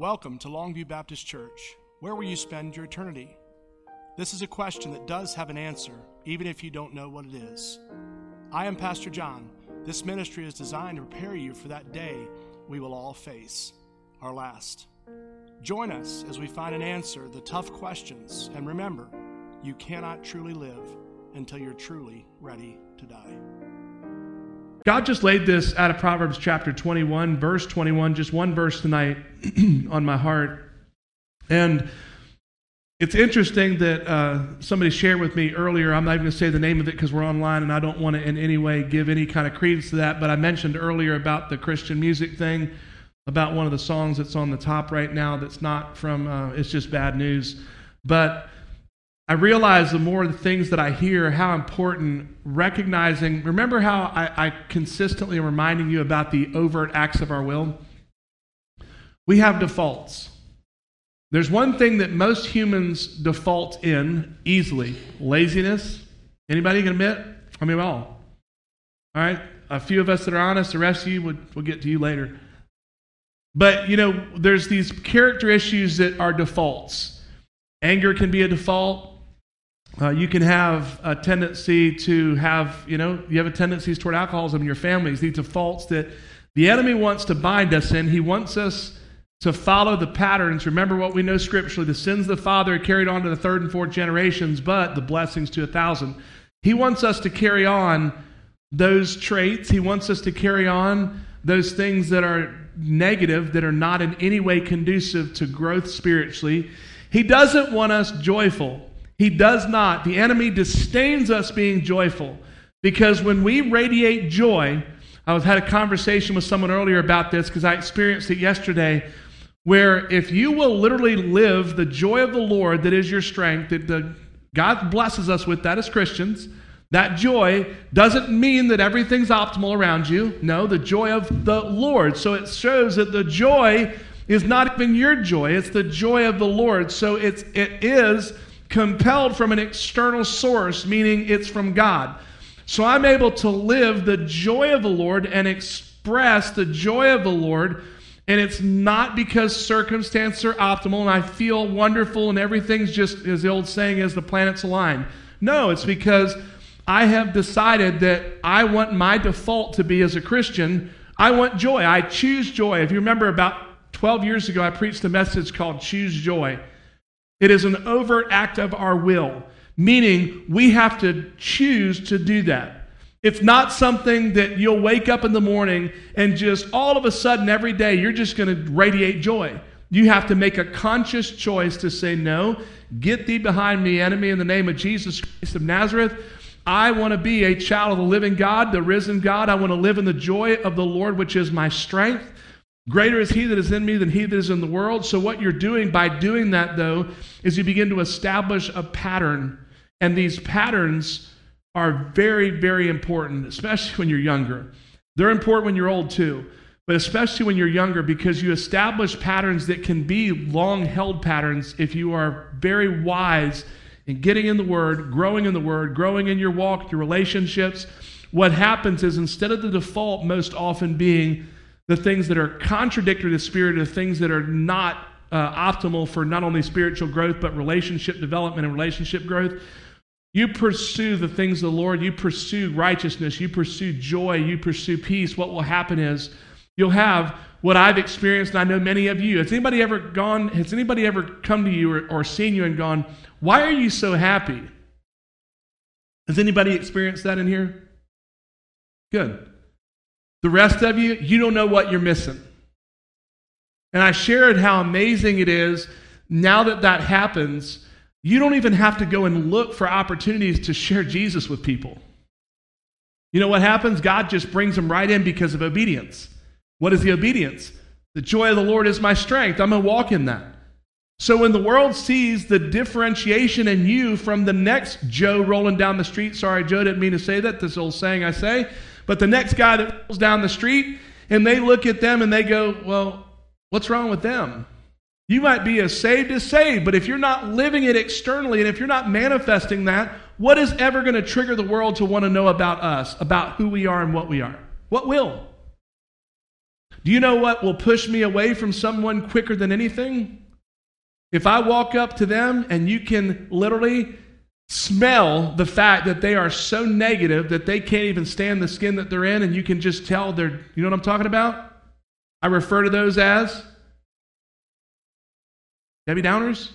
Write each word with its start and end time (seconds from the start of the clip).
Welcome 0.00 0.38
to 0.38 0.48
Longview 0.48 0.88
Baptist 0.88 1.26
Church. 1.26 1.76
Where 1.98 2.14
will 2.14 2.24
you 2.24 2.34
spend 2.34 2.74
your 2.74 2.86
eternity? 2.86 3.36
This 4.16 4.32
is 4.32 4.40
a 4.40 4.46
question 4.46 4.92
that 4.92 5.06
does 5.06 5.34
have 5.34 5.50
an 5.50 5.58
answer, 5.58 5.92
even 6.24 6.46
if 6.46 6.64
you 6.64 6.70
don't 6.70 6.94
know 6.94 7.10
what 7.10 7.26
it 7.26 7.34
is. 7.34 7.78
I 8.50 8.64
am 8.64 8.76
Pastor 8.76 9.10
John. 9.10 9.50
This 9.84 10.06
ministry 10.06 10.46
is 10.46 10.54
designed 10.54 10.96
to 10.96 11.02
prepare 11.02 11.36
you 11.36 11.52
for 11.52 11.68
that 11.68 11.92
day 11.92 12.16
we 12.66 12.80
will 12.80 12.94
all 12.94 13.12
face, 13.12 13.74
our 14.22 14.32
last. 14.32 14.86
Join 15.60 15.92
us 15.92 16.24
as 16.30 16.38
we 16.38 16.46
find 16.46 16.74
an 16.74 16.80
answer 16.80 17.24
to 17.24 17.28
the 17.28 17.42
tough 17.42 17.70
questions, 17.70 18.48
and 18.54 18.66
remember, 18.66 19.06
you 19.62 19.74
cannot 19.74 20.24
truly 20.24 20.54
live 20.54 20.96
until 21.34 21.58
you're 21.58 21.74
truly 21.74 22.24
ready 22.40 22.78
to 22.96 23.04
die. 23.04 23.36
God 24.84 25.04
just 25.04 25.22
laid 25.22 25.44
this 25.44 25.74
out 25.76 25.90
of 25.90 25.98
Proverbs 25.98 26.38
chapter 26.38 26.72
21, 26.72 27.38
verse 27.38 27.66
21, 27.66 28.14
just 28.14 28.32
one 28.32 28.54
verse 28.54 28.80
tonight 28.80 29.18
on 29.90 30.04
my 30.04 30.16
heart. 30.16 30.70
And 31.50 31.90
it's 32.98 33.14
interesting 33.14 33.78
that 33.78 34.06
uh, 34.06 34.60
somebody 34.60 34.90
shared 34.90 35.20
with 35.20 35.36
me 35.36 35.52
earlier. 35.52 35.92
I'm 35.92 36.04
not 36.04 36.12
even 36.12 36.24
going 36.24 36.32
to 36.32 36.36
say 36.36 36.48
the 36.48 36.58
name 36.58 36.80
of 36.80 36.88
it 36.88 36.92
because 36.92 37.12
we're 37.12 37.24
online 37.24 37.62
and 37.62 37.72
I 37.72 37.78
don't 37.78 37.98
want 37.98 38.16
to 38.16 38.22
in 38.22 38.38
any 38.38 38.56
way 38.56 38.82
give 38.82 39.10
any 39.10 39.26
kind 39.26 39.46
of 39.46 39.54
credence 39.54 39.90
to 39.90 39.96
that. 39.96 40.18
But 40.18 40.30
I 40.30 40.36
mentioned 40.36 40.76
earlier 40.76 41.14
about 41.14 41.50
the 41.50 41.58
Christian 41.58 42.00
music 42.00 42.38
thing, 42.38 42.70
about 43.26 43.54
one 43.54 43.66
of 43.66 43.72
the 43.72 43.78
songs 43.78 44.16
that's 44.16 44.34
on 44.36 44.50
the 44.50 44.56
top 44.56 44.92
right 44.92 45.12
now 45.12 45.36
that's 45.36 45.60
not 45.60 45.96
from, 45.96 46.26
uh, 46.26 46.50
it's 46.52 46.70
just 46.70 46.90
bad 46.90 47.16
news. 47.16 47.60
But 48.04 48.48
I 49.30 49.34
realize 49.34 49.92
the 49.92 50.00
more 50.00 50.26
the 50.26 50.36
things 50.36 50.70
that 50.70 50.80
I 50.80 50.90
hear, 50.90 51.30
how 51.30 51.54
important 51.54 52.28
recognizing. 52.44 53.44
Remember 53.44 53.78
how 53.78 54.10
I, 54.12 54.46
I 54.46 54.52
consistently 54.68 55.38
am 55.38 55.44
reminding 55.44 55.88
you 55.88 56.00
about 56.00 56.32
the 56.32 56.50
overt 56.52 56.90
acts 56.94 57.20
of 57.20 57.30
our 57.30 57.40
will? 57.40 57.78
We 59.28 59.38
have 59.38 59.60
defaults. 59.60 60.30
There's 61.30 61.48
one 61.48 61.78
thing 61.78 61.98
that 61.98 62.10
most 62.10 62.46
humans 62.46 63.06
default 63.06 63.84
in 63.84 64.36
easily 64.44 64.96
laziness. 65.20 66.04
Anybody 66.48 66.82
can 66.82 66.90
admit? 66.90 67.24
I 67.60 67.66
mean, 67.66 67.78
all. 67.78 68.18
All 69.14 69.22
right? 69.22 69.38
A 69.70 69.78
few 69.78 70.00
of 70.00 70.08
us 70.08 70.24
that 70.24 70.34
are 70.34 70.38
honest, 70.38 70.72
the 70.72 70.80
rest 70.80 71.06
of 71.06 71.12
you, 71.12 71.22
we'll, 71.22 71.36
we'll 71.54 71.64
get 71.64 71.82
to 71.82 71.88
you 71.88 72.00
later. 72.00 72.36
But, 73.54 73.88
you 73.88 73.96
know, 73.96 74.26
there's 74.36 74.66
these 74.66 74.90
character 74.90 75.48
issues 75.48 75.98
that 75.98 76.18
are 76.18 76.32
defaults. 76.32 77.22
Anger 77.80 78.12
can 78.12 78.32
be 78.32 78.42
a 78.42 78.48
default. 78.48 79.09
Uh, 80.00 80.10
you 80.10 80.28
can 80.28 80.42
have 80.42 81.00
a 81.02 81.14
tendency 81.14 81.94
to 81.94 82.34
have, 82.36 82.84
you 82.86 82.98
know, 82.98 83.22
you 83.28 83.38
have 83.38 83.46
a 83.46 83.50
tendencies 83.50 83.98
toward 83.98 84.14
alcoholism 84.14 84.60
in 84.60 84.66
your 84.66 84.74
families, 84.74 85.20
these 85.20 85.38
are 85.38 85.42
faults 85.42 85.86
that 85.86 86.08
the 86.54 86.68
enemy 86.68 86.94
wants 86.94 87.24
to 87.26 87.34
bind 87.34 87.72
us 87.72 87.92
in. 87.92 88.08
He 88.08 88.20
wants 88.20 88.56
us 88.56 88.98
to 89.40 89.52
follow 89.52 89.96
the 89.96 90.06
patterns. 90.06 90.66
Remember 90.66 90.96
what 90.96 91.14
we 91.14 91.22
know 91.22 91.38
scripturally 91.38 91.86
the 91.86 91.94
sins 91.94 92.28
of 92.28 92.36
the 92.36 92.42
father 92.42 92.74
are 92.74 92.78
carried 92.78 93.08
on 93.08 93.22
to 93.22 93.30
the 93.30 93.36
third 93.36 93.62
and 93.62 93.70
fourth 93.70 93.90
generations, 93.90 94.60
but 94.60 94.94
the 94.94 95.00
blessings 95.00 95.48
to 95.50 95.62
a 95.62 95.66
thousand. 95.66 96.14
He 96.62 96.74
wants 96.74 97.04
us 97.04 97.20
to 97.20 97.30
carry 97.30 97.64
on 97.64 98.12
those 98.72 99.16
traits. 99.16 99.70
He 99.70 99.80
wants 99.80 100.10
us 100.10 100.20
to 100.22 100.32
carry 100.32 100.68
on 100.68 101.24
those 101.42 101.72
things 101.72 102.10
that 102.10 102.24
are 102.24 102.54
negative, 102.76 103.52
that 103.54 103.64
are 103.64 103.72
not 103.72 104.02
in 104.02 104.14
any 104.16 104.40
way 104.40 104.60
conducive 104.60 105.32
to 105.34 105.46
growth 105.46 105.90
spiritually. 105.90 106.70
He 107.10 107.22
doesn't 107.22 107.72
want 107.72 107.92
us 107.92 108.12
joyful. 108.12 108.89
He 109.20 109.28
does 109.28 109.68
not. 109.68 110.02
The 110.04 110.16
enemy 110.16 110.48
disdains 110.48 111.30
us 111.30 111.50
being 111.50 111.82
joyful 111.82 112.38
because 112.82 113.22
when 113.22 113.44
we 113.44 113.60
radiate 113.60 114.30
joy, 114.30 114.82
I 115.26 115.34
was 115.34 115.44
had 115.44 115.58
a 115.58 115.68
conversation 115.68 116.34
with 116.34 116.44
someone 116.44 116.70
earlier 116.70 117.00
about 117.00 117.30
this 117.30 117.48
because 117.48 117.62
I 117.62 117.74
experienced 117.74 118.30
it 118.30 118.38
yesterday 118.38 119.06
where 119.64 120.10
if 120.10 120.30
you 120.30 120.52
will 120.52 120.74
literally 120.74 121.16
live 121.16 121.76
the 121.76 121.84
joy 121.84 122.22
of 122.22 122.32
the 122.32 122.38
Lord 122.38 122.82
that 122.84 122.94
is 122.94 123.10
your 123.10 123.20
strength, 123.20 123.68
that 123.68 123.86
the, 123.86 124.14
God 124.54 124.90
blesses 124.90 125.28
us 125.28 125.46
with 125.46 125.62
that 125.64 125.76
as 125.76 125.90
Christians, 125.90 126.48
that 126.90 127.18
joy 127.18 127.76
doesn't 127.92 128.30
mean 128.30 128.68
that 128.68 128.80
everything's 128.80 129.28
optimal 129.28 129.76
around 129.76 130.08
you. 130.08 130.38
No, 130.40 130.66
the 130.66 130.78
joy 130.78 131.12
of 131.12 131.44
the 131.44 131.60
Lord. 131.60 132.16
So 132.16 132.32
it 132.32 132.48
shows 132.48 132.96
that 132.96 133.12
the 133.12 133.24
joy 133.24 133.94
is 134.28 134.44
not 134.44 134.76
even 134.76 134.94
your 134.94 135.16
joy, 135.16 135.52
it's 135.52 135.68
the 135.68 135.84
joy 135.84 136.26
of 136.26 136.38
the 136.38 136.46
Lord. 136.46 136.90
So 136.90 137.16
it's 137.16 137.42
it 137.52 137.84
is 137.84 138.32
compelled 138.70 139.36
from 139.36 139.52
an 139.52 139.58
external 139.58 140.24
source, 140.24 140.86
meaning 140.86 141.28
it's 141.28 141.48
from 141.48 141.74
God. 141.74 142.18
So 142.66 142.84
I'm 142.84 143.04
able 143.04 143.32
to 143.32 143.50
live 143.50 144.04
the 144.04 144.16
joy 144.16 144.72
of 144.72 144.82
the 144.82 144.88
Lord 144.88 145.26
and 145.26 145.46
express 145.46 146.52
the 146.52 146.64
joy 146.64 147.12
of 147.12 147.24
the 147.24 147.30
Lord. 147.30 147.82
And 148.28 148.40
it's 148.40 148.60
not 148.60 149.16
because 149.16 149.54
circumstances 149.54 150.44
are 150.44 150.54
optimal 150.54 151.00
and 151.00 151.10
I 151.10 151.20
feel 151.20 151.66
wonderful 151.66 152.30
and 152.30 152.38
everything's 152.38 152.92
just, 152.92 153.26
as 153.26 153.42
the 153.42 153.48
old 153.48 153.66
saying 153.66 153.98
is, 153.98 154.14
the 154.14 154.22
planets 154.22 154.62
align. 154.62 155.04
No, 155.40 155.70
it's 155.70 155.84
because 155.84 156.36
I 156.86 157.06
have 157.06 157.32
decided 157.32 157.98
that 158.00 158.24
I 158.44 158.62
want 158.64 158.92
my 158.92 159.18
default 159.18 159.74
to 159.74 159.84
be 159.84 160.02
as 160.02 160.14
a 160.14 160.20
Christian, 160.20 160.94
I 161.16 161.32
want 161.32 161.56
joy. 161.56 161.84
I 161.84 162.02
choose 162.02 162.52
joy. 162.52 162.82
If 162.82 162.92
you 162.92 162.98
remember 162.98 163.26
about 163.26 163.92
12 163.92 164.24
years 164.24 164.48
ago, 164.48 164.62
I 164.62 164.70
preached 164.70 165.04
a 165.04 165.08
message 165.08 165.52
called 165.52 165.80
Choose 165.80 166.14
Joy. 166.14 166.58
It 167.40 167.50
is 167.50 167.64
an 167.64 167.88
overt 167.88 168.26
act 168.30 168.58
of 168.58 168.74
our 168.74 168.94
will, 168.94 169.42
meaning 169.76 170.44
we 170.48 170.70
have 170.70 171.00
to 171.00 171.32
choose 171.38 172.08
to 172.10 172.18
do 172.18 172.42
that. 172.42 172.88
It's 173.22 173.42
not 173.42 173.72
something 173.72 174.34
that 174.34 174.58
you'll 174.58 174.80
wake 174.80 175.08
up 175.08 175.24
in 175.24 175.32
the 175.32 175.40
morning 175.40 175.90
and 176.14 176.36
just 176.36 176.66
all 176.72 176.96
of 176.96 177.04
a 177.04 177.10
sudden 177.10 177.48
every 177.48 177.72
day 177.72 177.94
you're 177.94 178.12
just 178.12 178.36
going 178.36 178.54
to 178.54 178.70
radiate 178.70 179.20
joy. 179.20 179.60
You 179.90 180.08
have 180.08 180.26
to 180.28 180.34
make 180.34 180.56
a 180.56 180.64
conscious 180.64 181.30
choice 181.30 181.76
to 181.78 181.90
say, 181.90 182.14
No, 182.14 182.60
get 183.00 183.26
thee 183.26 183.38
behind 183.38 183.82
me, 183.82 184.00
enemy, 184.00 184.30
in 184.30 184.38
the 184.38 184.44
name 184.44 184.68
of 184.68 184.76
Jesus 184.76 185.20
Christ 185.20 185.56
of 185.56 185.62
Nazareth. 185.62 186.14
I 186.66 186.92
want 186.92 187.12
to 187.12 187.18
be 187.18 187.44
a 187.44 187.54
child 187.58 187.92
of 187.92 187.98
the 187.98 188.04
living 188.04 188.36
God, 188.36 188.70
the 188.70 188.82
risen 188.82 189.20
God. 189.20 189.48
I 189.48 189.54
want 189.54 189.70
to 189.70 189.76
live 189.76 189.98
in 189.98 190.04
the 190.04 190.12
joy 190.12 190.54
of 190.56 190.76
the 190.76 190.84
Lord, 190.84 191.18
which 191.18 191.34
is 191.34 191.50
my 191.50 191.68
strength. 191.68 192.24
Greater 192.88 193.20
is 193.20 193.30
he 193.30 193.44
that 193.44 193.58
is 193.58 193.70
in 193.70 193.84
me 193.84 193.96
than 193.96 194.10
he 194.10 194.24
that 194.24 194.36
is 194.36 194.50
in 194.50 194.60
the 194.60 194.66
world. 194.66 195.04
So, 195.04 195.20
what 195.20 195.40
you're 195.40 195.52
doing 195.52 195.90
by 195.90 196.08
doing 196.08 196.50
that, 196.52 196.76
though, 196.76 197.08
is 197.42 197.58
you 197.58 197.64
begin 197.64 197.90
to 197.90 198.00
establish 198.00 198.70
a 198.74 198.82
pattern. 198.82 199.58
And 200.00 200.16
these 200.16 200.40
patterns 200.40 201.30
are 201.74 202.10
very, 202.14 202.50
very 202.50 202.88
important, 202.88 203.46
especially 203.46 203.96
when 203.96 204.08
you're 204.08 204.18
younger. 204.18 204.72
They're 205.16 205.30
important 205.30 205.66
when 205.66 205.76
you're 205.76 205.88
old, 205.88 206.10
too, 206.10 206.46
but 206.86 206.96
especially 206.96 207.46
when 207.46 207.56
you're 207.56 207.68
younger 207.68 208.02
because 208.02 208.42
you 208.42 208.50
establish 208.50 209.20
patterns 209.20 209.66
that 209.66 209.84
can 209.84 210.04
be 210.04 210.30
long 210.30 210.86
held 210.86 211.22
patterns 211.22 211.74
if 211.78 211.94
you 211.94 212.14
are 212.14 212.48
very 212.58 213.02
wise 213.02 213.64
in 214.06 214.20
getting 214.20 214.46
in 214.46 214.56
the 214.56 214.64
Word, 214.64 215.12
growing 215.12 215.44
in 215.44 215.54
the 215.54 215.60
Word, 215.60 215.94
growing 215.94 216.28
in 216.28 216.38
your 216.38 216.50
walk, 216.50 216.90
your 216.90 216.98
relationships. 216.98 217.86
What 218.32 218.52
happens 218.52 219.04
is 219.04 219.18
instead 219.18 219.50
of 219.50 219.62
the 219.62 219.70
default 219.70 220.24
most 220.24 220.54
often 220.54 220.96
being, 220.96 221.46
the 221.90 221.96
things 221.96 222.28
that 222.28 222.38
are 222.38 222.46
contradictory 222.60 223.32
to 223.32 223.36
the 223.36 223.42
spirit, 223.42 223.76
the 223.76 223.84
things 223.84 224.20
that 224.20 224.30
are 224.30 224.46
not 224.46 225.08
uh, 225.32 225.72
optimal 225.72 226.06
for 226.06 226.24
not 226.24 226.44
only 226.44 226.62
spiritual 226.62 227.08
growth, 227.08 227.38
but 227.40 227.56
relationship 227.56 228.20
development 228.20 228.64
and 228.64 228.72
relationship 228.72 229.26
growth. 229.26 229.60
You 230.32 230.46
pursue 230.46 231.16
the 231.16 231.26
things 231.26 231.64
of 231.64 231.72
the 231.72 231.76
Lord, 231.76 232.00
you 232.00 232.12
pursue 232.12 232.72
righteousness, 232.74 233.40
you 233.40 233.48
pursue 233.48 233.92
joy, 233.92 234.36
you 234.36 234.56
pursue 234.56 234.98
peace. 234.98 235.36
What 235.36 235.48
will 235.48 235.62
happen 235.62 235.98
is 235.98 236.30
you'll 236.76 236.90
have 236.90 237.34
what 237.60 237.76
I've 237.76 237.98
experienced, 237.98 238.52
and 238.52 238.60
I 238.60 238.64
know 238.64 238.78
many 238.78 239.08
of 239.08 239.20
you. 239.20 239.38
Has 239.38 239.50
anybody 239.50 239.82
ever 239.82 239.98
gone, 239.98 240.46
has 240.50 240.72
anybody 240.72 241.06
ever 241.06 241.24
come 241.42 241.64
to 241.64 241.72
you 241.72 241.92
or, 241.92 242.08
or 242.08 242.22
seen 242.22 242.54
you 242.54 242.62
and 242.62 242.76
gone, 242.76 243.04
Why 243.40 243.62
are 243.62 243.72
you 243.72 243.90
so 243.90 244.12
happy? 244.12 244.62
Has 246.28 246.38
anybody 246.38 246.70
experienced 246.70 247.24
that 247.24 247.38
in 247.38 247.48
here? 247.48 247.88
Good. 249.10 249.49
The 250.42 250.50
rest 250.50 250.82
of 250.82 250.98
you, 250.98 251.14
you 251.14 251.38
don't 251.38 251.54
know 251.54 251.66
what 251.66 251.90
you're 251.90 252.00
missing. 252.00 252.40
And 253.92 254.02
I 254.02 254.12
shared 254.12 254.58
how 254.58 254.80
amazing 254.80 255.38
it 255.40 255.48
is 255.48 255.88
now 256.28 256.62
that 256.64 256.82
that 256.82 257.00
happens, 257.00 257.84
you 258.22 258.38
don't 258.38 258.54
even 258.54 258.72
have 258.72 258.98
to 258.98 259.06
go 259.06 259.24
and 259.24 259.50
look 259.50 259.74
for 259.74 259.88
opportunities 259.88 260.66
to 260.66 260.74
share 260.74 261.02
Jesus 261.02 261.48
with 261.48 261.62
people. 261.62 261.98
You 263.32 263.40
know 263.40 263.48
what 263.48 263.62
happens? 263.62 264.00
God 264.00 264.30
just 264.30 264.50
brings 264.50 264.76
them 264.76 264.90
right 264.90 265.10
in 265.10 265.24
because 265.24 265.54
of 265.54 265.62
obedience. 265.62 266.28
What 266.78 266.92
is 266.92 267.02
the 267.02 267.12
obedience? 267.12 267.72
The 268.14 268.22
joy 268.22 268.50
of 268.50 268.56
the 268.56 268.62
Lord 268.62 268.86
is 268.86 269.00
my 269.00 269.14
strength. 269.14 269.60
I'm 269.60 269.70
going 269.70 269.82
to 269.82 269.88
walk 269.88 270.12
in 270.12 270.24
that. 270.24 270.44
So 271.18 271.36
when 271.36 271.52
the 271.52 271.62
world 271.62 271.94
sees 271.94 272.46
the 272.46 272.58
differentiation 272.58 273.68
in 273.68 273.86
you 273.86 274.16
from 274.16 274.44
the 274.44 274.52
next 274.52 274.98
Joe 275.08 275.42
rolling 275.42 275.76
down 275.76 275.98
the 275.98 276.04
street, 276.04 276.34
sorry, 276.34 276.64
Joe 276.64 276.82
didn't 276.82 276.98
mean 276.98 277.12
to 277.12 277.18
say 277.18 277.40
that, 277.40 277.60
this 277.60 277.76
old 277.76 277.92
saying 277.94 278.24
I 278.24 278.30
say, 278.30 278.70
but 279.10 279.18
the 279.18 279.26
next 279.26 279.54
guy 279.54 279.76
that 279.76 280.04
rolls 280.08 280.18
down 280.18 280.40
the 280.40 280.48
street 280.48 281.00
and 281.30 281.44
they 281.44 281.58
look 281.58 281.84
at 281.84 282.00
them 282.00 282.22
and 282.22 282.32
they 282.32 282.44
go, 282.44 282.76
Well, 282.86 283.26
what's 283.70 283.90
wrong 283.90 284.08
with 284.08 284.22
them? 284.22 284.66
You 285.26 285.40
might 285.40 285.64
be 285.64 285.80
as 285.80 285.98
saved 285.98 286.30
as 286.30 286.44
saved, 286.44 286.84
but 286.84 286.94
if 286.94 287.08
you're 287.08 287.18
not 287.18 287.48
living 287.48 287.82
it 287.82 287.96
externally 287.96 288.60
and 288.60 288.68
if 288.68 288.78
you're 288.78 288.86
not 288.86 289.10
manifesting 289.10 289.86
that, 289.86 290.14
what 290.38 290.58
is 290.58 290.72
ever 290.74 291.02
going 291.02 291.16
to 291.16 291.22
trigger 291.22 291.56
the 291.56 291.64
world 291.64 291.96
to 291.96 292.04
want 292.04 292.22
to 292.22 292.28
know 292.28 292.46
about 292.46 292.84
us, 292.84 293.20
about 293.20 293.56
who 293.56 293.68
we 293.68 293.84
are 293.84 294.00
and 294.00 294.14
what 294.14 294.28
we 294.28 294.42
are? 294.42 294.56
What 294.90 295.08
will? 295.08 295.44
Do 297.02 297.10
you 297.10 297.18
know 297.18 297.34
what 297.34 297.64
will 297.64 297.74
push 297.74 298.08
me 298.08 298.22
away 298.22 298.54
from 298.54 298.72
someone 298.72 299.28
quicker 299.28 299.56
than 299.56 299.72
anything? 299.72 300.46
If 301.32 301.48
I 301.48 301.58
walk 301.58 301.96
up 301.96 302.14
to 302.18 302.26
them 302.26 302.64
and 302.70 302.88
you 302.88 303.00
can 303.00 303.48
literally 303.50 304.16
smell 304.70 305.50
the 305.56 305.66
fact 305.66 306.06
that 306.06 306.20
they 306.20 306.36
are 306.36 306.48
so 306.48 306.84
negative 306.84 307.48
that 307.48 307.66
they 307.66 307.80
can't 307.80 308.04
even 308.04 308.24
stand 308.24 308.62
the 308.62 308.68
skin 308.68 308.94
that 308.96 309.10
they're 309.10 309.24
in, 309.24 309.42
and 309.42 309.54
you 309.54 309.64
can 309.64 309.80
just 309.80 310.06
tell 310.06 310.32
they're, 310.32 310.60
you 310.76 310.82
know 310.82 310.88
what 310.88 310.94
I'm 310.94 311.00
talking 311.00 311.26
about? 311.26 311.72
I 312.40 312.46
refer 312.46 312.84
to 312.84 312.90
those 312.90 313.18
as 313.18 313.64
Debbie 316.06 316.22
Downers. 316.22 316.70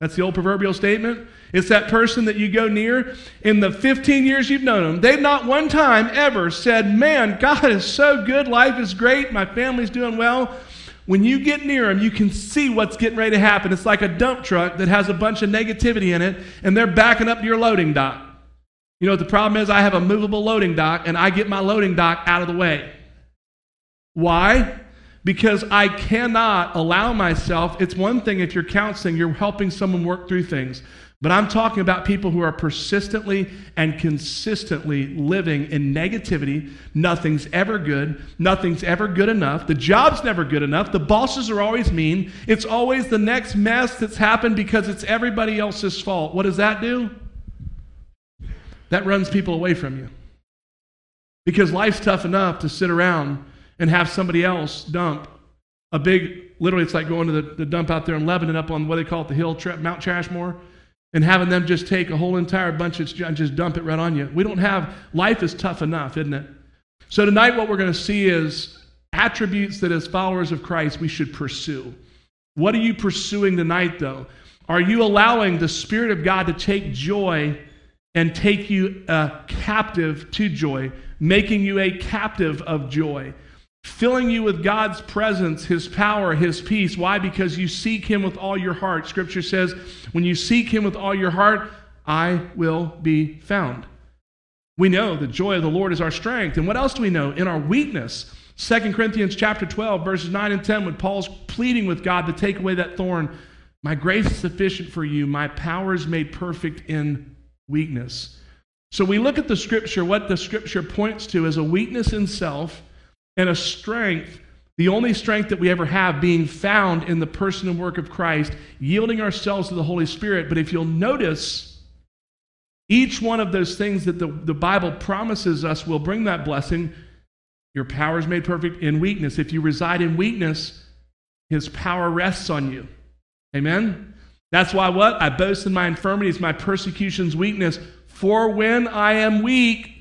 That's 0.00 0.16
the 0.16 0.22
old 0.22 0.32
proverbial 0.32 0.72
statement. 0.72 1.28
It's 1.52 1.68
that 1.68 1.88
person 1.88 2.24
that 2.24 2.36
you 2.36 2.50
go 2.50 2.68
near. 2.68 3.14
In 3.42 3.60
the 3.60 3.70
15 3.70 4.24
years 4.24 4.48
you've 4.48 4.62
known 4.62 4.82
them, 4.82 5.00
they've 5.02 5.20
not 5.20 5.44
one 5.44 5.68
time 5.68 6.08
ever 6.14 6.50
said, 6.50 6.96
Man, 6.96 7.38
God 7.38 7.66
is 7.66 7.84
so 7.84 8.24
good. 8.24 8.48
Life 8.48 8.78
is 8.78 8.94
great. 8.94 9.30
My 9.30 9.44
family's 9.44 9.90
doing 9.90 10.16
well. 10.16 10.58
When 11.06 11.24
you 11.24 11.40
get 11.40 11.64
near 11.64 11.88
them, 11.88 12.02
you 12.02 12.10
can 12.10 12.30
see 12.30 12.70
what's 12.70 12.96
getting 12.96 13.18
ready 13.18 13.32
to 13.32 13.38
happen. 13.38 13.72
It's 13.72 13.86
like 13.86 14.02
a 14.02 14.08
dump 14.08 14.44
truck 14.44 14.76
that 14.76 14.88
has 14.88 15.08
a 15.08 15.14
bunch 15.14 15.42
of 15.42 15.50
negativity 15.50 16.14
in 16.14 16.22
it, 16.22 16.42
and 16.62 16.76
they're 16.76 16.86
backing 16.86 17.28
up 17.28 17.40
to 17.40 17.44
your 17.44 17.58
loading 17.58 17.92
dock. 17.92 18.26
You 19.00 19.06
know 19.06 19.12
what 19.12 19.20
the 19.20 19.24
problem 19.24 19.60
is? 19.60 19.70
I 19.70 19.80
have 19.80 19.94
a 19.94 20.00
movable 20.00 20.44
loading 20.44 20.74
dock, 20.74 21.08
and 21.08 21.16
I 21.16 21.30
get 21.30 21.48
my 21.48 21.60
loading 21.60 21.96
dock 21.96 22.22
out 22.26 22.42
of 22.42 22.48
the 22.48 22.56
way. 22.56 22.92
Why? 24.14 24.80
because 25.24 25.64
I 25.70 25.88
cannot 25.88 26.76
allow 26.76 27.12
myself. 27.12 27.80
It's 27.80 27.94
one 27.94 28.20
thing 28.20 28.40
if 28.40 28.54
you're 28.54 28.64
counseling, 28.64 29.16
you're 29.16 29.32
helping 29.32 29.70
someone 29.70 30.04
work 30.04 30.28
through 30.28 30.44
things. 30.44 30.82
But 31.22 31.32
I'm 31.32 31.48
talking 31.48 31.80
about 31.80 32.06
people 32.06 32.30
who 32.30 32.40
are 32.40 32.52
persistently 32.52 33.50
and 33.76 33.98
consistently 33.98 35.08
living 35.08 35.70
in 35.70 35.92
negativity. 35.92 36.72
Nothing's 36.94 37.46
ever 37.52 37.78
good. 37.78 38.22
Nothing's 38.38 38.82
ever 38.82 39.06
good 39.06 39.28
enough. 39.28 39.66
The 39.66 39.74
job's 39.74 40.24
never 40.24 40.44
good 40.44 40.62
enough. 40.62 40.92
The 40.92 40.98
bosses 40.98 41.50
are 41.50 41.60
always 41.60 41.92
mean. 41.92 42.32
It's 42.46 42.64
always 42.64 43.08
the 43.08 43.18
next 43.18 43.54
mess 43.54 43.96
that's 43.96 44.16
happened 44.16 44.56
because 44.56 44.88
it's 44.88 45.04
everybody 45.04 45.58
else's 45.58 46.00
fault. 46.00 46.34
What 46.34 46.44
does 46.44 46.56
that 46.56 46.80
do? 46.80 47.10
That 48.88 49.04
runs 49.04 49.28
people 49.28 49.52
away 49.52 49.74
from 49.74 49.98
you. 49.98 50.08
Because 51.44 51.70
life's 51.70 52.00
tough 52.00 52.24
enough 52.24 52.60
to 52.60 52.68
sit 52.70 52.88
around 52.88 53.44
and 53.78 53.90
have 53.90 54.08
somebody 54.08 54.42
else 54.42 54.84
dump 54.84 55.28
a 55.92 55.98
big, 55.98 56.52
literally, 56.60 56.84
it's 56.84 56.94
like 56.94 57.08
going 57.08 57.26
to 57.26 57.32
the, 57.32 57.42
the 57.42 57.66
dump 57.66 57.90
out 57.90 58.06
there 58.06 58.14
in 58.14 58.24
Lebanon 58.24 58.56
up 58.56 58.70
on 58.70 58.86
what 58.86 58.96
they 58.96 59.04
call 59.04 59.22
it, 59.22 59.28
the 59.28 59.34
hill, 59.34 59.54
Mount 59.78 60.00
Trashmore, 60.00 60.56
and 61.12 61.24
having 61.24 61.48
them 61.48 61.66
just 61.66 61.86
take 61.86 62.10
a 62.10 62.16
whole 62.16 62.36
entire 62.36 62.72
bunch 62.72 63.00
of 63.00 63.20
and 63.20 63.36
just 63.36 63.56
dump 63.56 63.76
it 63.76 63.82
right 63.82 63.98
on 63.98 64.16
you. 64.16 64.30
We 64.32 64.44
don't 64.44 64.58
have, 64.58 64.94
life 65.12 65.42
is 65.42 65.54
tough 65.54 65.82
enough, 65.82 66.16
isn't 66.16 66.32
it? 66.32 66.46
So 67.08 67.24
tonight, 67.24 67.56
what 67.56 67.68
we're 67.68 67.76
going 67.76 67.92
to 67.92 67.98
see 67.98 68.28
is 68.28 68.78
attributes 69.12 69.80
that 69.80 69.90
as 69.90 70.06
followers 70.06 70.52
of 70.52 70.62
Christ 70.62 71.00
we 71.00 71.08
should 71.08 71.32
pursue. 71.32 71.92
What 72.54 72.74
are 72.74 72.78
you 72.78 72.94
pursuing 72.94 73.56
tonight, 73.56 73.98
though? 73.98 74.26
Are 74.68 74.80
you 74.80 75.02
allowing 75.02 75.58
the 75.58 75.68
Spirit 75.68 76.12
of 76.12 76.22
God 76.22 76.46
to 76.46 76.52
take 76.52 76.92
joy 76.92 77.58
and 78.14 78.34
take 78.34 78.70
you 78.70 79.02
uh, 79.08 79.42
captive 79.48 80.30
to 80.32 80.48
joy, 80.48 80.92
making 81.18 81.62
you 81.62 81.80
a 81.80 81.90
captive 81.98 82.62
of 82.62 82.88
joy? 82.88 83.34
Filling 83.84 84.30
you 84.30 84.42
with 84.42 84.62
God's 84.62 85.00
presence, 85.02 85.64
His 85.64 85.88
power, 85.88 86.34
His 86.34 86.60
peace. 86.60 86.96
Why? 86.96 87.18
Because 87.18 87.58
you 87.58 87.68
seek 87.68 88.04
Him 88.04 88.22
with 88.22 88.36
all 88.36 88.56
your 88.56 88.74
heart. 88.74 89.06
Scripture 89.06 89.42
says, 89.42 89.74
when 90.12 90.24
you 90.24 90.34
seek 90.34 90.68
Him 90.68 90.84
with 90.84 90.96
all 90.96 91.14
your 91.14 91.30
heart, 91.30 91.70
I 92.06 92.40
will 92.56 92.86
be 93.02 93.38
found. 93.40 93.86
We 94.78 94.88
know 94.88 95.16
the 95.16 95.26
joy 95.26 95.56
of 95.56 95.62
the 95.62 95.68
Lord 95.68 95.92
is 95.92 96.00
our 96.00 96.10
strength. 96.10 96.56
And 96.56 96.66
what 96.66 96.76
else 96.76 96.94
do 96.94 97.02
we 97.02 97.10
know? 97.10 97.32
In 97.32 97.46
our 97.46 97.58
weakness. 97.58 98.34
2 98.56 98.92
Corinthians 98.92 99.36
chapter 99.36 99.64
12, 99.66 100.04
verses 100.04 100.30
9 100.30 100.52
and 100.52 100.64
10, 100.64 100.84
when 100.84 100.96
Paul's 100.96 101.28
pleading 101.46 101.86
with 101.86 102.02
God 102.02 102.26
to 102.26 102.32
take 102.32 102.58
away 102.58 102.74
that 102.74 102.96
thorn, 102.96 103.38
my 103.82 103.94
grace 103.94 104.26
is 104.26 104.36
sufficient 104.36 104.90
for 104.90 105.04
you. 105.04 105.26
My 105.26 105.48
power 105.48 105.94
is 105.94 106.06
made 106.06 106.32
perfect 106.32 106.88
in 106.88 107.36
weakness. 107.68 108.38
So 108.92 109.04
we 109.04 109.18
look 109.18 109.38
at 109.38 109.48
the 109.48 109.56
scripture, 109.56 110.04
what 110.04 110.28
the 110.28 110.36
scripture 110.36 110.82
points 110.82 111.26
to 111.28 111.46
is 111.46 111.56
a 111.56 111.64
weakness 111.64 112.12
in 112.12 112.26
self 112.26 112.82
and 113.36 113.48
a 113.48 113.54
strength, 113.54 114.40
the 114.78 114.88
only 114.88 115.14
strength 115.14 115.50
that 115.50 115.60
we 115.60 115.70
ever 115.70 115.86
have, 115.86 116.20
being 116.20 116.46
found 116.46 117.04
in 117.04 117.20
the 117.20 117.26
person 117.26 117.68
and 117.68 117.78
work 117.78 117.98
of 117.98 118.10
Christ, 118.10 118.52
yielding 118.78 119.20
ourselves 119.20 119.68
to 119.68 119.74
the 119.74 119.82
Holy 119.82 120.06
Spirit. 120.06 120.48
But 120.48 120.58
if 120.58 120.72
you'll 120.72 120.84
notice, 120.84 121.78
each 122.88 123.22
one 123.22 123.40
of 123.40 123.52
those 123.52 123.76
things 123.76 124.04
that 124.06 124.18
the, 124.18 124.26
the 124.26 124.54
Bible 124.54 124.92
promises 124.92 125.64
us 125.64 125.86
will 125.86 125.98
bring 125.98 126.24
that 126.24 126.44
blessing. 126.44 126.92
Your 127.74 127.84
power 127.84 128.18
is 128.18 128.26
made 128.26 128.44
perfect 128.44 128.82
in 128.82 128.98
weakness. 128.98 129.38
If 129.38 129.52
you 129.52 129.60
reside 129.60 130.02
in 130.02 130.16
weakness, 130.16 130.84
his 131.50 131.68
power 131.68 132.10
rests 132.10 132.50
on 132.50 132.72
you. 132.72 132.88
Amen? 133.54 134.14
That's 134.50 134.74
why 134.74 134.88
what? 134.88 135.22
I 135.22 135.28
boast 135.28 135.66
in 135.66 135.72
my 135.72 135.86
infirmities, 135.86 136.40
my 136.40 136.52
persecutions, 136.52 137.36
weakness. 137.36 137.78
For 138.06 138.48
when 138.48 138.88
I 138.88 139.12
am 139.12 139.42
weak, 139.42 139.92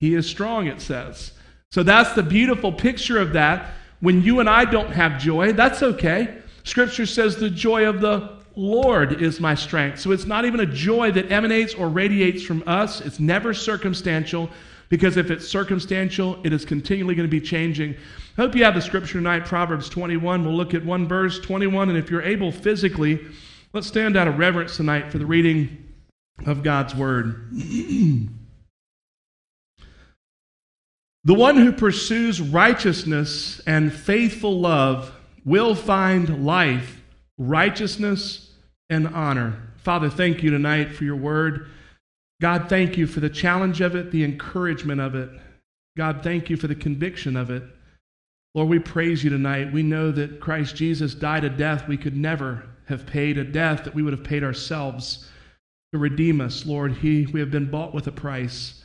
he 0.00 0.14
is 0.14 0.26
strong, 0.26 0.66
it 0.66 0.80
says. 0.80 1.32
So 1.72 1.82
that's 1.82 2.12
the 2.14 2.22
beautiful 2.22 2.72
picture 2.72 3.18
of 3.18 3.32
that. 3.34 3.72
When 4.00 4.22
you 4.22 4.40
and 4.40 4.48
I 4.48 4.64
don't 4.64 4.90
have 4.90 5.20
joy, 5.20 5.52
that's 5.52 5.82
okay. 5.82 6.38
Scripture 6.64 7.06
says 7.06 7.36
the 7.36 7.50
joy 7.50 7.88
of 7.88 8.00
the 8.00 8.36
Lord 8.56 9.20
is 9.20 9.38
my 9.38 9.54
strength. 9.54 10.00
So 10.00 10.12
it's 10.12 10.24
not 10.24 10.44
even 10.44 10.60
a 10.60 10.66
joy 10.66 11.10
that 11.12 11.30
emanates 11.30 11.74
or 11.74 11.88
radiates 11.88 12.42
from 12.42 12.62
us. 12.66 13.00
It's 13.00 13.20
never 13.20 13.52
circumstantial 13.52 14.50
because 14.88 15.16
if 15.16 15.30
it's 15.30 15.46
circumstantial, 15.46 16.38
it 16.44 16.52
is 16.52 16.64
continually 16.64 17.14
going 17.14 17.28
to 17.28 17.30
be 17.30 17.40
changing. 17.40 17.94
I 18.38 18.42
hope 18.42 18.54
you 18.54 18.64
have 18.64 18.74
the 18.74 18.80
scripture 18.80 19.14
tonight, 19.14 19.44
Proverbs 19.44 19.88
21. 19.88 20.44
We'll 20.44 20.54
look 20.54 20.74
at 20.74 20.84
one 20.84 21.06
verse, 21.06 21.38
21. 21.40 21.90
And 21.90 21.98
if 21.98 22.10
you're 22.10 22.22
able 22.22 22.52
physically, 22.52 23.20
let's 23.72 23.86
stand 23.86 24.16
out 24.16 24.28
of 24.28 24.38
reverence 24.38 24.76
tonight 24.76 25.10
for 25.10 25.18
the 25.18 25.26
reading 25.26 25.84
of 26.46 26.62
God's 26.62 26.94
word. 26.94 27.50
The 31.26 31.34
one 31.34 31.56
who 31.56 31.72
pursues 31.72 32.40
righteousness 32.40 33.60
and 33.66 33.92
faithful 33.92 34.60
love 34.60 35.12
will 35.44 35.74
find 35.74 36.46
life, 36.46 37.02
righteousness, 37.36 38.52
and 38.88 39.08
honor. 39.08 39.60
Father, 39.78 40.08
thank 40.08 40.44
you 40.44 40.52
tonight 40.52 40.92
for 40.92 41.02
your 41.02 41.16
word. 41.16 41.68
God, 42.40 42.68
thank 42.68 42.96
you 42.96 43.08
for 43.08 43.18
the 43.18 43.28
challenge 43.28 43.80
of 43.80 43.96
it, 43.96 44.12
the 44.12 44.22
encouragement 44.22 45.00
of 45.00 45.16
it. 45.16 45.28
God, 45.96 46.22
thank 46.22 46.48
you 46.48 46.56
for 46.56 46.68
the 46.68 46.76
conviction 46.76 47.36
of 47.36 47.50
it. 47.50 47.64
Lord, 48.54 48.68
we 48.68 48.78
praise 48.78 49.24
you 49.24 49.30
tonight. 49.30 49.72
We 49.72 49.82
know 49.82 50.12
that 50.12 50.38
Christ 50.38 50.76
Jesus 50.76 51.12
died 51.12 51.42
a 51.42 51.50
death 51.50 51.88
we 51.88 51.96
could 51.96 52.16
never 52.16 52.68
have 52.84 53.04
paid, 53.04 53.36
a 53.36 53.42
death 53.42 53.82
that 53.82 53.96
we 53.96 54.04
would 54.04 54.12
have 54.12 54.22
paid 54.22 54.44
ourselves 54.44 55.28
to 55.92 55.98
redeem 55.98 56.40
us. 56.40 56.64
Lord, 56.64 56.92
he, 56.92 57.26
we 57.26 57.40
have 57.40 57.50
been 57.50 57.68
bought 57.68 57.92
with 57.92 58.06
a 58.06 58.12
price. 58.12 58.84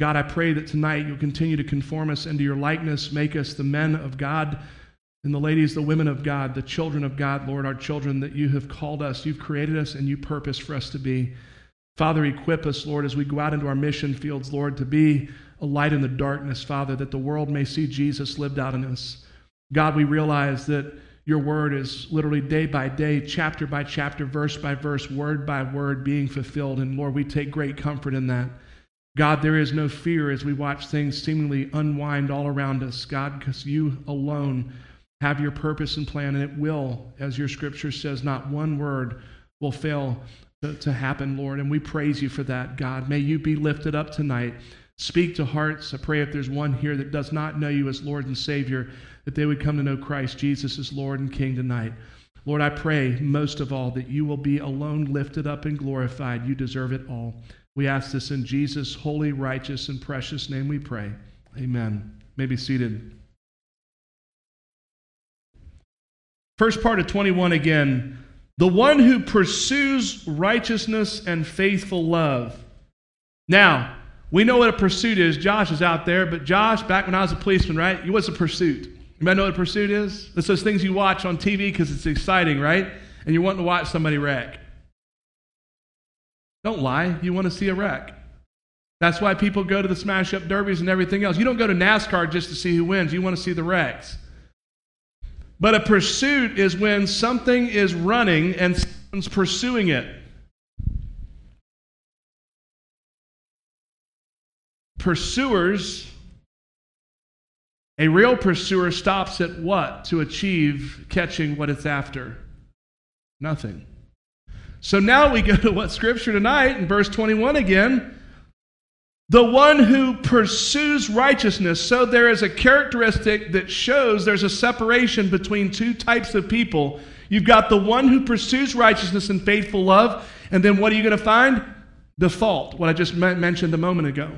God, 0.00 0.16
I 0.16 0.22
pray 0.22 0.54
that 0.54 0.66
tonight 0.66 1.06
you'll 1.06 1.18
continue 1.18 1.58
to 1.58 1.62
conform 1.62 2.08
us 2.08 2.24
into 2.24 2.42
your 2.42 2.56
likeness, 2.56 3.12
make 3.12 3.36
us 3.36 3.52
the 3.52 3.62
men 3.62 3.94
of 3.94 4.16
God 4.16 4.58
and 5.24 5.34
the 5.34 5.38
ladies, 5.38 5.74
the 5.74 5.82
women 5.82 6.08
of 6.08 6.22
God, 6.22 6.54
the 6.54 6.62
children 6.62 7.04
of 7.04 7.18
God, 7.18 7.46
Lord, 7.46 7.66
our 7.66 7.74
children 7.74 8.18
that 8.20 8.34
you 8.34 8.48
have 8.48 8.66
called 8.66 9.02
us, 9.02 9.26
you've 9.26 9.38
created 9.38 9.76
us, 9.76 9.96
and 9.96 10.08
you 10.08 10.16
purpose 10.16 10.56
for 10.56 10.74
us 10.74 10.88
to 10.88 10.98
be. 10.98 11.34
Father, 11.98 12.24
equip 12.24 12.64
us, 12.64 12.86
Lord, 12.86 13.04
as 13.04 13.14
we 13.14 13.26
go 13.26 13.40
out 13.40 13.52
into 13.52 13.68
our 13.68 13.74
mission 13.74 14.14
fields, 14.14 14.54
Lord, 14.54 14.74
to 14.78 14.86
be 14.86 15.28
a 15.60 15.66
light 15.66 15.92
in 15.92 16.00
the 16.00 16.08
darkness, 16.08 16.64
Father, 16.64 16.96
that 16.96 17.10
the 17.10 17.18
world 17.18 17.50
may 17.50 17.66
see 17.66 17.86
Jesus 17.86 18.38
lived 18.38 18.58
out 18.58 18.72
in 18.72 18.86
us. 18.86 19.26
God, 19.74 19.96
we 19.96 20.04
realize 20.04 20.64
that 20.64 20.98
your 21.26 21.40
word 21.40 21.74
is 21.74 22.10
literally 22.10 22.40
day 22.40 22.64
by 22.64 22.88
day, 22.88 23.20
chapter 23.20 23.66
by 23.66 23.84
chapter, 23.84 24.24
verse 24.24 24.56
by 24.56 24.74
verse, 24.74 25.10
word 25.10 25.44
by 25.44 25.62
word 25.62 26.04
being 26.04 26.26
fulfilled. 26.26 26.78
And 26.78 26.96
Lord, 26.96 27.12
we 27.12 27.22
take 27.22 27.50
great 27.50 27.76
comfort 27.76 28.14
in 28.14 28.26
that. 28.28 28.48
God, 29.16 29.42
there 29.42 29.58
is 29.58 29.72
no 29.72 29.88
fear 29.88 30.30
as 30.30 30.44
we 30.44 30.52
watch 30.52 30.86
things 30.86 31.20
seemingly 31.20 31.68
unwind 31.72 32.30
all 32.30 32.46
around 32.46 32.82
us, 32.82 33.04
God, 33.04 33.38
because 33.38 33.66
you 33.66 33.96
alone 34.06 34.72
have 35.20 35.40
your 35.40 35.50
purpose 35.50 35.96
and 35.96 36.06
plan, 36.06 36.36
and 36.36 36.44
it 36.44 36.58
will, 36.58 37.12
as 37.18 37.36
your 37.36 37.48
scripture 37.48 37.92
says, 37.92 38.22
not 38.22 38.48
one 38.48 38.78
word 38.78 39.22
will 39.60 39.72
fail 39.72 40.18
to, 40.62 40.74
to 40.74 40.92
happen, 40.92 41.36
Lord. 41.36 41.58
And 41.58 41.70
we 41.70 41.78
praise 41.78 42.22
you 42.22 42.28
for 42.28 42.42
that, 42.44 42.76
God. 42.76 43.08
May 43.08 43.18
you 43.18 43.38
be 43.38 43.56
lifted 43.56 43.94
up 43.94 44.10
tonight. 44.10 44.54
Speak 44.96 45.34
to 45.34 45.44
hearts. 45.44 45.92
I 45.92 45.96
pray 45.96 46.20
if 46.20 46.32
there's 46.32 46.50
one 46.50 46.72
here 46.72 46.96
that 46.96 47.10
does 47.10 47.32
not 47.32 47.58
know 47.58 47.68
you 47.68 47.88
as 47.88 48.02
Lord 48.02 48.26
and 48.26 48.36
Savior, 48.36 48.90
that 49.24 49.34
they 49.34 49.46
would 49.46 49.60
come 49.60 49.76
to 49.76 49.82
know 49.82 49.96
Christ 49.96 50.38
Jesus 50.38 50.78
as 50.78 50.92
Lord 50.92 51.20
and 51.20 51.32
King 51.32 51.56
tonight. 51.56 51.92
Lord, 52.46 52.62
I 52.62 52.70
pray 52.70 53.18
most 53.20 53.60
of 53.60 53.72
all 53.72 53.90
that 53.92 54.08
you 54.08 54.24
will 54.24 54.36
be 54.36 54.58
alone 54.58 55.04
lifted 55.06 55.46
up 55.46 55.66
and 55.66 55.78
glorified. 55.78 56.46
You 56.46 56.54
deserve 56.54 56.92
it 56.92 57.02
all. 57.08 57.34
We 57.80 57.88
ask 57.88 58.12
this 58.12 58.30
in 58.30 58.44
Jesus' 58.44 58.94
holy, 58.94 59.32
righteous, 59.32 59.88
and 59.88 59.98
precious 59.98 60.50
name 60.50 60.68
we 60.68 60.78
pray. 60.78 61.10
Amen. 61.56 62.20
may 62.36 62.44
be 62.44 62.58
seated. 62.58 63.18
First 66.58 66.82
part 66.82 67.00
of 67.00 67.06
21 67.06 67.52
again. 67.52 68.22
The 68.58 68.66
one 68.66 68.98
who 68.98 69.20
pursues 69.20 70.28
righteousness 70.28 71.26
and 71.26 71.46
faithful 71.46 72.04
love. 72.04 72.62
Now, 73.48 73.96
we 74.30 74.44
know 74.44 74.58
what 74.58 74.68
a 74.68 74.74
pursuit 74.74 75.16
is. 75.16 75.38
Josh 75.38 75.72
is 75.72 75.80
out 75.80 76.04
there, 76.04 76.26
but 76.26 76.44
Josh, 76.44 76.82
back 76.82 77.06
when 77.06 77.14
I 77.14 77.22
was 77.22 77.32
a 77.32 77.36
policeman, 77.36 77.78
right? 77.78 78.06
Was 78.10 78.28
a 78.28 78.32
pursuit. 78.32 78.88
You 78.88 79.24
might 79.24 79.38
know 79.38 79.44
what 79.44 79.54
a 79.54 79.56
pursuit 79.56 79.90
is? 79.90 80.28
It's 80.36 80.46
those 80.46 80.62
things 80.62 80.84
you 80.84 80.92
watch 80.92 81.24
on 81.24 81.38
TV 81.38 81.72
because 81.72 81.90
it's 81.90 82.04
exciting, 82.04 82.60
right? 82.60 82.88
And 83.24 83.32
you 83.32 83.40
want 83.40 83.56
to 83.56 83.64
watch 83.64 83.88
somebody 83.88 84.18
wreck. 84.18 84.59
Don't 86.64 86.80
lie. 86.80 87.16
You 87.22 87.32
want 87.32 87.46
to 87.46 87.50
see 87.50 87.68
a 87.68 87.74
wreck. 87.74 88.14
That's 89.00 89.20
why 89.20 89.32
people 89.32 89.64
go 89.64 89.80
to 89.80 89.88
the 89.88 89.96
smash 89.96 90.34
up 90.34 90.46
derbies 90.46 90.80
and 90.80 90.88
everything 90.88 91.24
else. 91.24 91.38
You 91.38 91.44
don't 91.44 91.56
go 91.56 91.66
to 91.66 91.72
NASCAR 91.72 92.30
just 92.30 92.50
to 92.50 92.54
see 92.54 92.76
who 92.76 92.84
wins, 92.84 93.12
you 93.12 93.22
want 93.22 93.34
to 93.34 93.42
see 93.42 93.54
the 93.54 93.62
wrecks. 93.62 94.18
But 95.58 95.74
a 95.74 95.80
pursuit 95.80 96.58
is 96.58 96.76
when 96.76 97.06
something 97.06 97.66
is 97.66 97.94
running 97.94 98.54
and 98.56 98.76
someone's 98.76 99.28
pursuing 99.28 99.88
it. 99.88 100.16
Pursuers, 104.98 106.10
a 107.98 108.08
real 108.08 108.36
pursuer 108.36 108.90
stops 108.90 109.40
at 109.40 109.58
what 109.58 110.04
to 110.06 110.20
achieve 110.20 111.06
catching 111.08 111.56
what 111.56 111.70
it's 111.70 111.86
after? 111.86 112.36
Nothing. 113.40 113.86
So 114.80 114.98
now 114.98 115.32
we 115.32 115.42
go 115.42 115.56
to 115.56 115.72
what 115.72 115.90
scripture 115.90 116.32
tonight 116.32 116.76
in 116.76 116.86
verse 116.86 117.08
21 117.08 117.56
again. 117.56 118.16
The 119.28 119.44
one 119.44 119.78
who 119.78 120.16
pursues 120.16 121.08
righteousness. 121.08 121.80
So 121.80 122.04
there 122.04 122.28
is 122.28 122.42
a 122.42 122.50
characteristic 122.50 123.52
that 123.52 123.70
shows 123.70 124.24
there's 124.24 124.42
a 124.42 124.50
separation 124.50 125.30
between 125.30 125.70
two 125.70 125.94
types 125.94 126.34
of 126.34 126.48
people. 126.48 126.98
You've 127.28 127.44
got 127.44 127.68
the 127.68 127.76
one 127.76 128.08
who 128.08 128.24
pursues 128.24 128.74
righteousness 128.74 129.30
and 129.30 129.40
faithful 129.40 129.84
love, 129.84 130.28
and 130.50 130.64
then 130.64 130.78
what 130.78 130.92
are 130.92 130.96
you 130.96 131.04
going 131.04 131.16
to 131.16 131.24
find? 131.24 131.62
Default, 132.18 132.74
what 132.74 132.88
I 132.88 132.92
just 132.92 133.14
mentioned 133.14 133.72
a 133.72 133.78
moment 133.78 134.08
ago. 134.08 134.32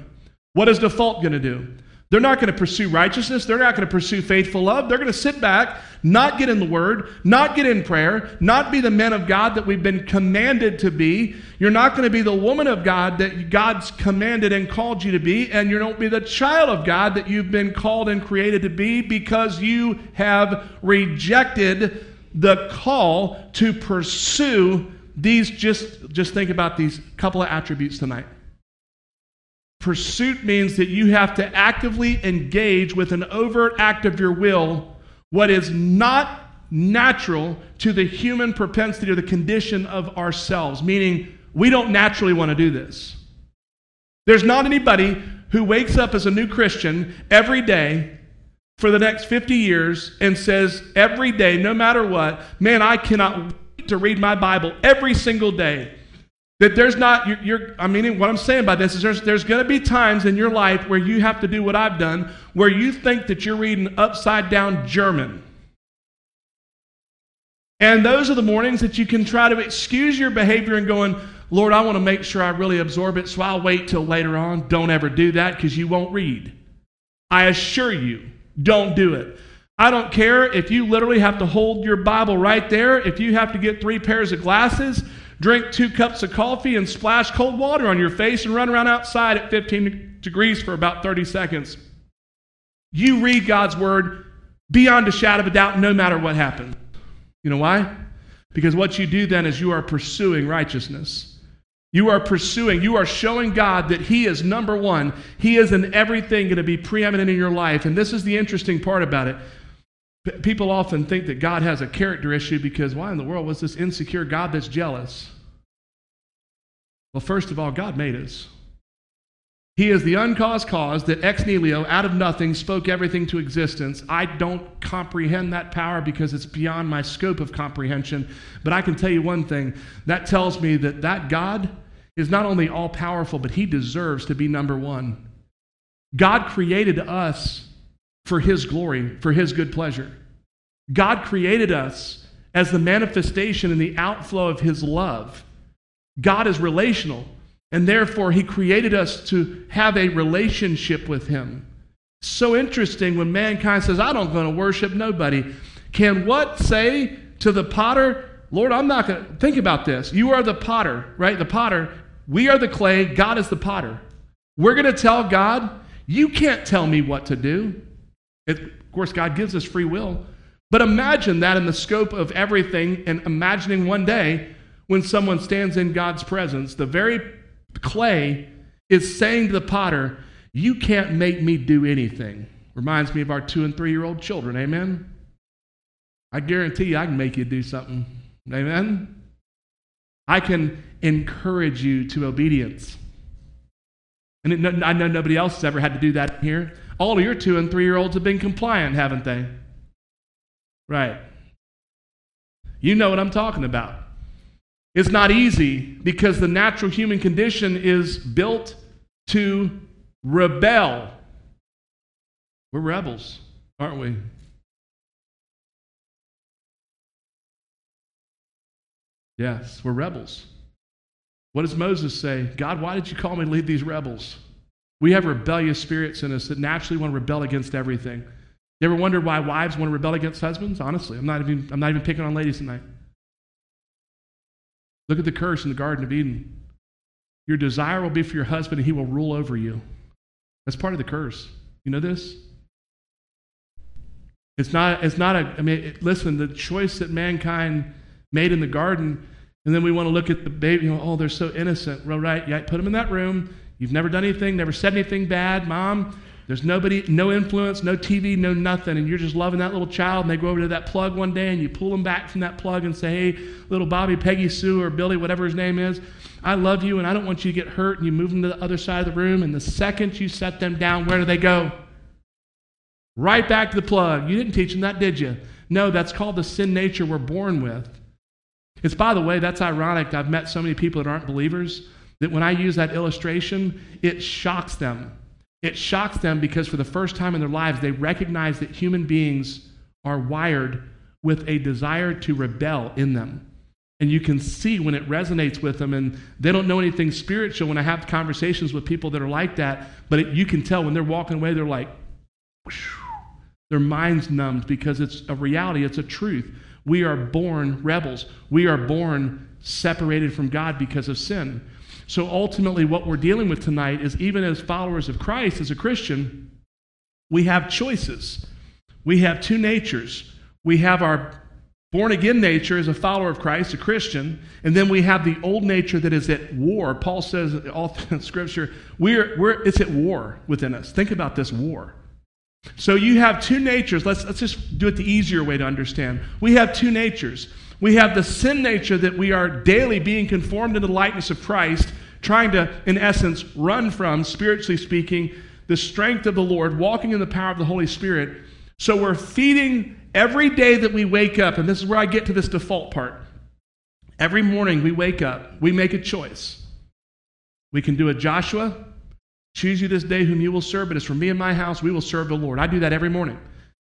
What 0.53 0.69
is 0.69 0.79
default 0.79 1.23
going 1.23 1.33
to 1.33 1.41
do? 1.41 1.67
They're 2.13 2.21
not 2.21 2.41
going 2.41 2.53
to 2.53 2.59
pursue 2.59 2.91
righteousness. 2.91 3.47
They're 3.47 3.57
not 3.57 3.75
going 3.75 3.89
to 3.89 3.91
pursue 3.91 4.21
faithful 4.21 4.65
love. 4.65 4.87
They're 4.87 4.99
going 4.99 5.07
to 5.07 5.15
sit 5.15 5.41
back, 5.41 5.81
not 6.03 6.37
get 6.37 6.51
in 6.51 6.61
the 6.61 6.67
Word, 6.67 7.09
not 7.25 7.57
get 7.57 7.65
in 7.65 7.83
prayer, 7.83 8.37
not 8.39 8.71
be 8.71 8.83
the 8.83 8.91
men 8.91 9.15
of 9.15 9.27
God 9.27 9.55
that 9.55 9.65
we've 9.67 9.83
been 9.83 10.05
commanded 10.05 10.79
to 10.81 10.91
be. 10.91 11.37
You're 11.59 11.71
not 11.71 11.93
going 11.93 12.03
to 12.03 12.11
be 12.11 12.21
the 12.21 12.35
woman 12.35 12.67
of 12.67 12.85
God 12.85 13.17
that 13.17 13.49
God's 13.49 13.93
commanded 13.93 14.53
and 14.53 14.69
called 14.69 15.03
you 15.03 15.13
to 15.13 15.19
be, 15.19 15.51
and 15.51 15.71
you 15.71 15.79
don't 15.79 15.99
be 15.99 16.09
the 16.09 16.21
child 16.21 16.69
of 16.69 16.85
God 16.85 17.15
that 17.15 17.31
you've 17.31 17.51
been 17.51 17.73
called 17.73 18.11
and 18.11 18.23
created 18.23 18.61
to 18.61 18.69
be 18.69 19.01
because 19.01 19.63
you 19.63 19.99
have 20.13 20.69
rejected 20.83 22.05
the 22.35 22.69
call 22.73 23.43
to 23.55 23.73
pursue 23.73 24.93
these. 25.17 25.51
Just, 25.51 26.11
just 26.11 26.35
think 26.35 26.51
about 26.51 26.77
these 26.77 27.01
couple 27.17 27.41
of 27.41 27.49
attributes 27.49 27.97
tonight. 27.97 28.27
Pursuit 29.83 30.45
means 30.45 30.77
that 30.77 30.89
you 30.89 31.11
have 31.11 31.35
to 31.35 31.57
actively 31.57 32.25
engage 32.25 32.95
with 32.95 33.11
an 33.11 33.25
overt 33.25 33.75
act 33.79 34.07
of 34.07 34.21
your 34.21 34.33
will 34.33 34.97
what 35.31 35.51
is 35.51 35.71
not 35.71 36.41
natural 36.71 37.57
to 37.79 37.93
the 37.93 38.07
human 38.07 38.53
propensity 38.53 39.11
or 39.11 39.17
the 39.17 39.23
condition 39.25 39.85
of 39.87 40.17
ourselves, 40.17 40.85
meaning 40.85 41.37
we 41.53 41.69
don't 41.69 41.91
naturally 41.91 42.33
want 42.33 42.51
to 42.51 42.55
do 42.55 42.71
this. 42.71 43.17
There's 44.25 44.45
not 44.45 44.67
anybody 44.67 45.21
who 45.51 45.65
wakes 45.65 45.99
up 45.99 46.15
as 46.15 46.27
a 46.27 46.31
new 46.31 46.47
Christian 46.47 47.13
every 47.29 47.61
day 47.61 48.21
for 48.79 48.93
the 48.93 49.01
next 49.01 49.25
50 49.25 49.53
years 49.53 50.17
and 50.21 50.39
says 50.39 50.81
every 50.95 51.33
day, 51.33 51.61
no 51.61 51.75
matter 51.75 52.07
what, 52.07 52.41
man, 52.61 52.83
I 52.83 52.97
cannot 52.99 53.53
wait 53.79 53.89
to 53.89 53.97
read 53.97 54.21
my 54.21 54.37
Bible 54.37 54.75
every 54.85 55.15
single 55.15 55.51
day. 55.51 55.99
That 56.63 56.77
there's 56.77 56.95
not, 56.95 57.27
you're, 57.27 57.43
you're, 57.43 57.75
I 57.77 57.89
mean, 57.89 58.21
what 58.21 58.31
I'm 58.31 58.37
saying 58.37 58.67
by 58.67 58.77
this 58.77 58.95
is 58.95 59.03
there's, 59.03 59.21
there's 59.23 59.43
going 59.43 59.65
to 59.65 59.69
be 59.69 59.81
times 59.81 60.27
in 60.27 60.37
your 60.37 60.49
life 60.49 60.89
where 60.89 60.97
you 60.97 61.21
have 61.21 61.41
to 61.41 61.49
do 61.49 61.61
what 61.61 61.75
I've 61.75 61.99
done, 61.99 62.31
where 62.55 62.69
you 62.69 62.93
think 62.93 63.27
that 63.27 63.45
you're 63.45 63.57
reading 63.57 63.93
upside 63.99 64.49
down 64.49 64.87
German. 64.87 65.43
And 67.81 68.07
those 68.07 68.31
are 68.31 68.37
the 68.37 68.43
mornings 68.43 68.79
that 68.79 68.97
you 68.97 69.07
can 69.07 69.25
try 69.25 69.49
to 69.49 69.59
excuse 69.59 70.17
your 70.17 70.31
behavior 70.31 70.77
and 70.77 70.87
going, 70.87 71.17
Lord, 71.51 71.73
I 71.73 71.81
want 71.81 71.97
to 71.97 72.01
make 72.01 72.23
sure 72.23 72.45
I 72.45 72.51
really 72.51 72.79
absorb 72.79 73.17
it, 73.17 73.27
so 73.27 73.43
I'll 73.43 73.61
wait 73.61 73.89
till 73.89 74.07
later 74.07 74.37
on. 74.37 74.69
Don't 74.69 74.91
ever 74.91 75.09
do 75.09 75.33
that 75.33 75.57
because 75.57 75.77
you 75.77 75.89
won't 75.89 76.13
read. 76.13 76.53
I 77.29 77.47
assure 77.47 77.93
you, 77.93 78.31
don't 78.63 78.95
do 78.95 79.15
it. 79.15 79.37
I 79.79 79.91
don't 79.91 80.13
care 80.13 80.45
if 80.45 80.71
you 80.71 80.87
literally 80.87 81.19
have 81.19 81.41
to 81.41 81.47
hold 81.47 81.85
your 81.85 81.97
Bible 81.97 82.39
right 82.39 82.71
there, 82.71 83.01
if 83.01 83.19
you 83.19 83.35
have 83.35 83.51
to 83.51 83.59
get 83.59 83.81
three 83.81 83.99
pairs 83.99 84.31
of 84.31 84.43
glasses, 84.43 85.03
drink 85.43 85.73
two 85.73 85.91
cups 85.91 86.23
of 86.23 86.31
coffee 86.31 86.77
and 86.77 86.89
splash 86.89 87.31
cold 87.33 87.59
water 87.59 87.89
on 87.89 87.99
your 87.99 88.11
face 88.11 88.45
and 88.45 88.55
run 88.55 88.69
around 88.69 88.89
outside 88.89 89.37
at 89.37 89.51
15 89.51 90.19
degrees 90.21 90.63
for 90.63 90.73
about 90.73 91.03
30 91.03 91.25
seconds. 91.25 91.77
You 92.93 93.21
read 93.21 93.47
God's 93.47 93.77
word 93.77 94.27
beyond 94.71 95.09
a 95.09 95.13
shadow 95.13 95.43
of 95.43 95.49
a 95.49 95.51
doubt, 95.51 95.79
no 95.79 95.93
matter 95.93 96.17
what 96.17 96.37
happens. 96.37 96.77
You 97.43 97.51
know 97.51 97.59
why? 97.59 97.95
Because 98.55 98.77
what 98.77 98.99
you 98.99 99.07
do 99.07 99.27
then 99.27 99.47
is 99.47 99.61
you 99.61 99.73
are 99.73 99.83
pursuing 99.83 100.47
righteousness. 100.47 101.39
You 101.93 102.09
are 102.09 102.21
pursuing, 102.21 102.81
you 102.81 102.97
are 102.97 103.05
showing 103.05 103.53
God 103.53 103.91
that 103.91 104.01
He 104.01 104.25
is 104.25 104.43
number 104.43 104.77
one. 104.77 105.13
He 105.39 105.59
is 105.59 105.73
in 105.73 105.93
everything 105.93 106.47
going 106.47 106.57
to 106.57 106.63
be 106.63 106.79
preeminent 106.79 107.29
in 107.29 107.37
your 107.37 107.51
life. 107.51 107.85
And 107.85 107.97
this 107.97 108.15
is 108.15 108.25
the 108.25 108.39
interesting 108.39 108.81
part 108.81 109.03
about 109.03 109.29
it. 109.29 109.37
People 110.43 110.71
often 110.71 111.05
think 111.05 111.27
that 111.27 111.41
God 111.41 111.63
has 111.63 111.81
a 111.81 111.87
character 111.87 112.33
issue 112.33 112.61
because 112.61 112.95
why 112.95 113.11
in 113.11 113.19
the 113.19 113.25
world 113.25 113.45
was 113.45 113.61
this 113.61 113.75
insecure 113.75 114.25
God 114.25 114.53
that's 114.53 114.69
jealous? 114.69 115.31
Well, 117.13 117.21
first 117.21 117.51
of 117.51 117.59
all, 117.59 117.73
God 117.73 117.97
made 117.97 118.15
us. 118.15 118.49
He 119.77 119.91
is 119.91 120.05
the 120.05 120.15
uncaused 120.15 120.69
cause 120.69 121.05
that 121.05 121.25
ex 121.25 121.47
nihilo, 121.47 121.87
out 121.87 122.05
of 122.05 122.15
nothing, 122.15 122.55
spoke 122.55 122.89
everything 122.89 123.27
to 123.29 123.39
existence. 123.39 124.03
I 124.09 124.27
don't 124.27 124.81
comprehend 124.81 125.53
that 125.55 125.73
power 125.73 126.03
because 126.03 126.35
it's 126.35 126.47
beyond 126.47 126.89
my 126.89 127.03
scope 127.03 127.41
of 127.41 127.53
comprehension. 127.53 128.29
But 128.63 128.75
I 128.75 128.83
can 128.83 128.95
tell 128.95 129.11
you 129.11 129.23
one 129.23 129.45
thing 129.45 129.75
that 130.07 130.27
tells 130.27 130.61
me 130.61 130.77
that 130.77 131.01
that 131.01 131.31
God 131.31 131.71
is 132.17 132.29
not 132.29 132.45
only 132.45 132.69
all 132.69 132.91
powerful, 132.91 133.39
but 133.39 133.51
he 133.51 133.65
deserves 133.65 134.27
to 134.27 134.35
be 134.35 134.47
number 134.47 134.77
one. 134.77 135.31
God 136.15 136.49
created 136.51 136.99
us 136.99 137.69
for 138.27 138.41
His 138.41 138.65
glory, 138.67 139.17
for 139.21 139.33
His 139.33 139.53
good 139.53 139.73
pleasure. 139.73 140.13
God 140.93 141.25
created 141.25 141.73
us 141.73 142.27
as 142.55 142.71
the 142.71 142.79
manifestation 142.79 143.73
and 143.73 143.81
the 143.81 143.97
outflow 143.97 144.49
of 144.49 144.61
His 144.61 144.83
love. 144.83 145.45
God 146.21 146.47
is 146.47 146.61
relational, 146.61 147.25
and 147.71 147.89
therefore 147.89 148.33
He 148.33 148.43
created 148.43 148.95
us 148.95 149.27
to 149.29 149.67
have 149.71 149.97
a 149.97 150.09
relationship 150.09 151.09
with 151.09 151.29
Him. 151.29 151.67
So 152.21 152.55
interesting 152.55 153.17
when 153.17 153.33
mankind 153.33 153.85
says, 153.85 153.99
I 153.99 154.13
don't 154.13 154.33
going 154.33 154.51
to 154.51 154.57
worship 154.57 154.93
nobody. 154.93 155.55
Can 155.93 156.25
what 156.25 156.59
say 156.59 157.19
to 157.41 157.51
the 157.51 157.65
potter, 157.65 158.29
Lord, 158.53 158.71
I'm 158.71 158.87
not 158.87 159.09
going 159.09 159.25
to 159.25 159.35
think 159.35 159.57
about 159.57 159.85
this. 159.85 160.13
You 160.13 160.33
are 160.33 160.43
the 160.43 160.55
potter, 160.55 161.15
right? 161.17 161.39
The 161.39 161.45
potter. 161.45 161.93
We 162.29 162.49
are 162.49 162.59
the 162.59 162.69
clay. 162.69 163.07
God 163.07 163.39
is 163.39 163.49
the 163.49 163.57
potter. 163.57 164.01
We're 164.57 164.75
going 164.75 164.87
to 164.87 164.93
tell 164.93 165.29
God, 165.29 165.81
you 166.07 166.29
can't 166.29 166.65
tell 166.65 166.87
me 166.87 167.01
what 167.01 167.27
to 167.27 167.37
do. 167.37 167.81
It, 168.47 168.59
of 168.59 168.93
course, 168.93 169.13
God 169.13 169.37
gives 169.37 169.55
us 169.55 169.65
free 169.65 169.85
will. 169.85 170.25
But 170.71 170.83
imagine 170.83 171.41
that 171.41 171.57
in 171.57 171.67
the 171.67 171.73
scope 171.73 172.13
of 172.13 172.33
everything 172.33 173.05
and 173.07 173.21
imagining 173.23 173.87
one 173.87 174.05
day 174.05 174.55
when 174.87 175.03
someone 175.03 175.39
stands 175.39 175.77
in 175.77 175.93
God's 175.93 176.25
presence, 176.25 176.75
the 176.75 176.87
very 176.87 177.21
clay 177.81 178.49
is 178.89 179.19
saying 179.19 179.49
to 179.49 179.53
the 179.53 179.61
potter, 179.61 180.19
You 180.53 180.75
can't 180.75 181.13
make 181.13 181.43
me 181.43 181.57
do 181.57 181.85
anything. 181.85 182.47
Reminds 182.75 183.15
me 183.15 183.21
of 183.21 183.31
our 183.31 183.41
two 183.41 183.65
and 183.65 183.77
three 183.77 183.91
year 183.91 184.05
old 184.05 184.21
children. 184.21 184.57
Amen? 184.57 185.11
I 186.33 186.41
guarantee 186.41 186.85
you 186.85 186.97
I 186.97 187.07
can 187.07 187.17
make 187.17 187.37
you 187.37 187.45
do 187.45 187.63
something. 187.63 188.07
Amen? 188.49 189.23
I 190.27 190.41
can 190.41 190.83
encourage 191.03 191.85
you 191.85 192.09
to 192.11 192.27
obedience. 192.27 192.97
And 194.45 194.83
I 194.85 194.93
know 194.93 195.07
nobody 195.07 195.37
else 195.37 195.57
has 195.57 195.65
ever 195.65 195.79
had 195.79 195.95
to 195.95 196.01
do 196.01 196.13
that 196.13 196.43
here. 196.43 196.77
All 197.03 197.21
your 197.21 197.35
two 197.35 197.59
and 197.59 197.69
three 197.69 197.83
year 197.83 197.97
olds 197.97 198.15
have 198.15 198.23
been 198.23 198.39
compliant, 198.39 198.95
haven't 198.95 199.25
they? 199.25 199.45
Right. 200.89 201.21
You 202.81 202.95
know 202.95 203.11
what 203.11 203.19
I'm 203.19 203.33
talking 203.33 203.65
about. 203.65 203.97
It's 204.95 205.09
not 205.09 205.33
easy 205.33 205.81
because 205.81 206.39
the 206.39 206.47
natural 206.47 206.93
human 206.93 207.19
condition 207.19 207.77
is 207.77 208.19
built 208.19 208.77
to 209.31 209.81
rebel. 210.23 211.13
We're 212.73 212.79
rebels, 212.79 213.41
aren't 213.81 213.99
we? 213.99 214.17
Yes, 219.39 219.83
we're 219.83 219.91
rebels. 219.91 220.47
What 221.51 221.63
does 221.63 221.75
Moses 221.75 222.21
say? 222.21 222.45
God, 222.57 222.81
why 222.81 222.95
did 222.95 223.11
you 223.11 223.17
call 223.17 223.35
me 223.35 223.45
to 223.45 223.51
lead 223.51 223.67
these 223.67 223.83
rebels? 223.83 224.37
We 225.03 225.11
have 225.13 225.25
rebellious 225.25 225.81
spirits 225.81 226.23
in 226.23 226.33
us 226.33 226.47
that 226.47 226.59
naturally 226.59 226.97
want 226.97 227.11
to 227.11 227.19
rebel 227.19 227.43
against 227.43 227.75
everything. 227.75 228.25
You 228.81 228.89
ever 228.89 228.95
wondered 228.95 229.25
why 229.25 229.41
wives 229.41 229.77
want 229.77 229.89
to 229.89 229.93
rebel 229.93 230.15
against 230.15 230.41
husbands? 230.41 230.81
Honestly, 230.81 231.19
I'm 231.19 231.27
not 231.27 231.41
even, 231.41 231.69
I'm 231.73 231.81
not 231.81 231.91
even 231.91 232.03
picking 232.03 232.25
on 232.25 232.35
ladies 232.35 232.59
tonight. 232.59 232.83
Look 235.09 235.19
at 235.19 235.25
the 235.25 235.33
curse 235.33 235.65
in 235.65 235.71
the 235.71 235.77
Garden 235.77 236.05
of 236.05 236.13
Eden. 236.13 236.63
Your 237.49 237.57
desire 237.57 238.01
will 238.01 238.11
be 238.11 238.23
for 238.23 238.37
your 238.37 238.45
husband, 238.45 238.79
and 238.79 238.87
he 238.87 238.93
will 238.93 239.05
rule 239.05 239.33
over 239.33 239.57
you. 239.57 239.81
That's 240.67 240.77
part 240.77 240.95
of 240.95 240.99
the 240.99 241.05
curse. 241.05 241.49
You 241.85 241.91
know 241.91 241.99
this? 241.99 242.37
It's 244.57 244.73
not, 244.73 245.03
it's 245.03 245.19
not 245.19 245.35
a, 245.35 245.53
I 245.59 245.63
mean, 245.63 245.81
it, 245.81 246.03
listen, 246.05 246.37
the 246.37 246.47
choice 246.47 247.01
that 247.01 247.11
mankind 247.11 247.93
made 248.31 248.53
in 248.53 248.61
the 248.61 248.69
garden, 248.69 249.27
and 249.67 249.75
then 249.75 249.83
we 249.83 249.91
want 249.91 250.07
to 250.07 250.11
look 250.13 250.31
at 250.31 250.45
the 250.45 250.51
baby, 250.51 250.85
you 250.85 250.95
know, 250.95 251.01
oh, 251.03 251.17
they're 251.17 251.29
so 251.29 251.51
innocent. 251.55 252.07
Well, 252.07 252.21
right, 252.21 252.49
yeah, 252.49 252.61
put 252.61 252.77
them 252.77 252.87
in 252.87 252.93
that 252.93 253.11
room. 253.11 253.53
You've 253.83 253.91
never 253.91 254.09
done 254.09 254.23
anything, 254.23 254.57
never 254.57 254.71
said 254.71 254.93
anything 254.93 255.27
bad, 255.27 255.67
mom. 255.67 256.17
There's 256.47 256.63
nobody, 256.63 257.03
no 257.09 257.33
influence, 257.33 257.83
no 257.83 257.97
TV, 257.97 258.39
no 258.39 258.55
nothing, 258.55 258.97
and 258.97 259.09
you're 259.09 259.19
just 259.19 259.35
loving 259.35 259.59
that 259.59 259.73
little 259.73 259.89
child. 259.89 260.25
And 260.25 260.31
they 260.31 260.37
go 260.37 260.51
over 260.51 260.61
to 260.61 260.69
that 260.69 260.87
plug 260.87 261.17
one 261.17 261.35
day, 261.35 261.49
and 261.49 261.61
you 261.61 261.69
pull 261.69 261.91
them 261.91 262.05
back 262.05 262.29
from 262.29 262.43
that 262.43 262.59
plug 262.59 262.85
and 262.85 262.97
say, 262.97 263.33
"Hey, 263.33 263.39
little 263.71 263.89
Bobby, 263.89 264.17
Peggy, 264.17 264.49
Sue, 264.49 264.81
or 264.81 264.89
Billy, 264.89 265.17
whatever 265.17 265.45
his 265.45 265.57
name 265.57 265.81
is, 265.81 266.01
I 266.45 266.55
love 266.55 266.85
you, 266.85 266.99
and 267.01 267.09
I 267.09 267.13
don't 267.13 267.27
want 267.27 267.45
you 267.45 267.51
to 267.51 267.57
get 267.57 267.73
hurt." 267.73 267.97
And 267.99 268.07
you 268.07 268.13
move 268.13 268.31
them 268.31 268.43
to 268.43 268.49
the 268.51 268.63
other 268.63 268.77
side 268.77 269.01
of 269.01 269.13
the 269.13 269.21
room, 269.21 269.43
and 269.43 269.53
the 269.53 269.59
second 269.59 270.21
you 270.21 270.29
set 270.29 270.61
them 270.61 270.77
down, 270.77 271.07
where 271.07 271.19
do 271.19 271.25
they 271.25 271.37
go? 271.37 271.73
Right 273.17 273.49
back 273.49 273.73
to 273.73 273.81
the 273.81 273.87
plug. 273.87 274.31
You 274.31 274.37
didn't 274.37 274.53
teach 274.53 274.71
them 274.71 274.83
that, 274.83 275.01
did 275.01 275.19
you? 275.19 275.39
No, 275.71 275.91
that's 275.91 276.13
called 276.13 276.37
the 276.37 276.45
sin 276.45 276.73
nature 276.73 277.05
we're 277.05 277.19
born 277.19 277.61
with. 277.61 277.89
It's, 278.85 278.95
by 278.95 279.13
the 279.13 279.21
way, 279.21 279.41
that's 279.41 279.61
ironic. 279.61 280.15
I've 280.15 280.31
met 280.31 280.49
so 280.49 280.63
many 280.63 280.75
people 280.75 281.03
that 281.03 281.11
aren't 281.11 281.27
believers 281.27 281.89
that 282.23 282.31
when 282.31 282.45
I 282.45 282.53
use 282.53 282.77
that 282.77 282.95
illustration, 282.95 283.85
it 284.01 284.23
shocks 284.23 284.77
them. 284.77 285.19
It 285.61 285.77
shocks 285.77 286.19
them 286.19 286.39
because 286.39 286.69
for 286.69 286.77
the 286.77 286.85
first 286.85 287.17
time 287.17 287.35
in 287.35 287.41
their 287.41 287.51
lives, 287.51 287.81
they 287.81 287.91
recognize 287.91 288.61
that 288.61 288.71
human 288.71 289.09
beings 289.09 289.69
are 290.05 290.21
wired 290.21 290.89
with 291.25 291.49
a 291.49 291.59
desire 291.59 292.15
to 292.15 292.35
rebel 292.37 292.93
in 292.95 293.13
them. 293.13 293.51
And 293.99 294.09
you 294.09 294.21
can 294.21 294.39
see 294.39 294.79
when 294.79 294.95
it 294.95 295.09
resonates 295.09 295.63
with 295.63 295.79
them, 295.79 295.95
and 295.95 296.17
they 296.39 296.53
don't 296.53 296.69
know 296.69 296.79
anything 296.79 297.11
spiritual 297.11 297.69
when 297.69 297.79
I 297.79 297.83
have 297.83 298.07
conversations 298.07 298.73
with 298.73 298.85
people 298.85 299.11
that 299.11 299.23
are 299.23 299.29
like 299.29 299.57
that, 299.57 299.89
but 300.09 300.21
it, 300.21 300.29
you 300.29 300.47
can 300.47 300.63
tell 300.63 300.85
when 300.85 300.95
they're 300.95 301.03
walking 301.03 301.39
away, 301.39 301.55
they're 301.55 301.65
like, 301.65 301.89
whoosh, 302.65 302.89
their 303.71 303.81
minds 303.81 304.31
numbed 304.31 304.69
because 304.69 305.01
it's 305.01 305.25
a 305.29 305.35
reality, 305.35 305.85
it's 305.85 305.99
a 305.99 306.05
truth. 306.05 306.55
We 306.87 307.03
are 307.03 307.17
born 307.17 307.83
rebels. 307.83 308.27
We 308.49 308.69
are 308.69 308.77
born 308.77 309.49
separated 309.61 310.33
from 310.33 310.51
God 310.51 310.79
because 310.79 311.09
of 311.09 311.19
sin. 311.19 311.69
So 312.13 312.29
ultimately, 312.29 312.85
what 312.85 313.07
we're 313.07 313.17
dealing 313.17 313.49
with 313.49 313.65
tonight 313.65 314.03
is 314.03 314.21
even 314.21 314.45
as 314.45 314.61
followers 314.61 315.09
of 315.09 315.19
Christ, 315.19 315.63
as 315.63 315.71
a 315.71 315.75
Christian, 315.75 316.51
we 317.31 317.45
have 317.45 317.71
choices. 317.71 318.45
We 319.03 319.21
have 319.21 319.41
two 319.41 319.57
natures. 319.57 320.31
We 320.63 320.77
have 320.77 321.01
our 321.01 321.43
born 321.91 322.13
again 322.13 322.39
nature 322.39 322.77
as 322.77 322.87
a 322.87 322.93
follower 322.93 323.31
of 323.31 323.39
Christ, 323.39 323.73
a 323.73 323.79
Christian, 323.79 324.43
and 324.63 324.77
then 324.77 324.91
we 324.91 325.01
have 325.01 325.25
the 325.25 325.39
old 325.43 325.65
nature 325.65 325.99
that 326.01 326.13
is 326.13 326.29
at 326.29 326.53
war. 326.55 326.95
Paul 326.95 327.23
says 327.23 327.67
all 327.69 327.89
through 327.97 328.21
Scripture, 328.21 328.75
we're, 328.99 329.35
we're, 329.39 329.63
it's 329.63 329.81
at 329.81 329.89
war 329.89 330.39
within 330.47 330.75
us. 330.75 330.93
Think 330.93 331.13
about 331.13 331.35
this 331.35 331.51
war. 331.51 331.95
So 332.77 332.95
you 332.95 333.21
have 333.21 333.43
two 333.43 333.59
natures. 333.59 334.05
Let's, 334.05 334.27
let's 334.27 334.39
just 334.39 334.79
do 334.79 334.87
it 334.89 334.97
the 334.97 335.11
easier 335.11 335.43
way 335.43 335.57
to 335.57 335.65
understand. 335.65 336.21
We 336.43 336.57
have 336.57 336.75
two 336.75 336.91
natures. 336.91 337.49
We 337.81 337.97
have 337.97 338.15
the 338.15 338.23
sin 338.23 338.63
nature 338.63 338.99
that 338.99 339.17
we 339.17 339.33
are 339.33 339.49
daily 339.49 339.99
being 339.99 340.29
conformed 340.29 340.77
into 340.77 340.87
the 340.87 340.93
likeness 340.93 341.31
of 341.31 341.41
Christ, 341.41 341.93
trying 342.23 342.53
to, 342.53 342.73
in 342.87 342.97
essence, 342.97 343.45
run 343.55 343.91
from, 343.91 344.25
spiritually 344.25 344.77
speaking, 344.77 345.31
the 345.67 345.77
strength 345.77 346.27
of 346.27 346.35
the 346.35 346.43
Lord, 346.43 346.79
walking 346.79 347.13
in 347.13 347.21
the 347.21 347.27
power 347.27 347.51
of 347.51 347.59
the 347.59 347.65
Holy 347.65 347.87
Spirit. 347.87 348.43
So 348.79 348.97
we're 348.97 349.15
feeding 349.15 350.01
every 350.15 350.49
day 350.49 350.77
that 350.77 350.93
we 350.93 351.05
wake 351.05 351.39
up, 351.39 351.59
and 351.59 351.69
this 351.69 351.79
is 351.79 351.87
where 351.87 351.99
I 351.99 352.07
get 352.07 352.27
to 352.27 352.33
this 352.33 352.49
default 352.49 352.93
part. 352.93 353.21
Every 354.19 354.43
morning 354.43 354.83
we 354.83 354.93
wake 354.93 355.21
up, 355.21 355.61
we 355.61 355.73
make 355.73 355.93
a 355.93 356.01
choice. 356.01 356.65
We 357.73 357.83
can 357.83 357.97
do 357.97 358.09
a 358.09 358.15
Joshua, 358.15 358.77
Choose 359.55 359.83
you 359.83 359.89
this 359.89 360.05
day 360.05 360.25
whom 360.25 360.41
you 360.41 360.51
will 360.51 360.63
serve, 360.63 360.89
but 360.89 360.97
as 360.97 361.05
for 361.05 361.15
me 361.15 361.29
and 361.29 361.39
my 361.39 361.53
house, 361.53 361.83
we 361.83 361.91
will 361.91 362.01
serve 362.01 362.29
the 362.29 362.35
Lord. 362.35 362.59
I 362.59 362.67
do 362.67 362.81
that 362.81 362.93
every 362.93 363.11
morning. 363.11 363.39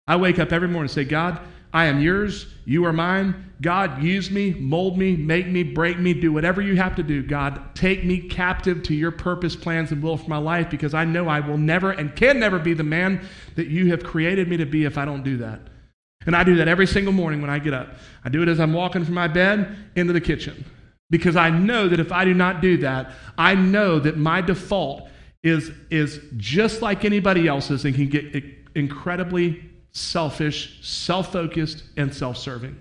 I 0.08 0.16
wake 0.16 0.40
up 0.40 0.52
every 0.52 0.68
morning 0.68 0.90
and 0.90 0.92
say, 0.92 1.04
God, 1.04 1.40
I 1.74 1.86
am 1.86 2.02
yours. 2.02 2.48
You 2.66 2.86
are 2.86 2.94
mine. 2.94 3.52
God, 3.62 4.02
use 4.02 4.32
me, 4.32 4.54
mold 4.54 4.98
me, 4.98 5.16
make 5.16 5.48
me, 5.48 5.64
break 5.64 6.00
me, 6.00 6.14
do 6.14 6.32
whatever 6.32 6.62
you 6.62 6.78
have 6.78 6.96
to 6.96 7.04
do. 7.04 7.22
God, 7.22 7.76
take 7.76 8.04
me 8.04 8.28
captive 8.28 8.82
to 8.84 8.96
your 8.96 9.12
purpose, 9.12 9.56
plans, 9.56 9.92
and 9.92 10.02
will 10.02 10.18
for 10.18 10.30
my 10.30 10.38
life 10.38 10.70
because 10.70 10.94
I 10.94 11.06
know 11.06 11.28
I 11.28 11.42
will 11.42 11.58
never 11.58 11.92
and 11.92 12.16
can 12.16 12.40
never 12.40 12.58
be 12.58 12.74
the 12.74 12.84
man 12.84 13.28
that 13.56 13.68
you 13.68 13.92
have 13.92 14.04
created 14.04 14.48
me 14.48 14.58
to 14.58 14.66
be 14.66 14.86
if 14.86 14.98
I 14.98 15.06
don't 15.06 15.24
do 15.24 15.38
that. 15.38 15.60
And 16.26 16.36
I 16.36 16.44
do 16.44 16.56
that 16.56 16.68
every 16.68 16.88
single 16.88 17.14
morning 17.14 17.42
when 17.42 17.50
I 17.50 17.60
get 17.60 17.74
up. 17.74 17.96
I 18.24 18.30
do 18.30 18.42
it 18.42 18.48
as 18.48 18.60
I'm 18.60 18.74
walking 18.74 19.06
from 19.06 19.14
my 19.14 19.28
bed 19.28 19.76
into 19.96 20.14
the 20.14 20.22
kitchen 20.22 20.66
because 21.10 21.36
I 21.36 21.50
know 21.50 21.88
that 21.88 22.00
if 22.00 22.12
I 22.12 22.26
do 22.26 22.34
not 22.34 22.62
do 22.62 22.78
that, 22.78 23.12
I 23.38 23.56
know 23.56 24.00
that 24.00 24.18
my 24.18 24.42
default 24.42 25.10
is, 25.44 25.72
is 25.90 26.20
just 26.38 26.82
like 26.82 27.06
anybody 27.06 27.48
else's 27.48 27.86
and 27.86 27.96
can 27.96 28.08
get 28.10 28.44
incredibly 28.76 29.69
selfish, 29.92 30.80
self 30.82 31.32
focused, 31.32 31.84
and 31.98 32.14
self 32.14 32.38
serving. 32.38 32.78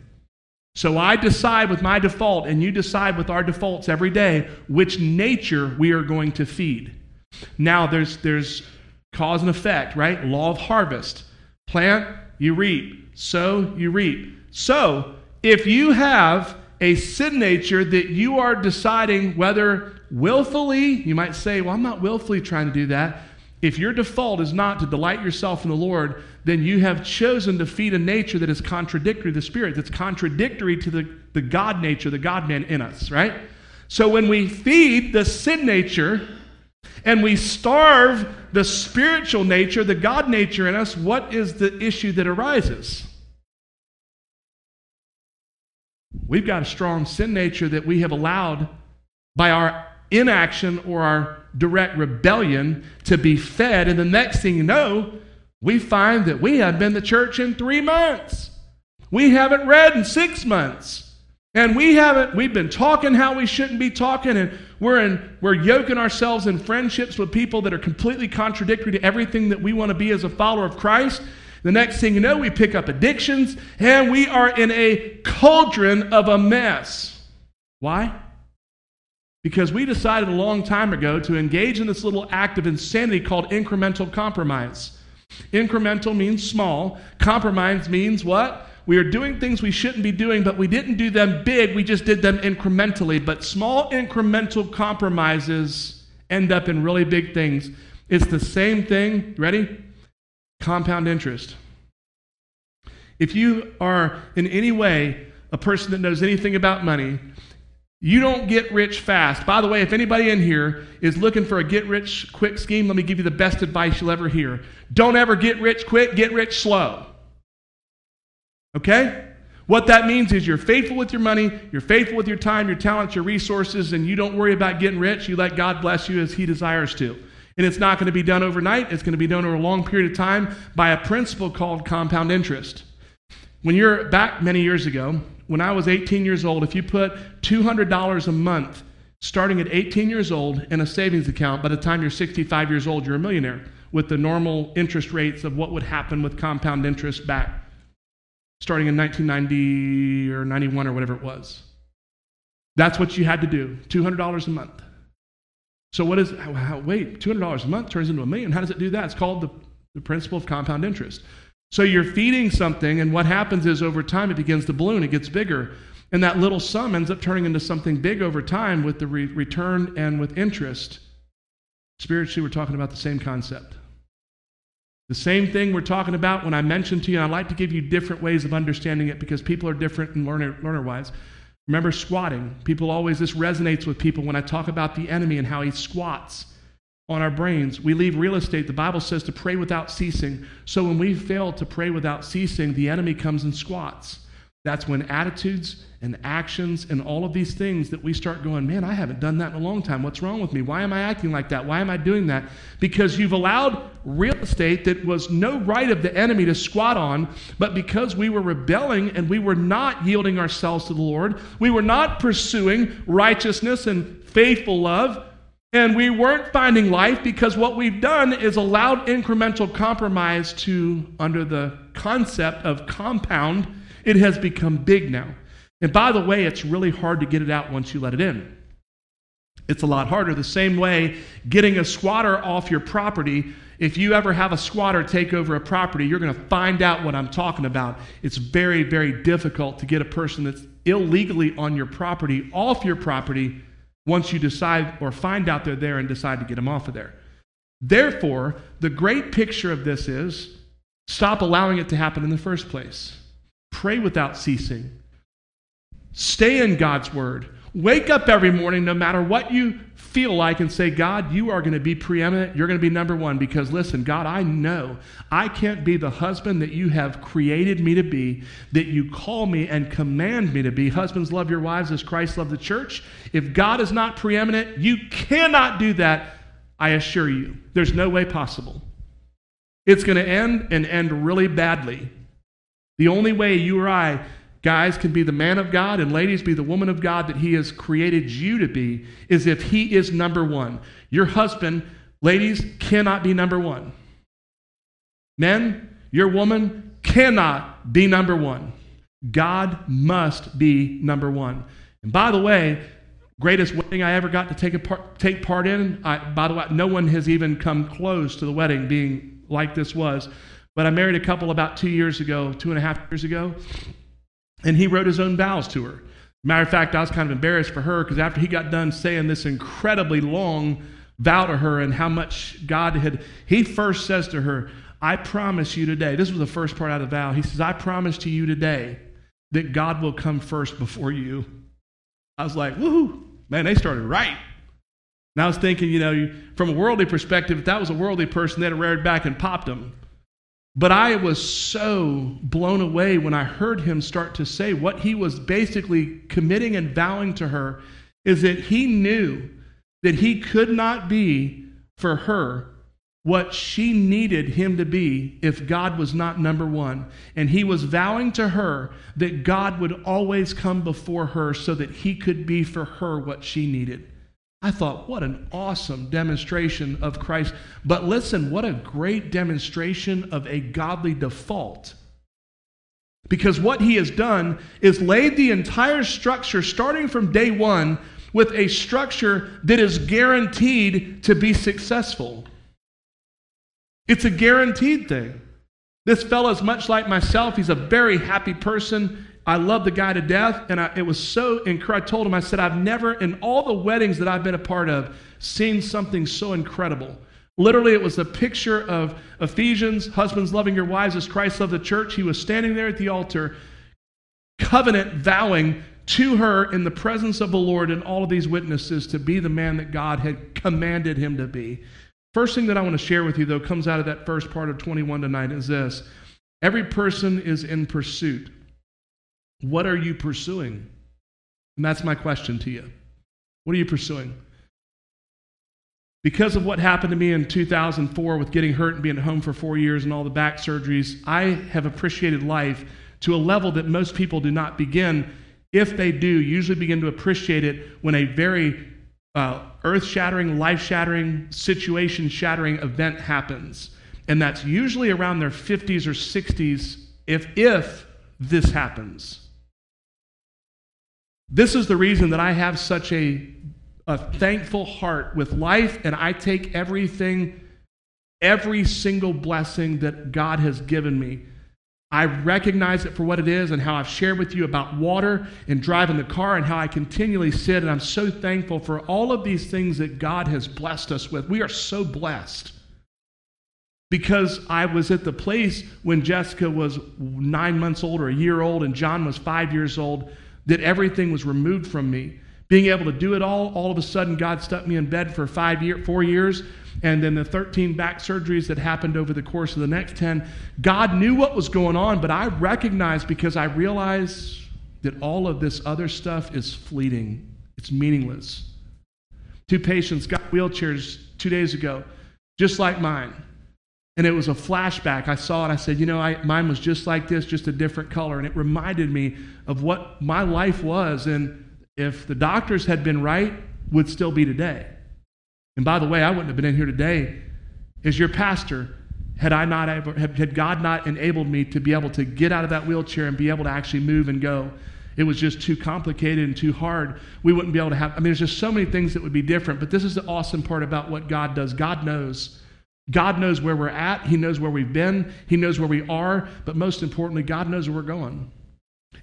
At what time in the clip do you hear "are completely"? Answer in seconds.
67.73-68.29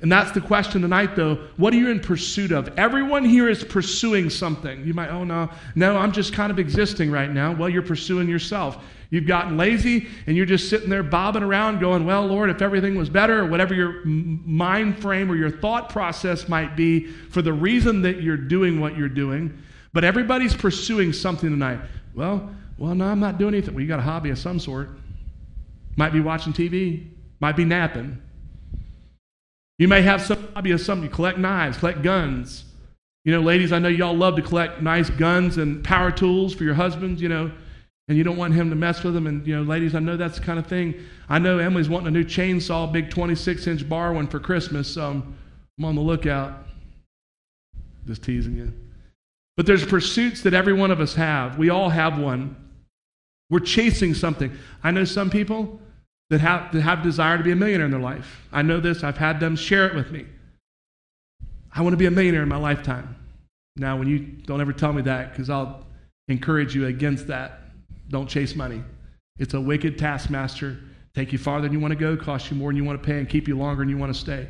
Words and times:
And 0.01 0.11
that's 0.11 0.31
the 0.31 0.41
question 0.41 0.81
tonight, 0.81 1.15
though. 1.15 1.35
What 1.57 1.73
are 1.73 1.77
you 1.77 1.89
in 1.89 1.99
pursuit 1.99 2.51
of? 2.51 2.77
Everyone 2.77 3.23
here 3.23 3.47
is 3.47 3.63
pursuing 3.63 4.29
something. 4.29 4.85
You 4.85 4.93
might, 4.93 5.09
oh, 5.09 5.23
no, 5.23 5.49
no, 5.75 5.95
I'm 5.95 6.11
just 6.11 6.33
kind 6.33 6.51
of 6.51 6.59
existing 6.59 7.11
right 7.11 7.31
now. 7.31 7.53
Well, 7.53 7.69
you're 7.69 7.81
pursuing 7.81 8.27
yourself. 8.27 8.83
You've 9.09 9.27
gotten 9.27 9.55
lazy 9.55 10.07
and 10.27 10.35
you're 10.35 10.47
just 10.47 10.69
sitting 10.69 10.89
there 10.89 11.03
bobbing 11.03 11.43
around 11.43 11.79
going, 11.79 12.05
well, 12.05 12.25
Lord, 12.25 12.49
if 12.49 12.61
everything 12.61 12.97
was 12.97 13.09
better, 13.09 13.39
or 13.41 13.45
whatever 13.45 13.73
your 13.73 14.03
mind 14.03 14.97
frame 14.99 15.31
or 15.31 15.35
your 15.35 15.51
thought 15.51 15.89
process 15.89 16.49
might 16.49 16.75
be 16.75 17.07
for 17.07 17.41
the 17.41 17.53
reason 17.53 18.01
that 18.01 18.21
you're 18.21 18.35
doing 18.35 18.81
what 18.81 18.97
you're 18.97 19.07
doing. 19.07 19.57
But 19.93 20.03
everybody's 20.03 20.55
pursuing 20.55 21.13
something 21.13 21.49
tonight. 21.49 21.79
Well, 22.13 22.53
well, 22.77 22.95
no, 22.95 23.05
I'm 23.05 23.19
not 23.19 23.38
doing 23.38 23.53
anything. 23.53 23.73
Well, 23.73 23.81
you 23.81 23.88
got 23.88 23.99
a 23.99 24.03
hobby 24.03 24.29
of 24.29 24.38
some 24.38 24.59
sort. 24.59 24.89
Might 25.97 26.11
be 26.11 26.19
watching 26.19 26.53
TV, 26.53 27.07
might 27.39 27.55
be 27.55 27.63
napping. 27.63 28.21
You 29.77 29.88
may 29.88 30.01
have 30.01 30.21
some 30.21 30.47
hobby 30.53 30.71
of 30.71 30.81
something. 30.81 31.03
You 31.03 31.13
collect 31.13 31.38
knives, 31.38 31.77
collect 31.77 32.01
guns. 32.01 32.65
You 33.23 33.31
know, 33.31 33.41
ladies, 33.41 33.71
I 33.71 33.79
know 33.79 33.89
y'all 33.89 34.15
love 34.15 34.35
to 34.35 34.41
collect 34.41 34.81
nice 34.81 35.09
guns 35.09 35.57
and 35.57 35.83
power 35.83 36.11
tools 36.11 36.53
for 36.53 36.63
your 36.63 36.75
husbands, 36.75 37.21
you 37.21 37.29
know, 37.29 37.51
and 38.07 38.17
you 38.17 38.23
don't 38.23 38.38
want 38.38 38.53
him 38.53 38.69
to 38.69 38.75
mess 38.75 39.03
with 39.03 39.13
them. 39.13 39.25
And, 39.25 39.45
you 39.47 39.55
know, 39.55 39.63
ladies, 39.63 39.95
I 39.95 39.99
know 39.99 40.15
that's 40.15 40.38
the 40.38 40.45
kind 40.45 40.59
of 40.59 40.67
thing. 40.67 40.93
I 41.27 41.39
know 41.39 41.57
Emily's 41.57 41.89
wanting 41.89 42.07
a 42.07 42.11
new 42.11 42.23
chainsaw, 42.23 42.91
big 42.91 43.09
26 43.09 43.67
inch 43.67 43.89
bar 43.89 44.13
one 44.13 44.27
for 44.27 44.39
Christmas, 44.39 44.93
so 44.93 45.09
I'm, 45.09 45.38
I'm 45.79 45.85
on 45.85 45.95
the 45.95 46.01
lookout. 46.01 46.67
Just 48.05 48.21
teasing 48.21 48.55
you. 48.55 48.71
But 49.57 49.65
there's 49.65 49.85
pursuits 49.85 50.41
that 50.43 50.53
every 50.53 50.73
one 50.73 50.91
of 50.91 50.99
us 50.99 51.15
have. 51.15 51.57
We 51.57 51.69
all 51.69 51.89
have 51.89 52.19
one. 52.19 52.55
We're 53.49 53.60
chasing 53.60 54.13
something. 54.13 54.51
I 54.84 54.91
know 54.91 55.05
some 55.05 55.29
people 55.29 55.79
that 56.29 56.41
have, 56.41 56.71
that 56.71 56.81
have 56.81 57.03
desire 57.03 57.38
to 57.38 57.43
be 57.43 57.51
a 57.51 57.55
millionaire 57.55 57.86
in 57.86 57.91
their 57.91 57.99
life. 57.99 58.41
I 58.51 58.62
know 58.62 58.79
this. 58.79 59.03
I've 59.03 59.17
had 59.17 59.39
them 59.39 59.55
share 59.55 59.88
it 59.88 59.95
with 59.95 60.12
me. 60.12 60.25
I 61.71 61.81
want 61.81 61.93
to 61.93 61.97
be 61.97 62.05
a 62.05 62.12
millionaire 62.12 62.43
in 62.43 62.49
my 62.49 62.58
lifetime. 62.58 63.15
Now, 63.75 63.97
when 63.97 64.08
you 64.08 64.19
don't 64.19 64.62
ever 64.62 64.73
tell 64.73 64.93
me 64.93 65.01
that, 65.03 65.31
because 65.31 65.49
I'll 65.49 65.86
encourage 66.27 66.73
you 66.73 66.88
against 66.88 67.27
that. 67.27 67.62
Don't 68.10 68.27
chase 68.27 68.55
money. 68.55 68.84
It's 69.38 69.53
a 69.53 69.62
wicked 69.62 69.97
taskmaster. 69.97 70.79
Take 71.13 71.31
you 71.31 71.38
farther 71.38 71.63
than 71.63 71.73
you 71.73 71.79
want 71.79 71.91
to 71.91 71.99
go, 71.99 72.17
cost 72.17 72.49
you 72.49 72.58
more 72.58 72.69
than 72.71 72.77
you 72.77 72.84
want 72.84 73.01
to 73.01 73.05
pay, 73.05 73.19
and 73.19 73.29
keep 73.29 73.47
you 73.47 73.58
longer 73.58 73.81
than 73.81 73.89
you 73.89 73.97
want 73.97 74.13
to 74.13 74.19
stay. 74.19 74.47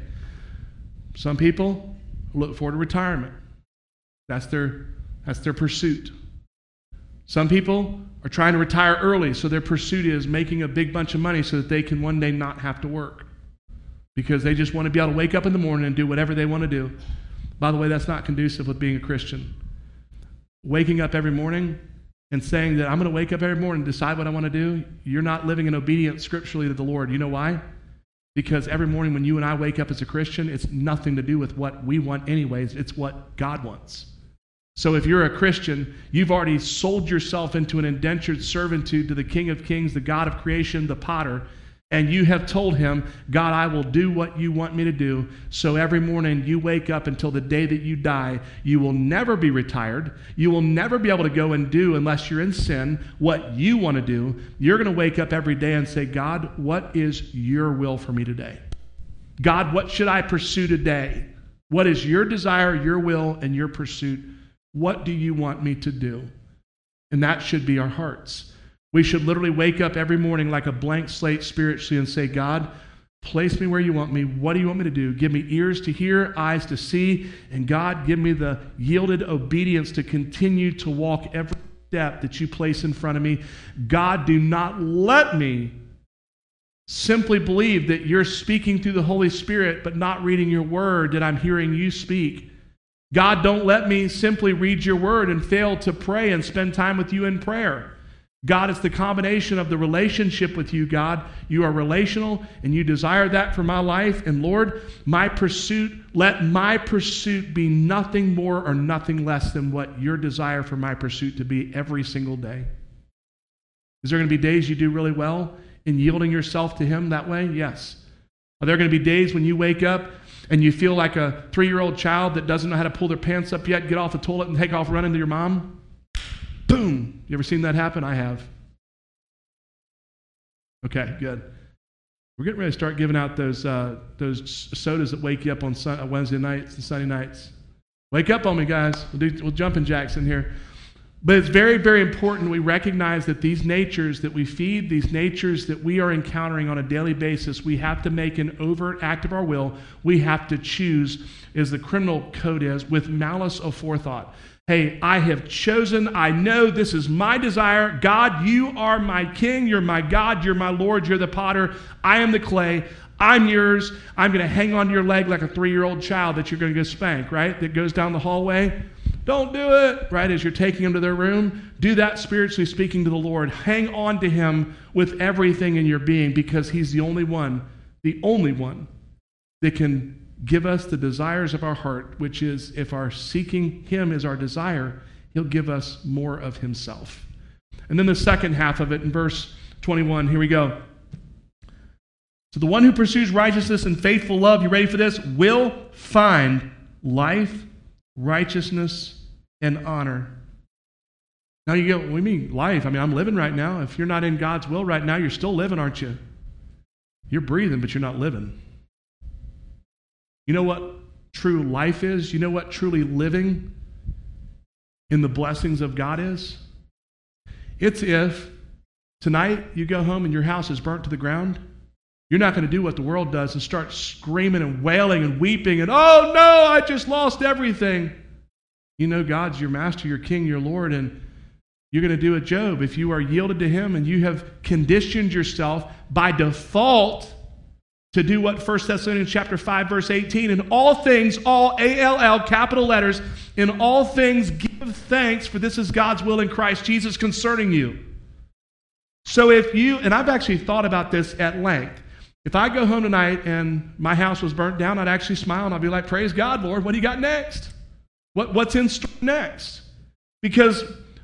Some 1.15 1.38
people 1.38 1.95
look 2.34 2.55
forward 2.55 2.73
to 2.73 2.77
retirement. 2.77 3.34
That's 4.27 4.45
their, 4.47 4.88
that's 5.25 5.39
their 5.39 5.53
pursuit. 5.53 6.12
Some 7.25 7.49
people 7.49 7.99
are 8.23 8.29
trying 8.29 8.53
to 8.53 8.59
retire 8.59 8.97
early, 9.01 9.33
so 9.33 9.47
their 9.47 9.61
pursuit 9.61 10.05
is 10.05 10.27
making 10.27 10.61
a 10.61 10.67
big 10.67 10.93
bunch 10.93 11.15
of 11.15 11.21
money 11.21 11.43
so 11.43 11.57
that 11.57 11.69
they 11.69 11.83
can 11.83 12.01
one 12.01 12.19
day 12.19 12.31
not 12.31 12.59
have 12.59 12.81
to 12.81 12.88
work. 12.88 13.25
Because 14.15 14.43
they 14.43 14.53
just 14.53 14.73
want 14.73 14.85
to 14.85 14.89
be 14.89 14.99
able 14.99 15.11
to 15.11 15.17
wake 15.17 15.35
up 15.35 15.45
in 15.45 15.53
the 15.53 15.59
morning 15.59 15.85
and 15.85 15.95
do 15.95 16.07
whatever 16.07 16.33
they 16.33 16.45
want 16.45 16.61
to 16.61 16.67
do. 16.67 16.91
By 17.59 17.71
the 17.71 17.77
way, 17.77 17.88
that's 17.88 18.07
not 18.07 18.25
conducive 18.25 18.67
with 18.67 18.79
being 18.79 18.95
a 18.95 18.99
Christian. 18.99 19.53
Waking 20.63 21.01
up 21.01 21.15
every 21.15 21.31
morning 21.31 21.79
and 22.31 22.43
saying 22.43 22.77
that 22.77 22.88
I'm 22.88 22.97
going 22.97 23.09
to 23.09 23.15
wake 23.15 23.33
up 23.33 23.41
every 23.41 23.55
morning 23.55 23.83
and 23.83 23.85
decide 23.85 24.17
what 24.17 24.27
I 24.27 24.29
want 24.29 24.45
to 24.45 24.49
do, 24.49 24.83
you're 25.03 25.21
not 25.21 25.45
living 25.45 25.67
in 25.67 25.75
obedience 25.75 26.23
scripturally 26.23 26.67
to 26.67 26.73
the 26.73 26.83
Lord. 26.83 27.11
You 27.11 27.17
know 27.17 27.27
why? 27.27 27.59
Because 28.35 28.67
every 28.67 28.88
morning 28.88 29.13
when 29.13 29.23
you 29.23 29.38
and 29.38 29.45
I 29.45 29.53
wake 29.55 29.79
up 29.79 29.91
as 29.91 30.01
a 30.01 30.05
Christian, 30.05 30.49
it's 30.49 30.67
nothing 30.69 31.15
to 31.15 31.21
do 31.21 31.39
with 31.39 31.57
what 31.57 31.85
we 31.85 31.99
want, 31.99 32.27
anyways. 32.27 32.75
It's 32.75 32.97
what 32.97 33.38
God 33.38 33.63
wants. 33.63 34.07
So 34.77 34.95
if 34.95 35.05
you're 35.05 35.23
a 35.23 35.38
Christian, 35.38 35.95
you've 36.11 36.31
already 36.31 36.59
sold 36.59 37.09
yourself 37.09 37.55
into 37.55 37.79
an 37.79 37.85
indentured 37.85 38.43
servitude 38.43 39.07
to 39.07 39.15
the 39.15 39.23
King 39.23 39.49
of 39.49 39.63
Kings, 39.63 39.93
the 39.93 40.01
God 40.01 40.27
of 40.27 40.38
creation, 40.38 40.85
the 40.85 40.97
potter, 40.97 41.47
and 41.91 42.09
you 42.09 42.25
have 42.25 42.45
told 42.45 42.75
him, 42.75 43.09
God, 43.29 43.53
I 43.53 43.67
will 43.67 43.83
do 43.83 44.11
what 44.11 44.38
you 44.38 44.51
want 44.51 44.75
me 44.75 44.83
to 44.83 44.91
do. 44.91 45.29
So 45.49 45.77
every 45.77 46.01
morning 46.01 46.43
you 46.43 46.59
wake 46.59 46.89
up 46.89 47.07
until 47.07 47.31
the 47.31 47.39
day 47.39 47.65
that 47.65 47.83
you 47.83 47.95
die, 47.95 48.41
you 48.63 48.81
will 48.81 48.91
never 48.91 49.38
be 49.38 49.49
retired. 49.49 50.17
You 50.35 50.51
will 50.51 50.63
never 50.63 50.99
be 50.99 51.09
able 51.09 51.23
to 51.23 51.29
go 51.29 51.53
and 51.53 51.69
do, 51.69 51.95
unless 51.95 52.29
you're 52.29 52.41
in 52.41 52.51
sin, 52.51 53.01
what 53.19 53.53
you 53.53 53.77
want 53.77 53.95
to 53.95 54.01
do. 54.01 54.38
You're 54.59 54.77
going 54.77 54.93
to 54.93 54.97
wake 54.97 55.19
up 55.19 55.31
every 55.31 55.55
day 55.55 55.75
and 55.75 55.88
say, 55.88 56.05
God, 56.05 56.57
what 56.57 56.93
is 56.97 57.33
your 57.33 57.71
will 57.71 57.97
for 57.97 58.11
me 58.11 58.25
today? 58.25 58.59
God, 59.41 59.73
what 59.73 59.89
should 59.89 60.09
I 60.09 60.21
pursue 60.21 60.67
today? 60.67 61.27
What 61.69 61.88
is 61.88 62.05
your 62.05 62.25
desire, 62.25 62.75
your 62.75 62.99
will, 62.99 63.38
and 63.41 63.55
your 63.55 63.69
pursuit? 63.69 64.34
What 64.75 65.05
do 65.05 65.13
you 65.13 65.33
want 65.33 65.63
me 65.63 65.73
to 65.75 65.91
do? 65.91 66.27
And 67.11 67.23
that 67.23 67.41
should 67.41 67.65
be 67.65 67.79
our 67.79 67.88
hearts. 67.88 68.51
We 68.91 69.03
should 69.03 69.23
literally 69.23 69.49
wake 69.49 69.79
up 69.79 69.95
every 69.95 70.17
morning 70.17 70.51
like 70.51 70.65
a 70.65 70.73
blank 70.73 71.07
slate 71.07 71.43
spiritually 71.43 71.97
and 71.97 72.09
say, 72.09 72.27
God, 72.27 72.69
place 73.21 73.57
me 73.61 73.67
where 73.67 73.79
you 73.79 73.93
want 73.93 74.11
me. 74.11 74.25
What 74.25 74.53
do 74.53 74.59
you 74.59 74.67
want 74.67 74.79
me 74.79 74.83
to 74.83 74.91
do? 74.91 75.13
Give 75.13 75.31
me 75.31 75.45
ears 75.47 75.79
to 75.81 75.93
hear, 75.93 76.33
eyes 76.35 76.65
to 76.65 76.75
see, 76.75 77.31
and 77.51 77.65
God, 77.65 78.05
give 78.05 78.19
me 78.19 78.33
the 78.33 78.59
yielded 78.77 79.23
obedience 79.23 79.93
to 79.93 80.03
continue 80.03 80.73
to 80.79 80.89
walk 80.89 81.33
every 81.33 81.57
step 81.88 82.19
that 82.19 82.41
you 82.41 82.47
place 82.47 82.83
in 82.83 82.91
front 82.91 83.15
of 83.15 83.23
me. 83.23 83.43
God, 83.88 84.25
do 84.25 84.39
not 84.39 84.81
let 84.81 85.38
me 85.38 85.71
simply 86.89 87.39
believe 87.39 87.88
that 87.88 88.05
you're 88.05 88.25
speaking 88.25 88.81
through 88.81 88.91
the 88.91 89.03
Holy 89.03 89.29
Spirit, 89.29 89.85
but 89.85 89.95
not 89.95 90.21
reading 90.21 90.49
your 90.49 90.63
word, 90.63 91.13
that 91.13 91.23
I'm 91.23 91.38
hearing 91.38 91.73
you 91.73 91.89
speak. 91.91 92.51
God, 93.15 93.43
don't 93.43 93.65
let 93.65 93.88
me 93.88 94.10
simply 94.10 94.51
read 94.51 94.84
your 94.84 94.97
word 94.97 95.30
and 95.30 95.43
fail 95.43 95.78
to 95.78 95.93
pray 95.93 96.34
and 96.34 96.43
spend 96.43 96.73
time 96.73 96.97
with 96.97 97.13
you 97.13 97.23
in 97.23 97.39
prayer. 97.39 97.93
God, 98.45 98.69
it's 98.69 98.82
the 98.82 98.89
combination 98.89 99.58
of 99.58 99.69
the 99.69 99.78
relationship 99.78 100.58
with 100.58 100.73
you, 100.73 100.86
God. 100.86 101.23
You 101.47 101.63
are 101.63 101.71
relational 101.71 102.43
and 102.62 102.75
you 102.75 102.84
desire 102.84 103.30
that 103.30 103.56
for 103.56 103.63
my 103.63 103.80
life. 103.80 104.28
And 104.28 104.41
Lord, 104.41 104.82
my 105.06 105.30
pursuit, 105.30 105.93
let 106.13 106.43
my 106.43 106.78
pursuit 106.78 107.54
be 107.54 107.69
nothing 107.69 108.36
more 108.36 108.67
or 108.67 108.75
nothing 108.75 109.23
less 109.23 109.54
than 109.54 109.71
what 109.71 109.97
your 109.97 110.17
desire 110.17 110.62
for 110.62 110.75
my 110.75 110.93
pursuit 110.93 111.38
to 111.38 111.45
be 111.45 111.73
every 111.73 112.04
single 112.04 112.36
day. 112.36 112.65
Is 114.04 114.10
there 114.10 114.19
going 114.19 114.30
to 114.30 114.38
be 114.38 114.41
days 114.41 114.69
you 114.69 114.75
do 114.75 114.89
really 114.89 115.13
well 115.13 115.56
in 115.86 115.97
yielding 115.97 116.34
yourself 116.34 116.75
to 116.80 116.86
Him 116.86 117.10
that 117.10 117.30
way? 117.30 117.45
Yes. 117.45 117.95
Are 118.62 118.65
there 118.65 118.75
going 118.75 118.91
to 118.91 118.99
be 118.99 119.04
days 119.04 119.34
when 119.34 119.45
you 119.45 119.56
wake 119.56 119.84
up 119.84 120.12
and 120.49 120.63
you 120.63 120.71
feel 120.71 120.93
like 120.93 121.15
a 121.15 121.43
three 121.51 121.67
year 121.67 121.79
old 121.79 121.97
child 121.97 122.36
that 122.36 122.47
doesn't 122.47 122.69
know 122.69 122.75
how 122.75 122.84
to 122.84 122.89
pull 122.89 123.08
their 123.08 123.17
pants 123.17 123.53
up 123.53 123.67
yet, 123.67 123.88
get 123.88 123.97
off 123.97 124.12
the 124.12 124.17
toilet 124.17 124.47
and 124.47 124.58
take 124.58 124.73
off 124.73 124.89
running 124.89 125.12
to 125.12 125.17
your 125.17 125.27
mom? 125.27 125.81
Boom. 126.67 127.23
You 127.27 127.36
ever 127.36 127.43
seen 127.43 127.62
that 127.62 127.75
happen? 127.75 128.03
I 128.03 128.15
have. 128.15 128.43
Okay, 130.86 131.15
good. 131.19 131.41
We're 132.38 132.45
getting 132.45 132.60
ready 132.60 132.71
to 132.71 132.77
start 132.77 132.97
giving 132.97 133.15
out 133.15 133.36
those, 133.36 133.65
uh, 133.65 133.95
those 134.17 134.69
sodas 134.77 135.12
that 135.12 135.21
wake 135.21 135.45
you 135.45 135.51
up 135.51 135.63
on 135.63 135.75
uh, 135.86 136.05
Wednesday 136.10 136.38
nights 136.38 136.75
and 136.75 136.84
Sunday 136.84 137.05
nights. 137.05 137.51
Wake 138.12 138.29
up 138.29 138.45
on 138.45 138.58
me, 138.58 138.65
guys. 138.65 139.05
We'll 139.12 139.29
do 139.29 139.43
we'll 139.43 139.51
jacks 139.51 140.17
in 140.17 140.25
here. 140.25 140.53
But 141.25 141.38
it's 141.38 141.49
very, 141.49 141.79
very 141.79 142.01
important 142.01 142.51
we 142.51 142.59
recognize 142.59 143.25
that 143.25 143.41
these 143.41 143.65
natures 143.65 144.21
that 144.21 144.31
we 144.31 144.45
feed, 144.45 144.91
these 144.91 145.11
natures 145.11 145.65
that 145.65 145.83
we 145.83 145.99
are 145.99 146.13
encountering 146.13 146.69
on 146.69 146.77
a 146.77 146.83
daily 146.83 147.15
basis, 147.15 147.65
we 147.65 147.77
have 147.77 148.03
to 148.03 148.11
make 148.11 148.38
an 148.38 148.55
overt 148.59 148.99
act 149.01 149.25
of 149.25 149.33
our 149.33 149.43
will. 149.43 149.73
We 150.03 150.19
have 150.19 150.47
to 150.49 150.59
choose, 150.59 151.25
as 151.55 151.71
the 151.71 151.79
criminal 151.79 152.29
code 152.31 152.61
is, 152.61 152.85
with 152.85 153.09
malice 153.09 153.59
aforethought. 153.59 154.33
Hey, 154.67 154.99
I 155.01 155.17
have 155.17 155.49
chosen, 155.49 156.15
I 156.15 156.29
know 156.29 156.69
this 156.69 156.93
is 156.93 157.09
my 157.09 157.39
desire. 157.39 157.97
God, 157.99 158.45
you 158.45 158.69
are 158.77 158.99
my 158.99 159.25
king, 159.33 159.65
you're 159.65 159.81
my 159.81 160.01
God, 160.01 160.45
you're 160.45 160.53
my 160.53 160.69
Lord, 160.69 161.07
you're 161.07 161.17
the 161.17 161.27
potter, 161.27 161.73
I 162.03 162.19
am 162.19 162.31
the 162.31 162.39
clay. 162.39 162.83
I'm 163.19 163.47
yours. 163.47 163.93
I'm 164.17 164.31
going 164.31 164.43
to 164.43 164.53
hang 164.53 164.73
on 164.73 164.88
to 164.88 164.91
your 164.91 165.01
leg 165.01 165.29
like 165.29 165.41
a 165.41 165.47
three 165.47 165.71
year 165.71 165.85
old 165.85 166.01
child 166.01 166.35
that 166.35 166.51
you're 166.51 166.59
going 166.59 166.73
to 166.73 166.77
go 166.77 166.83
spank, 166.83 167.31
right? 167.31 167.57
That 167.61 167.73
goes 167.73 167.93
down 167.93 168.11
the 168.11 168.19
hallway. 168.19 168.83
Don't 169.25 169.51
do 169.51 169.73
it, 169.73 170.07
right? 170.11 170.29
As 170.29 170.43
you're 170.43 170.53
taking 170.53 170.83
them 170.83 170.93
to 170.93 170.99
their 170.99 171.15
room, 171.15 171.73
do 171.79 171.95
that 171.95 172.19
spiritually 172.19 172.65
speaking 172.65 173.03
to 173.03 173.09
the 173.09 173.15
Lord. 173.15 173.49
Hang 173.49 173.93
on 173.93 174.19
to 174.21 174.29
Him 174.29 174.77
with 174.93 175.19
everything 175.19 175.77
in 175.77 175.85
your 175.88 175.99
being 175.99 176.33
because 176.33 176.69
He's 176.69 176.91
the 176.91 177.01
only 177.01 177.23
one, 177.23 177.67
the 178.03 178.19
only 178.23 178.51
one 178.51 178.88
that 179.61 179.75
can 179.75 180.27
give 180.45 180.67
us 180.67 180.85
the 180.85 180.97
desires 180.97 181.55
of 181.55 181.63
our 181.63 181.73
heart, 181.73 182.13
which 182.19 182.43
is 182.43 182.71
if 182.77 182.93
our 182.93 183.09
seeking 183.09 183.83
Him 183.83 184.11
is 184.11 184.25
our 184.25 184.35
desire, 184.35 185.01
He'll 185.33 185.43
give 185.43 185.69
us 185.69 186.05
more 186.05 186.38
of 186.38 186.57
Himself. 186.57 187.25
And 187.89 187.97
then 187.97 188.05
the 188.05 188.15
second 188.15 188.53
half 188.53 188.79
of 188.79 188.91
it 188.91 189.01
in 189.01 189.11
verse 189.11 189.55
21, 189.81 190.27
here 190.27 190.39
we 190.39 190.47
go. 190.47 190.81
So 192.53 192.59
the 192.59 192.67
one 192.67 192.83
who 192.83 192.93
pursues 192.93 193.31
righteousness 193.31 193.85
and 193.85 193.99
faithful 193.99 194.39
love, 194.39 194.61
you 194.61 194.69
ready 194.69 194.85
for 194.85 194.97
this? 194.97 195.19
Will 195.19 195.73
find 195.91 196.71
life, 197.03 197.65
righteousness, 198.15 199.21
and 199.62 199.86
honor. 199.86 200.32
Now 201.67 201.73
you 201.73 201.88
go, 201.88 201.97
we 201.97 202.21
mean 202.21 202.54
life. 202.54 202.86
I 202.86 202.89
mean, 202.89 203.01
I'm 203.01 203.15
living 203.15 203.36
right 203.36 203.54
now. 203.54 203.82
If 203.82 203.97
you're 203.97 204.08
not 204.08 204.23
in 204.23 204.38
God's 204.38 204.67
will 204.67 204.86
right 204.86 205.04
now, 205.04 205.15
you're 205.15 205.30
still 205.30 205.56
living, 205.56 205.80
aren't 205.80 206.01
you? 206.01 206.17
You're 207.30 207.41
breathing, 207.41 207.82
but 207.82 207.93
you're 207.93 208.01
not 208.01 208.19
living. 208.19 208.62
You 210.45 210.54
know 210.54 210.63
what 210.63 210.84
true 211.34 211.63
life 211.63 212.04
is? 212.04 212.32
You 212.32 212.39
know 212.39 212.51
what 212.51 212.69
truly 212.69 213.04
living 213.04 213.73
in 215.10 215.21
the 215.21 215.30
blessings 215.30 215.82
of 215.82 215.95
God 215.95 216.19
is? 216.19 216.58
It's 217.80 218.04
if 218.04 218.49
tonight 219.21 219.65
you 219.73 219.86
go 219.86 220.04
home 220.04 220.23
and 220.23 220.34
your 220.34 220.43
house 220.43 220.69
is 220.69 220.80
burnt 220.80 221.04
to 221.06 221.10
the 221.10 221.17
ground. 221.17 221.60
You're 222.29 222.39
not 222.39 222.55
going 222.55 222.65
to 222.65 222.71
do 222.71 222.81
what 222.81 222.95
the 222.95 223.03
world 223.03 223.31
does 223.31 223.53
and 223.53 223.61
start 223.61 223.93
screaming 223.93 224.61
and 224.61 224.83
wailing 224.83 225.23
and 225.23 225.39
weeping 225.39 225.81
and, 225.81 225.91
oh 225.91 226.31
no, 226.33 226.65
I 226.67 226.81
just 226.81 227.07
lost 227.07 227.41
everything. 227.41 228.11
You 228.97 229.07
know 229.07 229.23
God's 229.23 229.59
your 229.59 229.69
master, 229.69 230.07
your 230.07 230.17
king, 230.17 230.45
your 230.45 230.59
Lord, 230.59 230.93
and 230.93 231.21
you're 231.91 232.01
going 232.01 232.15
to 232.15 232.21
do 232.21 232.35
a 232.35 232.41
Job. 232.41 232.81
If 232.81 232.97
you 232.97 233.11
are 233.11 233.21
yielded 233.21 233.59
to 233.59 233.69
him 233.69 233.95
and 233.95 234.07
you 234.07 234.23
have 234.25 234.61
conditioned 234.63 235.33
yourself 235.33 235.91
by 236.09 236.31
default 236.31 237.31
to 238.13 238.23
do 238.23 238.41
what 238.41 238.65
1 238.65 238.79
Thessalonians 238.88 239.29
chapter 239.29 239.57
5 239.57 239.89
verse 239.89 240.09
18 240.09 240.49
in 240.49 240.69
all 240.71 240.95
things 240.95 241.38
all 241.45 241.75
A 241.79 241.99
L 241.99 242.17
L 242.17 242.39
capital 242.39 242.85
letters 242.85 243.21
in 243.57 243.81
all 243.81 244.05
things 244.05 244.51
give 244.51 244.95
thanks 244.95 245.47
for 245.47 245.59
this 245.59 245.77
is 245.77 245.91
God's 245.91 246.23
will 246.23 246.39
in 246.39 246.47
Christ 246.47 246.85
Jesus 246.85 247.17
concerning 247.17 247.73
you. 247.73 247.99
So 249.25 249.51
if 249.51 249.75
you 249.75 249.97
and 249.97 250.13
I've 250.13 250.29
actually 250.29 250.59
thought 250.59 250.85
about 250.85 251.11
this 251.11 251.38
at 251.39 251.59
length. 251.59 252.01
If 252.45 252.55
I 252.55 252.69
go 252.69 252.86
home 252.86 253.03
tonight 253.03 253.41
and 253.45 253.93
my 253.97 254.13
house 254.13 254.41
was 254.41 254.53
burnt 254.53 254.77
down, 254.77 254.99
I'd 254.99 255.08
actually 255.08 255.36
smile 255.36 255.65
and 255.65 255.73
I'd 255.73 255.81
be 255.81 255.89
like, 255.89 256.08
"Praise 256.08 256.31
God, 256.31 256.63
Lord. 256.63 256.86
What 256.86 256.91
do 256.91 256.97
you 256.97 257.01
got 257.01 257.19
next?" 257.19 257.73
What, 258.34 258.53
what's 258.53 258.75
in 258.75 258.89
store 258.89 259.10
next? 259.21 259.81
Because 260.41 260.84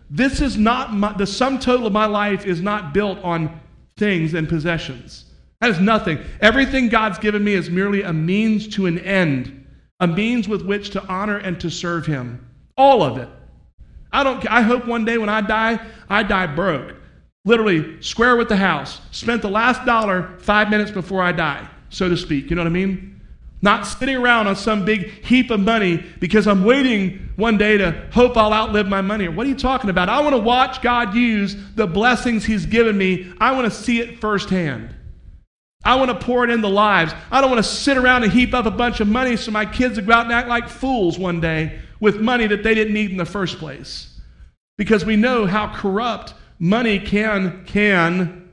this 0.09 0.41
is 0.41 0.57
not 0.57 0.93
my, 0.93 1.13
the 1.13 1.27
sum 1.27 1.59
total 1.59 1.87
of 1.87 1.93
my 1.93 2.05
life 2.05 2.45
is 2.45 2.61
not 2.61 2.93
built 2.93 3.19
on 3.19 3.59
things 3.97 4.33
and 4.33 4.49
possessions. 4.49 5.25
That 5.59 5.69
is 5.69 5.79
nothing. 5.79 6.19
Everything 6.39 6.89
God's 6.89 7.19
given 7.19 7.43
me 7.43 7.53
is 7.53 7.69
merely 7.69 8.01
a 8.01 8.13
means 8.13 8.67
to 8.69 8.87
an 8.87 8.97
end, 8.99 9.67
a 9.99 10.07
means 10.07 10.47
with 10.47 10.63
which 10.63 10.89
to 10.91 11.05
honor 11.05 11.37
and 11.37 11.59
to 11.59 11.69
serve 11.69 12.05
Him. 12.05 12.49
All 12.77 13.03
of 13.03 13.17
it. 13.17 13.29
I 14.11 14.23
don't. 14.23 14.49
I 14.49 14.61
hope 14.61 14.85
one 14.85 15.05
day 15.05 15.17
when 15.17 15.29
I 15.29 15.41
die, 15.41 15.85
I 16.09 16.23
die 16.23 16.47
broke, 16.47 16.95
literally 17.45 18.01
square 18.01 18.35
with 18.35 18.49
the 18.49 18.57
house. 18.57 19.01
Spent 19.11 19.41
the 19.41 19.49
last 19.49 19.85
dollar 19.85 20.37
five 20.39 20.69
minutes 20.69 20.91
before 20.91 21.21
I 21.21 21.31
die, 21.31 21.67
so 21.89 22.09
to 22.09 22.17
speak. 22.17 22.49
You 22.49 22.55
know 22.55 22.61
what 22.61 22.67
I 22.67 22.73
mean? 22.73 23.21
Not 23.63 23.85
sitting 23.85 24.15
around 24.15 24.47
on 24.47 24.55
some 24.55 24.85
big 24.85 25.23
heap 25.23 25.51
of 25.51 25.59
money 25.59 26.03
because 26.19 26.47
I'm 26.47 26.63
waiting 26.63 27.29
one 27.35 27.57
day 27.57 27.77
to 27.77 28.07
hope 28.11 28.35
I'll 28.35 28.53
outlive 28.53 28.87
my 28.87 29.01
money. 29.01 29.27
What 29.27 29.45
are 29.45 29.49
you 29.49 29.55
talking 29.55 29.91
about? 29.91 30.09
I 30.09 30.19
want 30.21 30.33
to 30.33 30.41
watch 30.41 30.81
God 30.81 31.13
use 31.13 31.55
the 31.75 31.85
blessings 31.85 32.43
He's 32.43 32.65
given 32.65 32.97
me. 32.97 33.31
I 33.39 33.51
want 33.51 33.71
to 33.71 33.71
see 33.71 33.99
it 33.99 34.19
firsthand. 34.19 34.95
I 35.83 35.95
want 35.95 36.09
to 36.09 36.25
pour 36.25 36.43
it 36.43 36.49
into 36.49 36.67
lives. 36.67 37.13
I 37.31 37.41
don't 37.41 37.51
want 37.51 37.63
to 37.63 37.69
sit 37.69 37.97
around 37.97 38.23
and 38.23 38.31
heap 38.31 38.53
up 38.53 38.65
a 38.65 38.71
bunch 38.71 38.99
of 38.99 39.07
money 39.07 39.35
so 39.35 39.51
my 39.51 39.65
kids 39.65 39.99
will 39.99 40.05
go 40.05 40.13
out 40.13 40.25
and 40.25 40.33
act 40.33 40.47
like 40.47 40.67
fools 40.67 41.17
one 41.17 41.39
day 41.39 41.79
with 41.99 42.19
money 42.19 42.47
that 42.47 42.63
they 42.63 42.73
didn't 42.73 42.93
need 42.93 43.11
in 43.11 43.17
the 43.17 43.25
first 43.25 43.57
place. 43.57 44.19
Because 44.77 45.05
we 45.05 45.15
know 45.15 45.45
how 45.45 45.73
corrupt 45.73 46.33
money 46.61 46.99
can 46.99 47.65
can 47.65 48.49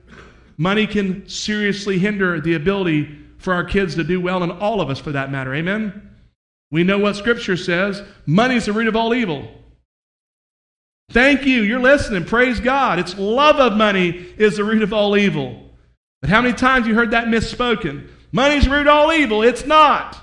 money 0.56 0.88
can 0.88 1.28
seriously 1.28 2.00
hinder 2.00 2.40
the 2.40 2.54
ability 2.54 3.16
for 3.36 3.54
our 3.54 3.62
kids 3.62 3.94
to 3.94 4.02
do 4.02 4.20
well, 4.20 4.42
and 4.42 4.50
all 4.50 4.80
of 4.80 4.90
us 4.90 4.98
for 4.98 5.12
that 5.12 5.30
matter. 5.30 5.54
Amen? 5.54 6.10
We 6.72 6.82
know 6.82 6.98
what 6.98 7.14
Scripture 7.14 7.56
says 7.56 8.02
money's 8.26 8.66
the 8.66 8.72
root 8.72 8.88
of 8.88 8.96
all 8.96 9.14
evil. 9.14 9.48
Thank 11.10 11.46
you. 11.46 11.62
You're 11.62 11.80
listening. 11.80 12.24
Praise 12.24 12.60
God. 12.60 12.98
It's 12.98 13.16
love 13.16 13.56
of 13.56 13.78
money 13.78 14.08
is 14.36 14.56
the 14.56 14.64
root 14.64 14.82
of 14.82 14.92
all 14.92 15.16
evil. 15.16 15.70
But 16.20 16.30
how 16.30 16.42
many 16.42 16.54
times 16.54 16.86
you 16.86 16.94
heard 16.94 17.12
that 17.12 17.28
misspoken? 17.28 18.08
Money's 18.32 18.68
root 18.68 18.86
of 18.86 18.94
all 18.94 19.12
evil. 19.12 19.42
It's 19.42 19.64
not. 19.64 20.20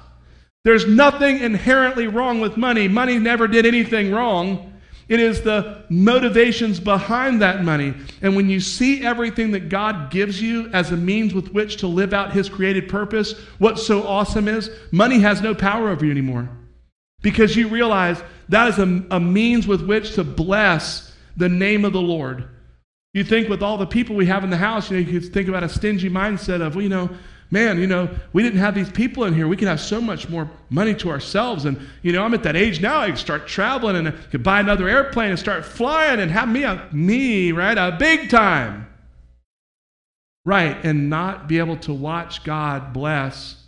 There's 0.63 0.85
nothing 0.85 1.39
inherently 1.39 2.07
wrong 2.07 2.39
with 2.39 2.57
money. 2.57 2.87
Money 2.87 3.17
never 3.17 3.47
did 3.47 3.65
anything 3.65 4.11
wrong. 4.11 4.74
It 5.07 5.19
is 5.19 5.41
the 5.41 5.83
motivations 5.89 6.79
behind 6.79 7.41
that 7.41 7.63
money. 7.63 7.93
And 8.21 8.35
when 8.35 8.49
you 8.49 8.59
see 8.59 9.03
everything 9.05 9.51
that 9.51 9.69
God 9.69 10.09
gives 10.09 10.41
you 10.41 10.67
as 10.73 10.91
a 10.91 10.97
means 10.97 11.33
with 11.33 11.51
which 11.53 11.77
to 11.77 11.87
live 11.87 12.13
out 12.13 12.33
His 12.33 12.49
created 12.49 12.89
purpose, 12.89 13.33
what's 13.59 13.85
so 13.85 14.03
awesome 14.07 14.47
is 14.47 14.71
money 14.91 15.19
has 15.19 15.41
no 15.41 15.53
power 15.53 15.89
over 15.89 16.05
you 16.05 16.11
anymore. 16.11 16.49
Because 17.21 17.55
you 17.55 17.67
realize 17.67 18.21
that 18.49 18.67
is 18.67 18.79
a, 18.79 19.03
a 19.11 19.19
means 19.19 19.67
with 19.67 19.85
which 19.85 20.15
to 20.15 20.23
bless 20.23 21.13
the 21.37 21.49
name 21.49 21.85
of 21.85 21.93
the 21.93 22.01
Lord. 22.01 22.47
You 23.13 23.23
think 23.23 23.47
with 23.47 23.63
all 23.63 23.77
the 23.77 23.85
people 23.85 24.15
we 24.15 24.25
have 24.25 24.43
in 24.43 24.49
the 24.49 24.57
house, 24.57 24.89
you 24.89 24.97
know, 24.97 25.09
you 25.09 25.19
could 25.19 25.31
think 25.31 25.47
about 25.47 25.63
a 25.63 25.69
stingy 25.69 26.09
mindset 26.09 26.61
of, 26.61 26.75
well, 26.75 26.83
you 26.83 26.89
know, 26.89 27.09
man, 27.51 27.79
you 27.79 27.87
know, 27.87 28.09
we 28.33 28.43
didn't 28.43 28.59
have 28.59 28.75
these 28.75 28.89
people 28.89 29.25
in 29.25 29.33
here. 29.33 29.47
We 29.47 29.57
could 29.57 29.67
have 29.67 29.79
so 29.79 30.01
much 30.01 30.29
more 30.29 30.49
money 30.69 30.93
to 30.95 31.09
ourselves. 31.09 31.65
And, 31.65 31.79
you 32.01 32.11
know, 32.11 32.23
I'm 32.23 32.33
at 32.33 32.43
that 32.43 32.55
age 32.55 32.81
now, 32.81 32.99
I 32.99 33.07
can 33.07 33.17
start 33.17 33.47
traveling 33.47 33.95
and 33.95 34.09
I 34.09 34.11
could 34.11 34.43
buy 34.43 34.59
another 34.59 34.87
airplane 34.87 35.29
and 35.29 35.39
start 35.39 35.65
flying 35.65 36.19
and 36.19 36.31
have 36.31 36.49
me, 36.49 36.63
a, 36.63 36.89
me, 36.91 37.51
right, 37.51 37.77
a 37.77 37.95
big 37.97 38.29
time. 38.29 38.87
Right, 40.45 40.77
and 40.85 41.09
not 41.09 41.47
be 41.47 41.57
able 41.57 41.77
to 41.77 41.93
watch 41.93 42.43
God 42.43 42.93
bless 42.93 43.63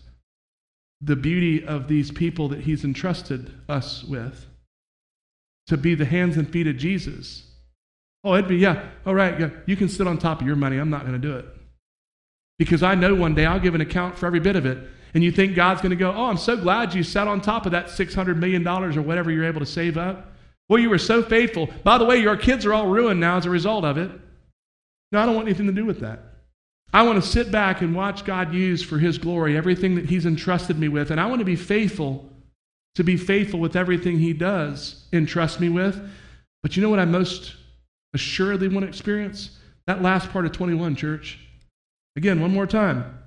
the 1.02 1.16
beauty 1.16 1.66
of 1.66 1.88
these 1.88 2.12
people 2.12 2.50
that 2.50 2.62
He's 2.62 2.84
entrusted 2.84 3.52
us 3.68 4.04
with 4.04 4.46
to 5.68 5.78
be 5.78 5.96
the 5.96 6.06
hands 6.06 6.38
and 6.38 6.50
feet 6.50 6.68
of 6.68 6.78
Jesus. 6.78 7.44
Oh, 8.24 8.34
it'd 8.36 8.48
be, 8.48 8.58
yeah, 8.58 8.90
all 9.06 9.16
right, 9.16 9.40
yeah, 9.40 9.50
you 9.66 9.76
can 9.76 9.90
sit 9.90 10.08
on 10.08 10.18
top 10.18 10.42
of 10.42 10.48
your 10.48 10.56
money. 10.56 10.78
I'm 10.78 10.90
not 10.90 11.02
going 11.02 11.20
to 11.20 11.28
do 11.28 11.36
it. 11.38 11.46
Because 12.58 12.84
I 12.84 12.96
know 12.96 13.14
one 13.14 13.36
day 13.36 13.46
I'll 13.46 13.60
give 13.60 13.76
an 13.76 13.82
account 13.82 14.18
for 14.18 14.26
every 14.26 14.40
bit 14.40 14.56
of 14.56 14.66
it. 14.66 14.78
And 15.14 15.24
you 15.24 15.32
think 15.32 15.56
God's 15.56 15.82
going 15.82 15.92
to 15.92 15.96
go, 15.96 16.12
Oh, 16.12 16.26
I'm 16.26 16.38
so 16.38 16.58
glad 16.58 16.94
you 16.94 17.04
sat 17.04 17.28
on 17.28 17.42
top 17.42 17.66
of 17.66 17.72
that 17.72 17.88
$600 17.88 18.38
million 18.38 18.68
or 18.68 19.02
whatever 19.02 19.32
you're 19.32 19.46
able 19.46 19.60
to 19.60 19.66
save 19.66 19.98
up. 19.98 20.32
Well, 20.70 20.80
you 20.80 20.90
were 20.90 20.98
so 20.98 21.24
faithful. 21.24 21.70
By 21.84 21.98
the 21.98 22.06
way, 22.06 22.18
your 22.18 22.36
kids 22.36 22.66
are 22.66 22.74
all 22.74 22.88
ruined 22.88 23.20
now 23.20 23.38
as 23.38 23.46
a 23.46 23.50
result 23.50 23.86
of 23.86 23.98
it. 23.98 24.12
No, 25.12 25.22
I 25.22 25.26
don't 25.26 25.36
want 25.36 25.48
anything 25.48 25.68
to 25.68 25.74
do 25.74 25.86
with 25.86 26.02
that. 26.02 26.20
I 26.94 27.04
want 27.04 27.22
to 27.22 27.28
sit 27.28 27.52
back 27.52 27.82
and 27.82 27.96
watch 27.96 28.26
God 28.26 28.54
use 28.54 28.84
for 28.84 28.98
His 28.98 29.18
glory 29.18 29.56
everything 29.56 29.96
that 29.96 30.06
He's 30.06 30.26
entrusted 30.26 30.78
me 30.78 30.88
with. 30.88 31.12
And 31.12 31.20
I 31.22 31.26
want 31.28 31.40
to 31.40 31.46
be 31.46 31.56
faithful, 31.56 32.30
to 32.96 33.04
be 33.04 33.18
faithful 33.18 33.60
with 33.60 33.76
everything 33.76 34.20
He 34.20 34.34
does 34.34 35.06
entrust 35.14 35.60
me 35.60 35.70
with. 35.70 36.00
But 36.64 36.76
you 36.76 36.84
know 36.84 36.90
what 36.90 37.00
I 37.00 37.06
most 37.06 37.56
assuredly 38.14 38.68
want 38.68 38.84
to 38.84 38.90
experience? 38.90 39.58
That 39.86 40.02
last 40.02 40.30
part 40.32 40.46
of 40.46 40.52
21, 40.52 40.96
church. 40.96 41.40
Again, 42.18 42.42
one 42.42 42.52
more 42.52 42.68
time. 42.68 43.20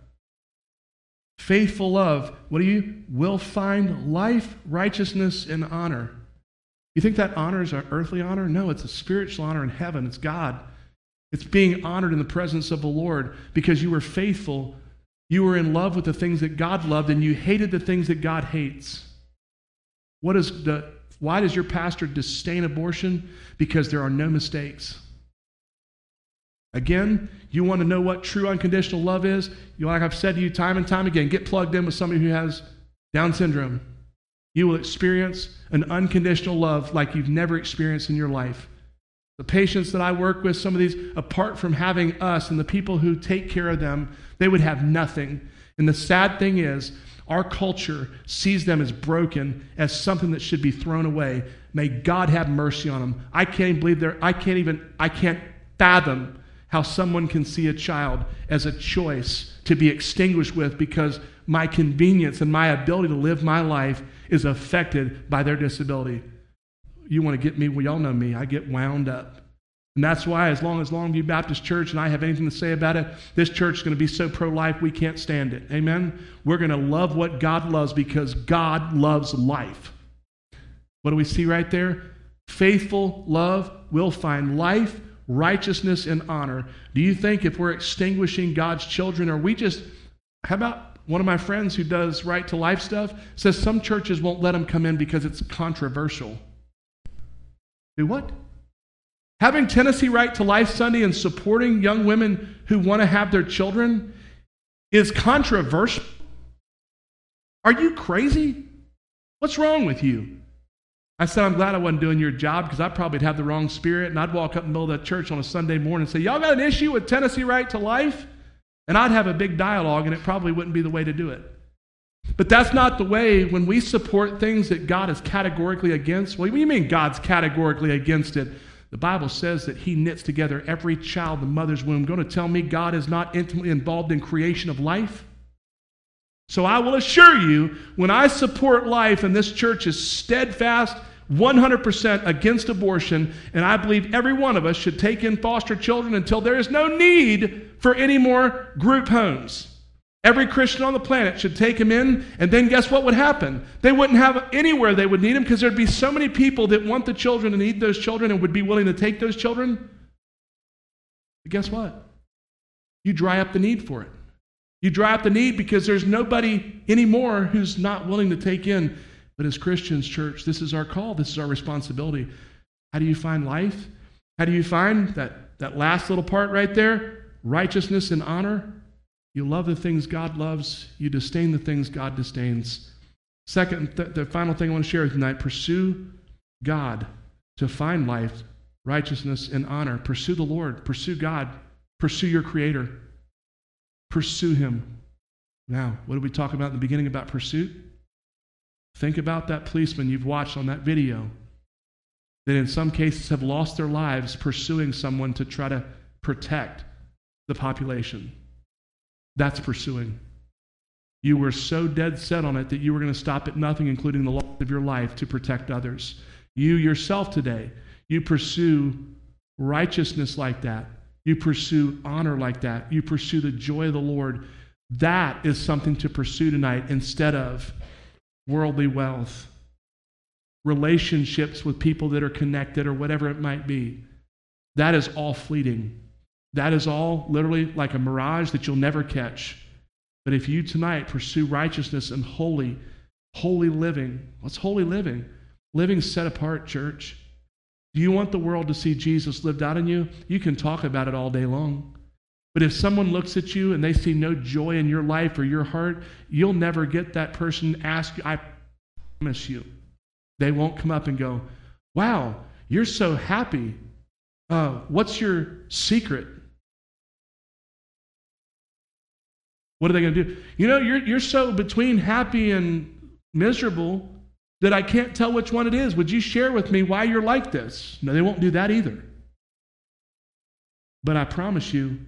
Faithful 1.39 1.93
love, 1.93 2.37
what 2.51 2.59
do 2.59 2.67
you? 2.67 3.03
Will 3.09 3.39
find 3.39 4.13
life, 4.13 4.57
righteousness, 4.67 5.47
and 5.47 5.65
honor. 5.65 6.11
You 6.95 7.01
think 7.01 7.17
that 7.17 7.37
honor 7.37 7.63
is 7.63 7.73
our 7.73 7.85
earthly 7.91 8.21
honor? 8.21 8.49
No, 8.49 8.69
it's 8.69 8.85
a 8.85 8.89
spiritual 8.89 9.47
honor 9.47 9.63
in 9.63 9.71
heaven. 9.71 10.07
It's 10.07 10.19
God. 10.19 10.61
It's 11.33 11.45
being 11.45 11.85
honored 11.85 12.13
in 12.13 12.19
the 12.19 12.25
presence 12.25 12.71
of 12.73 12.83
the 12.83 12.89
Lord 12.89 13.37
because 13.55 13.83
you 13.83 13.91
were 13.91 14.01
faithful 14.01 14.75
You 15.31 15.45
were 15.45 15.57
in 15.57 15.73
love 15.73 15.95
with 15.97 16.05
the 16.05 16.13
things 16.13 16.41
that 16.41 16.57
God 16.57 16.85
loved 16.85 17.09
and 17.09 17.23
you 17.23 17.35
hated 17.35 17.71
the 17.71 17.81
things 17.81 18.09
that 18.09 18.21
God 18.21 18.45
hates. 18.45 19.07
What 20.21 20.37
is 20.37 20.65
the 20.65 20.93
why 21.21 21.41
does 21.41 21.55
your 21.55 21.65
pastor 21.65 22.07
disdain 22.07 22.65
abortion? 22.65 23.31
Because 23.57 23.91
there 23.91 24.03
are 24.03 24.11
no 24.11 24.29
mistakes. 24.29 25.00
Again, 26.73 27.29
you 27.51 27.65
want 27.65 27.81
to 27.81 27.87
know 27.87 28.01
what 28.01 28.23
true 28.23 28.49
unconditional 28.49 29.03
love 29.03 29.25
is? 29.25 29.51
You 29.77 29.87
like 29.87 30.03
I've 30.03 30.15
said 30.15 30.37
to 30.37 30.41
you 30.41 30.51
time 30.51 30.77
and 30.77 30.87
time 30.87 31.07
again, 31.07 31.29
get 31.29 31.45
plugged 31.45 31.75
in 31.75 31.85
with 31.85 31.95
somebody 31.95 32.21
who 32.21 32.29
has 32.29 32.63
Down 33.13 33.33
syndrome. 33.33 33.81
You 34.55 34.69
will 34.69 34.77
experience 34.77 35.57
an 35.71 35.91
unconditional 35.91 36.57
love 36.57 36.95
like 36.95 37.15
you've 37.15 37.29
never 37.29 37.57
experienced 37.57 38.11
in 38.11 38.17
your 38.17 38.29
life. 38.29 38.69
The 39.39 39.45
patients 39.45 39.91
that 39.93 40.03
I 40.03 40.13
work 40.13 40.45
with, 40.45 40.57
some 40.57 40.75
of 40.75 40.81
these, 40.81 40.97
apart 41.17 41.59
from 41.59 41.73
having 41.73 42.21
us 42.21 42.51
and 42.51 42.61
the 42.61 42.65
people 42.65 42.99
who 42.99 43.17
take 43.17 43.49
care 43.49 43.69
of 43.69 43.81
them, 43.81 44.15
they 44.39 44.49
would 44.49 44.61
have 44.61 44.85
nothing. 44.85 45.41
And 45.79 45.89
the 45.89 45.95
sad 45.95 46.39
thing 46.39 46.59
is, 46.59 46.93
our 47.27 47.43
culture 47.43 48.11
sees 48.27 48.65
them 48.65 48.83
as 48.83 48.93
broken, 48.93 49.67
as 49.79 49.99
something 49.99 50.33
that 50.33 50.43
should 50.43 50.61
be 50.61 50.73
thrown 50.73 51.07
away. 51.07 51.45
May 51.73 51.89
God 51.89 52.29
have 52.29 52.49
mercy 52.49 52.89
on 52.89 53.01
them. 53.01 53.27
I 53.33 53.45
can't 53.45 53.81
believe 53.81 54.01
there, 54.01 54.19
I 54.21 54.33
can't 54.33 54.59
even, 54.59 54.93
I 54.99 55.09
can't 55.09 55.41
fathom 55.79 56.40
how 56.71 56.83
someone 56.83 57.29
can 57.29 57.45
see 57.45 57.69
a 57.69 57.75
child 57.75 58.25
as 58.49 58.67
a 58.67 58.73
choice 58.73 59.53
to 59.65 59.77
be 59.77 59.89
extinguished 59.89 60.57
with 60.57 60.79
because 60.79 61.21
my 61.47 61.67
convenience 61.67 62.41
and 62.41 62.51
my 62.51 62.69
ability 62.69 63.09
to 63.09 63.15
live 63.15 63.43
my 63.43 63.61
life 63.61 64.03
is 64.29 64.45
affected 64.45 65.29
by 65.29 65.43
their 65.43 65.57
disability. 65.57 66.23
You 67.09 67.23
want 67.23 67.41
to 67.41 67.43
get 67.43 67.59
me, 67.59 67.69
well, 67.69 67.85
y'all 67.85 67.99
know 67.99 68.13
me, 68.13 68.35
I 68.35 68.45
get 68.45 68.69
wound 68.69 69.09
up. 69.09 69.41
And 69.97 70.05
that's 70.05 70.27
why, 70.27 70.51
as 70.51 70.63
long 70.63 70.81
as 70.81 70.91
Longview 70.91 71.27
Baptist 71.27 71.65
Church 71.65 71.91
and 71.91 71.99
I 71.99 72.09
have 72.09 72.23
anything 72.23 72.49
to 72.49 72.57
say 72.57 72.71
about 72.73 72.97
it, 72.97 73.09
this 73.35 73.51
church 73.51 73.79
is 73.79 73.83
going 73.83 73.95
to 73.95 73.99
be 73.99 74.07
so 74.07 74.29
pro 74.29 74.49
life 74.49 74.81
we 74.81 74.93
can't 74.93 75.19
stand 75.19 75.53
it. 75.53 75.65
Amen? 75.73 76.25
We're 76.45 76.59
going 76.59 76.71
to 76.71 76.77
love 76.77 77.17
what 77.17 77.41
God 77.41 77.71
loves 77.71 77.93
because 77.93 78.35
God 78.35 78.93
loves 78.93 79.35
life. 79.35 79.93
What 81.03 81.11
do 81.11 81.17
we 81.17 81.25
see 81.25 81.47
right 81.47 81.69
there? 81.69 82.03
Faithful 82.47 83.25
love 83.27 83.73
will 83.91 84.13
find 84.13 84.57
life, 84.57 85.01
righteousness, 85.31 86.07
and 86.07 86.23
honor. 86.29 86.67
Do 86.95 87.01
you 87.01 87.15
think 87.15 87.45
if 87.45 87.59
we're 87.59 87.71
extinguishing 87.71 88.53
God's 88.53 88.85
children, 88.85 89.31
are 89.31 89.39
we 89.39 89.55
just, 89.55 89.83
how 90.45 90.57
about 90.57 90.99
one 91.07 91.21
of 91.21 91.27
my 91.27 91.37
friends 91.37 91.75
who 91.75 91.85
does 91.85 92.25
right 92.25 92.47
to 92.49 92.57
life 92.57 92.81
stuff 92.81 93.15
says 93.37 93.57
some 93.57 93.81
churches 93.81 94.21
won't 94.21 94.41
let 94.41 94.53
them 94.53 94.67
come 94.67 94.87
in 94.87 94.97
because 94.97 95.25
it's 95.25 95.43
controversial. 95.43 96.37
Do 97.97 98.07
what? 98.07 98.31
Having 99.41 99.69
Tennessee 99.69 100.09
Right 100.09 100.35
to 100.35 100.45
Life 100.45 100.69
Sunday 100.69 101.03
and 101.03 101.15
supporting 101.15 101.83
young 101.83 102.05
women 102.05 102.57
who 102.67 102.79
want 102.79 103.01
to 103.01 103.07
have 103.07 103.31
their 103.31 103.43
children 103.43 104.13
is 104.93 105.11
controversial. 105.11 106.05
Are 107.65 107.73
you 107.73 107.95
crazy? 107.95 108.65
What's 109.39 109.59
wrong 109.59 109.85
with 109.85 110.03
you? 110.03 110.40
I 111.21 111.27
said, 111.27 111.45
I'm 111.45 111.53
glad 111.53 111.75
I 111.75 111.79
wasn't 111.79 112.01
doing 112.01 112.19
your 112.19 112.31
job 112.31 112.65
because 112.65 112.81
I 112.81 112.89
probably'd 112.89 113.21
have 113.21 113.37
the 113.37 113.45
wrong 113.45 113.69
spirit 113.69 114.09
and 114.09 114.19
I'd 114.19 114.33
walk 114.33 114.57
up 114.57 114.65
in 114.65 114.73
the 114.73 114.79
middle 114.79 114.91
of 114.91 114.99
the 115.01 115.07
church 115.07 115.31
on 115.31 115.39
a 115.39 115.45
Sunday 115.45 115.77
morning 115.77 116.07
and 116.07 116.11
say, 116.11 116.19
Y'all 116.19 116.41
got 116.41 116.55
an 116.55 116.61
issue 116.61 116.93
with 116.93 117.07
Tennessee 117.07 117.45
Right 117.45 117.69
to 117.69 117.79
Life? 117.79 118.27
And 118.89 118.97
I'd 118.97 119.11
have 119.11 119.27
a 119.27 119.35
big 119.35 119.59
dialogue 119.59 120.07
and 120.07 120.15
it 120.15 120.23
probably 120.23 120.51
wouldn't 120.51 120.73
be 120.73 120.81
the 120.81 120.89
way 120.89 121.05
to 121.05 121.13
do 121.13 121.29
it. 121.29 121.43
But 122.39 122.49
that's 122.49 122.73
not 122.73 122.97
the 122.97 123.05
way 123.05 123.45
when 123.45 123.67
we 123.67 123.81
support 123.81 124.41
things 124.41 124.71
that 124.71 124.87
God 124.87 125.11
is 125.11 125.21
categorically 125.21 125.93
against. 125.93 126.39
Well, 126.39 126.49
what 126.49 126.55
do 126.55 126.61
you 126.61 126.67
mean 126.67 126.89
God's 126.89 127.19
categorically 127.19 127.91
against 127.91 128.39
it? 128.39 128.49
The 128.91 128.97
Bible 128.97 129.29
says 129.29 129.67
that 129.67 129.77
He 129.77 129.95
knits 129.95 130.23
together 130.23 130.65
every 130.67 130.97
child 130.97 131.41
in 131.41 131.49
the 131.49 131.53
mother's 131.53 131.85
womb. 131.85 132.07
Going 132.07 132.25
to 132.25 132.25
tell 132.25 132.49
me 132.49 132.63
God 132.63 132.95
is 132.95 133.09
not 133.09 133.37
intimately 133.37 133.71
involved 133.71 134.11
in 134.11 134.21
creation 134.21 134.71
of 134.71 134.81
life? 134.81 135.27
So 136.49 136.65
I 136.65 136.79
will 136.79 136.95
assure 136.95 137.37
you, 137.37 137.77
when 137.97 138.11
I 138.11 138.27
support 138.27 138.87
life 138.87 139.23
and 139.23 139.37
this 139.37 139.53
church 139.53 139.87
is 139.87 140.03
steadfast 140.03 140.97
100% 141.33 142.27
against 142.27 142.69
abortion, 142.69 143.33
and 143.55 143.65
I 143.65 143.77
believe 143.77 144.13
every 144.15 144.33
one 144.33 144.57
of 144.57 144.67
us 144.67 144.77
should 144.77 144.99
take 144.99 145.23
in 145.23 145.37
foster 145.37 145.77
children 145.77 146.15
until 146.15 146.41
there 146.41 146.59
is 146.59 146.71
no 146.71 146.89
need 146.89 147.71
for 147.79 147.95
any 147.95 148.19
more 148.19 148.69
group 148.79 149.09
homes. 149.09 149.69
Every 150.23 150.47
Christian 150.47 150.83
on 150.83 150.93
the 150.93 151.01
planet 151.01 151.41
should 151.41 151.57
take 151.57 151.79
them 151.79 151.91
in, 151.91 152.27
and 152.39 152.51
then 152.51 152.69
guess 152.69 152.91
what 152.91 153.05
would 153.05 153.15
happen? 153.15 153.65
They 153.81 153.93
wouldn't 153.93 154.19
have 154.19 154.49
anywhere 154.53 154.95
they 154.95 155.07
would 155.07 155.23
need 155.23 155.33
them 155.35 155.45
because 155.45 155.61
there'd 155.61 155.77
be 155.77 155.87
so 155.87 156.13
many 156.13 156.29
people 156.29 156.67
that 156.69 156.85
want 156.85 157.07
the 157.07 157.15
children 157.15 157.55
and 157.55 157.63
need 157.63 157.81
those 157.81 157.99
children 157.99 158.31
and 158.31 158.43
would 158.43 158.53
be 158.53 158.63
willing 158.63 158.85
to 158.87 158.93
take 158.93 159.19
those 159.19 159.37
children. 159.37 159.89
But 161.45 161.53
guess 161.53 161.71
what? 161.71 162.07
You 163.05 163.15
dry 163.15 163.41
up 163.41 163.55
the 163.55 163.59
need 163.59 163.87
for 163.87 164.03
it. 164.03 164.11
You 164.83 164.91
dry 164.91 165.15
up 165.15 165.23
the 165.23 165.31
need 165.31 165.57
because 165.57 165.87
there's 165.87 166.05
nobody 166.05 166.83
anymore 166.89 167.45
who's 167.45 167.79
not 167.79 168.07
willing 168.07 168.31
to 168.31 168.37
take 168.37 168.67
in. 168.67 168.99
But 169.41 169.47
as 169.47 169.57
Christians, 169.57 170.07
church, 170.07 170.45
this 170.45 170.61
is 170.61 170.75
our 170.75 170.85
call, 170.85 171.15
this 171.15 171.31
is 171.31 171.39
our 171.39 171.47
responsibility. 171.47 172.29
How 172.93 172.99
do 172.99 173.07
you 173.07 173.15
find 173.15 173.47
life? 173.47 173.87
How 174.39 174.45
do 174.45 174.53
you 174.53 174.63
find 174.63 175.15
that, 175.15 175.59
that 175.61 175.79
last 175.79 176.11
little 176.11 176.23
part 176.23 176.51
right 176.51 176.75
there? 176.75 177.25
Righteousness 177.43 178.11
and 178.11 178.23
honor. 178.23 178.71
You 179.33 179.49
love 179.49 179.65
the 179.65 179.75
things 179.75 180.07
God 180.07 180.37
loves, 180.37 180.89
you 180.99 181.09
disdain 181.09 181.53
the 181.53 181.59
things 181.59 181.89
God 181.89 182.17
disdains. 182.17 182.91
Second, 183.47 183.97
th- 183.97 184.11
the 184.13 184.27
final 184.27 184.53
thing 184.53 184.69
I 184.69 184.73
want 184.75 184.85
to 184.85 184.91
share 184.91 185.05
with 185.05 185.13
you 185.13 185.19
tonight 185.19 185.39
pursue 185.39 186.13
God 186.63 187.07
to 187.57 187.67
find 187.67 188.07
life, 188.07 188.43
righteousness, 188.85 189.49
and 189.49 189.65
honor. 189.65 189.97
Pursue 189.97 190.35
the 190.35 190.43
Lord, 190.43 190.85
pursue 190.85 191.17
God, 191.17 191.49
pursue 191.99 192.27
your 192.27 192.43
Creator, 192.43 192.91
pursue 194.11 194.53
Him. 194.53 194.99
Now, 195.67 195.97
what 196.05 196.17
did 196.17 196.25
we 196.25 196.29
talk 196.29 196.53
about 196.53 196.67
in 196.67 196.73
the 196.75 196.79
beginning 196.79 197.07
about 197.07 197.29
pursuit? 197.29 197.90
Think 198.97 199.19
about 199.19 199.49
that 199.49 199.67
policeman 199.67 200.09
you've 200.09 200.27
watched 200.27 200.57
on 200.57 200.67
that 200.67 200.81
video 200.81 201.31
that 202.47 202.57
in 202.57 202.67
some 202.67 202.91
cases 202.91 203.29
have 203.29 203.43
lost 203.43 203.77
their 203.77 203.87
lives 203.87 204.37
pursuing 204.37 204.93
someone 204.93 205.33
to 205.35 205.45
try 205.45 205.69
to 205.69 205.85
protect 206.23 206.85
the 207.49 207.55
population. 207.55 208.33
That's 209.37 209.61
pursuing. 209.61 210.19
You 211.23 211.37
were 211.37 211.53
so 211.53 211.87
dead 211.87 212.19
set 212.19 212.45
on 212.45 212.57
it 212.57 212.69
that 212.71 212.81
you 212.81 212.93
were 212.93 213.01
going 213.01 213.13
to 213.13 213.19
stop 213.19 213.47
at 213.47 213.57
nothing, 213.57 213.89
including 213.89 214.25
the 214.25 214.31
loss 214.31 214.61
of 214.61 214.71
your 214.71 214.81
life, 214.81 215.15
to 215.17 215.27
protect 215.27 215.71
others. 215.71 216.21
You 216.57 216.77
yourself 216.77 217.31
today, 217.31 217.71
you 218.09 218.21
pursue 218.21 218.99
righteousness 219.59 220.39
like 220.39 220.63
that. 220.63 220.87
You 221.25 221.37
pursue 221.37 222.01
honor 222.05 222.39
like 222.39 222.63
that. 222.63 222.91
You 222.93 223.03
pursue 223.03 223.41
the 223.41 223.53
joy 223.53 223.89
of 223.89 223.93
the 223.93 224.01
Lord. 224.01 224.47
That 224.91 225.45
is 225.45 225.61
something 225.61 225.95
to 225.97 226.09
pursue 226.09 226.51
tonight 226.51 226.85
instead 226.89 227.35
of 227.35 227.73
worldly 228.47 228.87
wealth, 228.87 229.47
relationships 230.65 231.65
with 231.65 231.79
people 231.79 232.09
that 232.11 232.23
are 232.23 232.31
connected, 232.31 232.87
or 232.87 232.93
whatever 232.93 233.29
it 233.29 233.41
might 233.41 233.67
be. 233.67 234.03
That 234.77 234.95
is 234.95 235.09
all 235.17 235.35
fleeting. 235.35 236.01
That 236.53 236.73
is 236.73 236.87
all 236.87 237.27
literally 237.29 237.67
like 237.73 237.95
a 237.95 237.99
mirage 237.99 238.51
that 238.51 238.67
you'll 238.67 238.77
never 238.77 239.03
catch. 239.03 239.57
But 240.25 240.35
if 240.35 240.49
you 240.49 240.63
tonight 240.63 241.09
pursue 241.09 241.47
righteousness 241.47 242.11
and 242.11 242.25
holy, 242.25 242.79
holy 243.35 243.69
living, 243.69 244.33
what's 244.41 244.57
holy 244.57 244.85
living? 244.85 245.25
Living 245.73 246.01
set 246.01 246.27
apart, 246.27 246.67
church. 246.67 247.17
Do 247.95 248.01
you 248.01 248.13
want 248.13 248.33
the 248.33 248.39
world 248.39 248.69
to 248.69 248.75
see 248.75 248.95
Jesus 248.95 249.45
lived 249.45 249.63
out 249.63 249.77
in 249.77 249.87
you? 249.87 250.09
You 250.29 250.41
can 250.41 250.57
talk 250.57 250.85
about 250.85 251.09
it 251.09 251.15
all 251.15 251.31
day 251.31 251.47
long. 251.47 251.97
But 252.55 252.63
if 252.63 252.73
someone 252.73 253.13
looks 253.13 253.37
at 253.37 253.55
you 253.55 253.75
and 253.75 253.83
they 253.83 253.93
see 253.93 254.13
no 254.13 254.35
joy 254.35 254.77
in 254.77 254.89
your 254.89 255.03
life 255.03 255.39
or 255.39 255.45
your 255.45 255.65
heart, 255.65 256.03
you'll 256.29 256.53
never 256.53 256.85
get 256.85 257.13
that 257.13 257.33
person 257.33 257.81
ask 257.85 258.17
you, 258.17 258.25
I 258.27 258.41
promise 259.21 259.49
you. 259.49 259.65
They 260.39 260.51
won't 260.51 260.77
come 260.77 260.91
up 260.91 261.07
and 261.07 261.17
go, 261.17 261.41
Wow, 261.95 262.37
you're 262.69 262.85
so 262.85 263.15
happy. 263.15 263.75
Uh, 264.49 264.81
what's 264.89 265.21
your 265.21 265.59
secret? 265.69 266.27
What 269.79 269.91
are 269.91 269.95
they 269.95 270.01
going 270.03 270.15
to 270.15 270.25
do? 270.25 270.37
You 270.57 270.69
know, 270.69 270.79
you're, 270.79 270.99
you're 270.99 271.21
so 271.21 271.53
between 271.53 271.99
happy 271.99 272.53
and 272.53 273.19
miserable 273.33 274.09
that 274.61 274.73
I 274.73 274.83
can't 274.83 275.15
tell 275.15 275.33
which 275.33 275.53
one 275.53 275.67
it 275.67 275.75
is. 275.75 275.97
Would 275.97 276.11
you 276.11 276.21
share 276.21 276.53
with 276.53 276.71
me 276.71 276.83
why 276.83 277.05
you're 277.05 277.23
like 277.23 277.51
this? 277.51 277.99
No, 278.03 278.13
they 278.13 278.21
won't 278.21 278.41
do 278.41 278.51
that 278.53 278.71
either. 278.71 279.03
But 281.03 281.17
I 281.17 281.25
promise 281.25 281.73
you, 281.73 281.99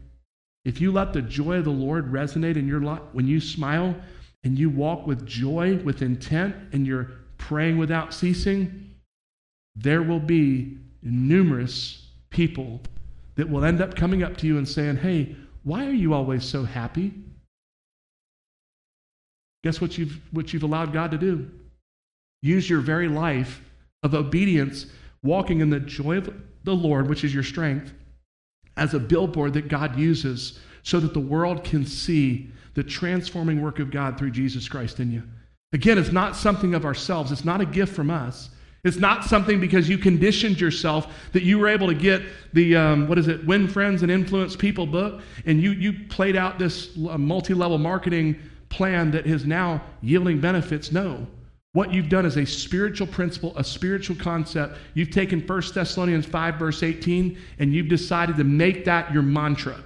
if 0.65 0.81
you 0.81 0.93
let 0.93 1.13
the 1.13 1.23
joy 1.23 1.59
of 1.59 1.65
the 1.65 1.71
Lord 1.71 2.13
resonate 2.13 2.57
in 2.57 2.69
your 2.69 2.81
life, 2.81 3.03
when 3.13 3.27
you 3.27 3.41
smile 3.41 3.97
and 4.45 4.59
you 4.59 4.71
walk 4.71 5.07
with 5.07 5.27
joy, 5.27 5.77
with 5.79 6.03
intent, 6.03 6.55
and 6.73 6.87
you're 6.87 7.11
praying 7.39 7.79
without 7.79 8.15
ceasing, 8.15 8.95
there 9.75 10.03
will 10.03 10.21
be 10.21 10.79
numerous 11.03 12.07
people 12.31 12.81
that 13.35 13.49
will 13.49 13.65
end 13.65 13.81
up 13.81 13.95
coming 13.97 14.23
up 14.23 14.37
to 14.39 14.47
you 14.47 14.59
and 14.59 14.69
saying, 14.69 14.97
Hey, 14.97 15.37
why 15.65 15.87
are 15.87 15.93
you 15.93 16.13
always 16.15 16.45
so 16.45 16.65
happy? 16.65 17.13
Guess 19.65 19.81
what 19.81 19.97
you've, 19.97 20.21
what 20.33 20.53
you've 20.53 20.65
allowed 20.65 20.93
God 20.93 21.13
to 21.13 21.19
do? 21.19 21.51
Use 22.43 22.69
your 22.69 22.81
very 22.81 23.09
life 23.09 23.63
of 24.03 24.15
obedience, 24.15 24.87
walking 25.23 25.61
in 25.61 25.71
the 25.71 25.79
joy 25.79 26.19
of 26.19 26.35
the 26.65 26.75
Lord, 26.75 27.09
which 27.09 27.23
is 27.23 27.33
your 27.33 27.45
strength, 27.45 27.93
as 28.77 28.95
a 28.95 28.99
billboard 28.99 29.55
that 29.55 29.69
God 29.69 29.99
uses 29.99 30.59
so 30.83 31.01
that 31.01 31.15
the 31.15 31.21
world 31.21 31.65
can 31.65 31.85
see 31.87 32.51
the 32.75 32.83
transforming 32.83 33.61
work 33.61 33.79
of 33.79 33.91
God 33.91 34.19
through 34.19 34.31
Jesus 34.31 34.69
Christ 34.69 34.99
in 35.01 35.13
you. 35.13 35.23
Again, 35.73 35.99
it's 35.99 36.13
not 36.13 36.37
something 36.37 36.75
of 36.75 36.85
ourselves, 36.85 37.33
it's 37.33 37.45
not 37.45 37.61
a 37.61 37.67
gift 37.67 37.95
from 37.95 38.11
us. 38.11 38.51
It's 38.85 38.97
not 38.97 39.23
something 39.23 39.61
because 39.61 39.89
you 39.89 39.97
conditioned 39.97 40.61
yourself 40.61 41.07
that 41.31 41.45
you 41.45 41.61
were 41.61 41.69
able 41.69 41.87
to 41.87 41.95
get 41.95 42.21
the, 42.53 42.75
um, 42.75 43.07
what 43.07 43.17
is 43.17 43.29
it, 43.29 43.47
Win 43.47 43.69
Friends 43.69 44.03
and 44.03 44.11
Influence 44.11 44.57
People 44.57 44.87
book, 44.87 45.21
and 45.47 45.61
you, 45.61 45.71
you 45.71 45.93
played 46.09 46.35
out 46.35 46.59
this 46.59 46.97
multi 46.97 47.55
level 47.55 47.79
marketing 47.79 48.41
plan 48.71 49.13
that 49.13 49.25
is 49.25 49.47
now 49.47 49.81
yielding 50.01 50.41
benefits. 50.41 50.91
No. 50.91 51.29
What 51.73 51.93
you've 51.95 52.09
done 52.09 52.27
is 52.27 52.37
a 52.37 52.45
spiritual 52.45 53.07
principle, 53.07 53.57
a 53.57 53.65
spiritual 53.65 54.17
concept. 54.17 54.77
You've 54.95 55.11
taken 55.11 55.41
1 55.41 55.63
Thessalonians 55.75 56.27
5, 56.27 56.57
verse 56.57 56.83
18, 56.83 57.39
and 57.59 57.73
you've 57.73 57.89
decided 57.89 58.37
to 58.37 58.45
make 58.45 58.85
that 58.85 59.13
your 59.13 59.23
mantra. 59.23 59.83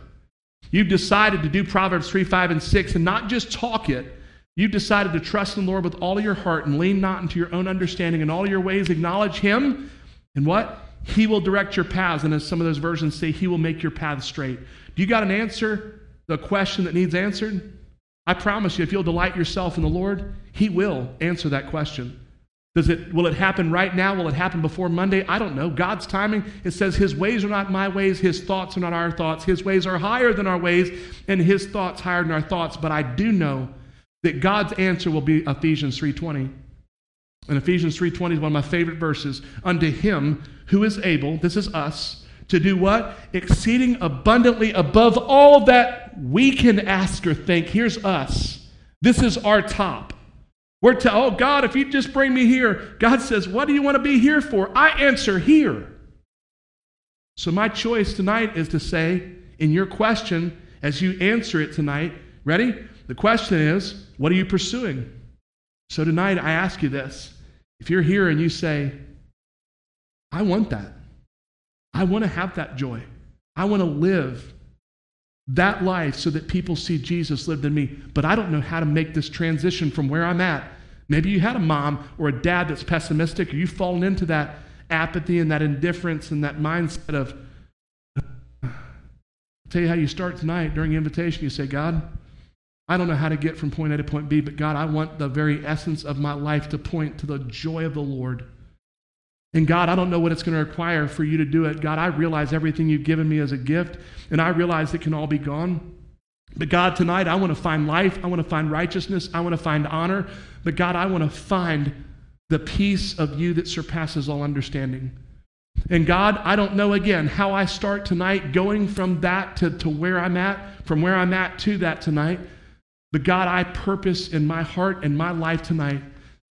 You've 0.73 0.89
decided 0.89 1.43
to 1.43 1.49
do 1.49 1.63
Proverbs 1.63 2.11
3, 2.11 2.25
5, 2.25 2.51
and 2.51 2.63
6 2.63 2.95
and 2.97 3.05
not 3.05 3.29
just 3.29 3.53
talk 3.53 3.89
it, 3.89 4.17
You've 4.57 4.71
decided 4.71 5.13
to 5.13 5.21
trust 5.21 5.59
in 5.59 5.67
the 5.67 5.71
Lord 5.71 5.85
with 5.85 5.97
all 5.97 6.17
of 6.17 6.25
your 6.25 6.35
heart 6.35 6.65
and 6.65 6.79
lean 6.79 6.99
not 6.99 7.21
into 7.21 7.39
your 7.39 7.55
own 7.55 7.69
understanding. 7.69 8.23
In 8.23 8.31
all 8.31 8.49
your 8.49 8.61
ways, 8.61 8.89
acknowledge 8.89 9.39
Him. 9.39 9.91
And 10.35 10.47
what? 10.47 10.79
He 11.05 11.27
will 11.27 11.43
direct 11.43 11.77
your 11.77 11.85
paths. 11.85 12.25
And 12.25 12.33
as 12.33 12.47
some 12.47 12.61
of 12.61 12.67
those 12.67 12.79
versions 12.79 13.15
say, 13.15 13.31
He 13.31 13.47
will 13.47 13.59
make 13.59 13.83
your 13.83 13.93
paths 13.93 14.25
straight. 14.25 14.59
Do 14.59 15.03
you 15.03 15.07
got 15.07 15.23
an 15.23 15.31
answer? 15.31 16.01
The 16.27 16.39
question 16.39 16.85
that 16.85 16.95
needs 16.95 17.15
answered? 17.15 17.76
I 18.27 18.35
promise 18.35 18.79
you, 18.79 18.83
if 18.83 18.93
you'll 18.93 19.03
delight 19.03 19.37
yourself 19.37 19.77
in 19.77 19.83
the 19.83 19.89
Lord, 19.89 20.35
He 20.53 20.69
will 20.69 21.09
answer 21.21 21.49
that 21.51 21.69
question. 21.69 22.21
Does 22.75 22.91
it, 22.91 23.15
will 23.15 23.27
it 23.27 23.35
happen 23.35 23.71
right 23.71 23.95
now? 23.95 24.15
Will 24.15 24.29
it 24.29 24.35
happen 24.35 24.61
before 24.61 24.91
Monday? 24.91 25.25
I 25.27 25.39
don't 25.39 25.57
know. 25.57 25.71
God's 25.71 26.07
timing, 26.07 26.45
it 26.63 26.73
says 26.73 26.95
His 26.95 27.15
ways 27.17 27.45
are 27.45 27.49
not 27.49 27.71
my 27.71 27.89
ways, 27.89 28.19
His 28.19 28.43
thoughts 28.43 28.77
are 28.77 28.81
not 28.81 28.93
our 28.93 29.11
thoughts. 29.11 29.45
His 29.45 29.65
ways 29.65 29.87
are 29.87 29.97
higher 29.97 30.35
than 30.35 30.47
our 30.47 30.59
ways, 30.59 30.91
and 31.29 31.41
His 31.41 31.67
thoughts 31.67 32.01
higher 32.01 32.23
than 32.23 32.33
our 32.33 32.43
thoughts. 32.43 32.77
But 32.77 32.93
I 32.93 33.03
do 33.03 33.33
know 33.33 33.69
that 34.25 34.41
God's 34.41 34.73
answer 34.75 35.11
will 35.11 35.21
be 35.21 35.39
Ephesians 35.47 35.99
3:20. 35.99 36.51
And 37.49 37.57
Ephesians 37.57 37.97
3:20 37.97 38.35
is 38.35 38.41
one 38.41 38.49
of 38.49 38.65
my 38.65 38.69
favorite 38.69 38.99
verses. 38.99 39.41
Unto 39.63 39.91
him 39.91 40.43
who 40.67 40.83
is 40.85 40.99
able, 40.99 41.39
this 41.39 41.57
is 41.57 41.73
us, 41.73 42.26
to 42.49 42.61
do 42.61 42.77
what? 42.77 43.17
Exceeding 43.33 43.99
abundantly 44.01 44.73
above 44.73 45.19
all 45.19 45.65
that 45.65 46.19
we 46.19 46.53
can 46.53 46.81
ask 46.81 47.27
or 47.27 47.35
think. 47.35 47.67
Here's 47.69 48.05
us. 48.05 48.67
This 49.03 49.23
is 49.23 49.37
our 49.39 49.63
top. 49.63 50.13
We're 50.83 50.95
to, 50.95 51.13
oh 51.13 51.31
God, 51.31 51.65
if 51.65 51.75
you 51.75 51.91
just 51.91 52.13
bring 52.13 52.33
me 52.33 52.47
here, 52.47 52.97
God 53.01 53.21
says, 53.21 53.49
what 53.49 53.67
do 53.67 53.75
you 53.75 53.83
want 53.83 53.97
to 53.97 54.03
be 54.03 54.19
here 54.19 54.41
for? 54.41 54.71
I 54.77 54.91
answer 54.91 55.39
here. 55.39 55.93
So 57.37 57.51
my 57.51 57.69
choice 57.69 58.15
tonight 58.15 58.57
is 58.57 58.69
to 58.69 58.81
say, 58.81 59.33
in 59.59 59.73
your 59.73 59.87
question, 59.87 60.61
as 60.83 61.03
you 61.03 61.19
answer 61.21 61.61
it 61.61 61.73
tonight, 61.73 62.13
ready? 62.45 62.75
The 63.09 63.15
question 63.15 63.59
is, 63.59 64.07
what 64.19 64.33
are 64.33 64.37
you 64.37 64.47
pursuing? 64.47 65.13
So 65.91 66.05
tonight, 66.05 66.39
I 66.39 66.53
ask 66.53 66.83
you 66.83 66.89
this. 66.89 67.33
If 67.81 67.91
you're 67.91 68.03
here 68.03 68.29
and 68.29 68.41
you 68.41 68.49
say, 68.49 68.93
I 70.33 70.43
want 70.43 70.71
that, 70.71 70.93
I 71.97 72.05
want 72.05 72.25
to 72.25 72.29
have 72.29 72.55
that 72.57 72.77
joy, 72.77 73.03
I 73.57 73.65
want 73.65 73.81
to 73.81 73.87
live 73.87 74.53
that 75.49 75.83
life 75.83 76.15
so 76.17 76.29
that 76.31 76.47
people 76.47 76.77
see 76.77 76.99
Jesus 76.99 77.49
lived 77.49 77.65
in 77.65 77.73
me, 77.73 77.87
but 78.13 78.25
I 78.27 78.37
don't 78.37 78.51
know 78.53 78.61
how 78.61 78.81
to 78.81 78.87
make 78.87 79.15
this 79.15 79.31
transition 79.31 79.91
from 79.91 80.09
where 80.09 80.25
I'm 80.25 80.41
at. 80.43 80.69
Maybe 81.09 81.31
you 81.31 81.41
had 81.41 81.57
a 81.57 81.61
mom 81.61 82.07
or 82.19 82.29
a 82.29 82.43
dad 82.43 82.69
that's 82.69 82.83
pessimistic, 82.83 83.53
or 83.53 83.57
you've 83.57 83.71
fallen 83.71 84.03
into 84.03 84.27
that 84.27 84.57
apathy 84.91 85.39
and 85.39 85.51
that 85.51 85.63
indifference 85.63 86.33
and 86.33 86.45
that 86.45 86.59
mindset 86.59 87.15
of, 87.15 87.35
I'll 88.63 88.73
tell 89.71 89.81
you 89.81 89.89
how 89.89 89.95
you 89.95 90.09
start 90.09 90.37
tonight 90.37 90.75
during 90.75 90.93
invitation. 90.93 91.45
You 91.45 91.51
say, 91.51 91.67
God, 91.67 92.03
I 92.89 92.97
don't 92.99 93.09
know 93.09 93.15
how 93.17 93.31
to 93.31 93.37
get 93.37 93.57
from 93.57 93.71
point 93.71 93.93
A 93.93 93.97
to 93.97 94.05
point 94.05 94.29
B, 94.29 94.43
but 94.43 94.57
God, 94.57 94.77
I 94.77 94.85
want 94.85 95.19
the 95.19 95.29
very 95.29 95.65
essence 95.65 96.05
of 96.05 96.19
my 96.19 96.35
life 96.35 96.69
to 96.71 96.79
point 96.79 97.19
to 97.21 97.27
the 97.27 97.39
joy 97.39 97.87
of 97.87 97.95
the 97.95 98.03
Lord. 98.03 98.45
And 99.57 99.67
God, 99.67 99.89
I 99.89 99.95
don't 99.95 100.11
know 100.11 100.21
what 100.21 100.33
it's 100.33 100.43
going 100.43 100.53
to 100.53 100.63
require 100.63 101.09
for 101.09 101.25
you 101.25 101.39
to 101.39 101.45
do 101.47 101.65
it. 101.65 101.81
God, 101.81 101.99
I 101.99 102.09
realize 102.09 102.53
everything 102.53 102.91
you've 102.91 103.05
given 103.05 103.27
me 103.27 103.39
as 103.39 103.53
a 103.53 103.57
gift, 103.57 103.99
and 104.31 104.39
I 104.39 104.49
realize 104.49 104.93
it 104.93 105.01
can 105.01 105.15
all 105.15 105.27
be 105.27 105.39
gone. 105.39 105.97
But 106.55 106.69
God, 106.69 106.95
tonight 106.95 107.27
I 107.27 107.37
want 107.37 107.57
to 107.57 107.63
find 107.63 107.87
life. 107.87 108.23
I 108.23 108.27
want 108.27 108.43
to 108.43 108.49
find 108.49 108.71
righteousness. 108.71 109.31
I 109.33 109.41
want 109.41 109.55
to 109.55 109.63
find 109.63 109.87
honor. 109.87 110.29
But 110.63 110.77
God, 110.77 110.95
I 110.95 111.07
want 111.07 111.25
to 111.25 111.31
find 111.35 112.05
the 112.51 112.59
peace 112.59 113.19
of 113.19 113.41
you 113.41 113.55
that 113.55 113.67
surpasses 113.67 114.29
all 114.29 114.43
understanding. 114.43 115.11
And 115.89 116.05
God, 116.05 116.39
I 116.45 116.55
don't 116.55 116.77
know 116.77 116.93
again 116.93 117.27
how 117.27 117.55
I 117.55 117.65
start 117.65 118.05
tonight 118.05 118.53
going 118.53 118.87
from 118.87 119.23
that 119.23 119.57
to, 119.57 119.71
to 119.79 119.89
where 119.89 120.19
I'm 120.19 120.37
at, 120.37 120.85
from 120.85 121.01
where 121.01 121.15
I'm 121.15 121.33
at 121.33 121.59
to 121.61 121.79
that 121.79 122.03
tonight. 122.03 122.41
But 123.11 123.25
God, 123.25 123.49
I 123.49 123.65
purpose 123.65 124.29
in 124.35 124.47
my 124.47 124.63
heart 124.63 125.03
and 125.03 125.17
my 125.17 125.31
life 125.31 125.63
tonight. 125.63 126.03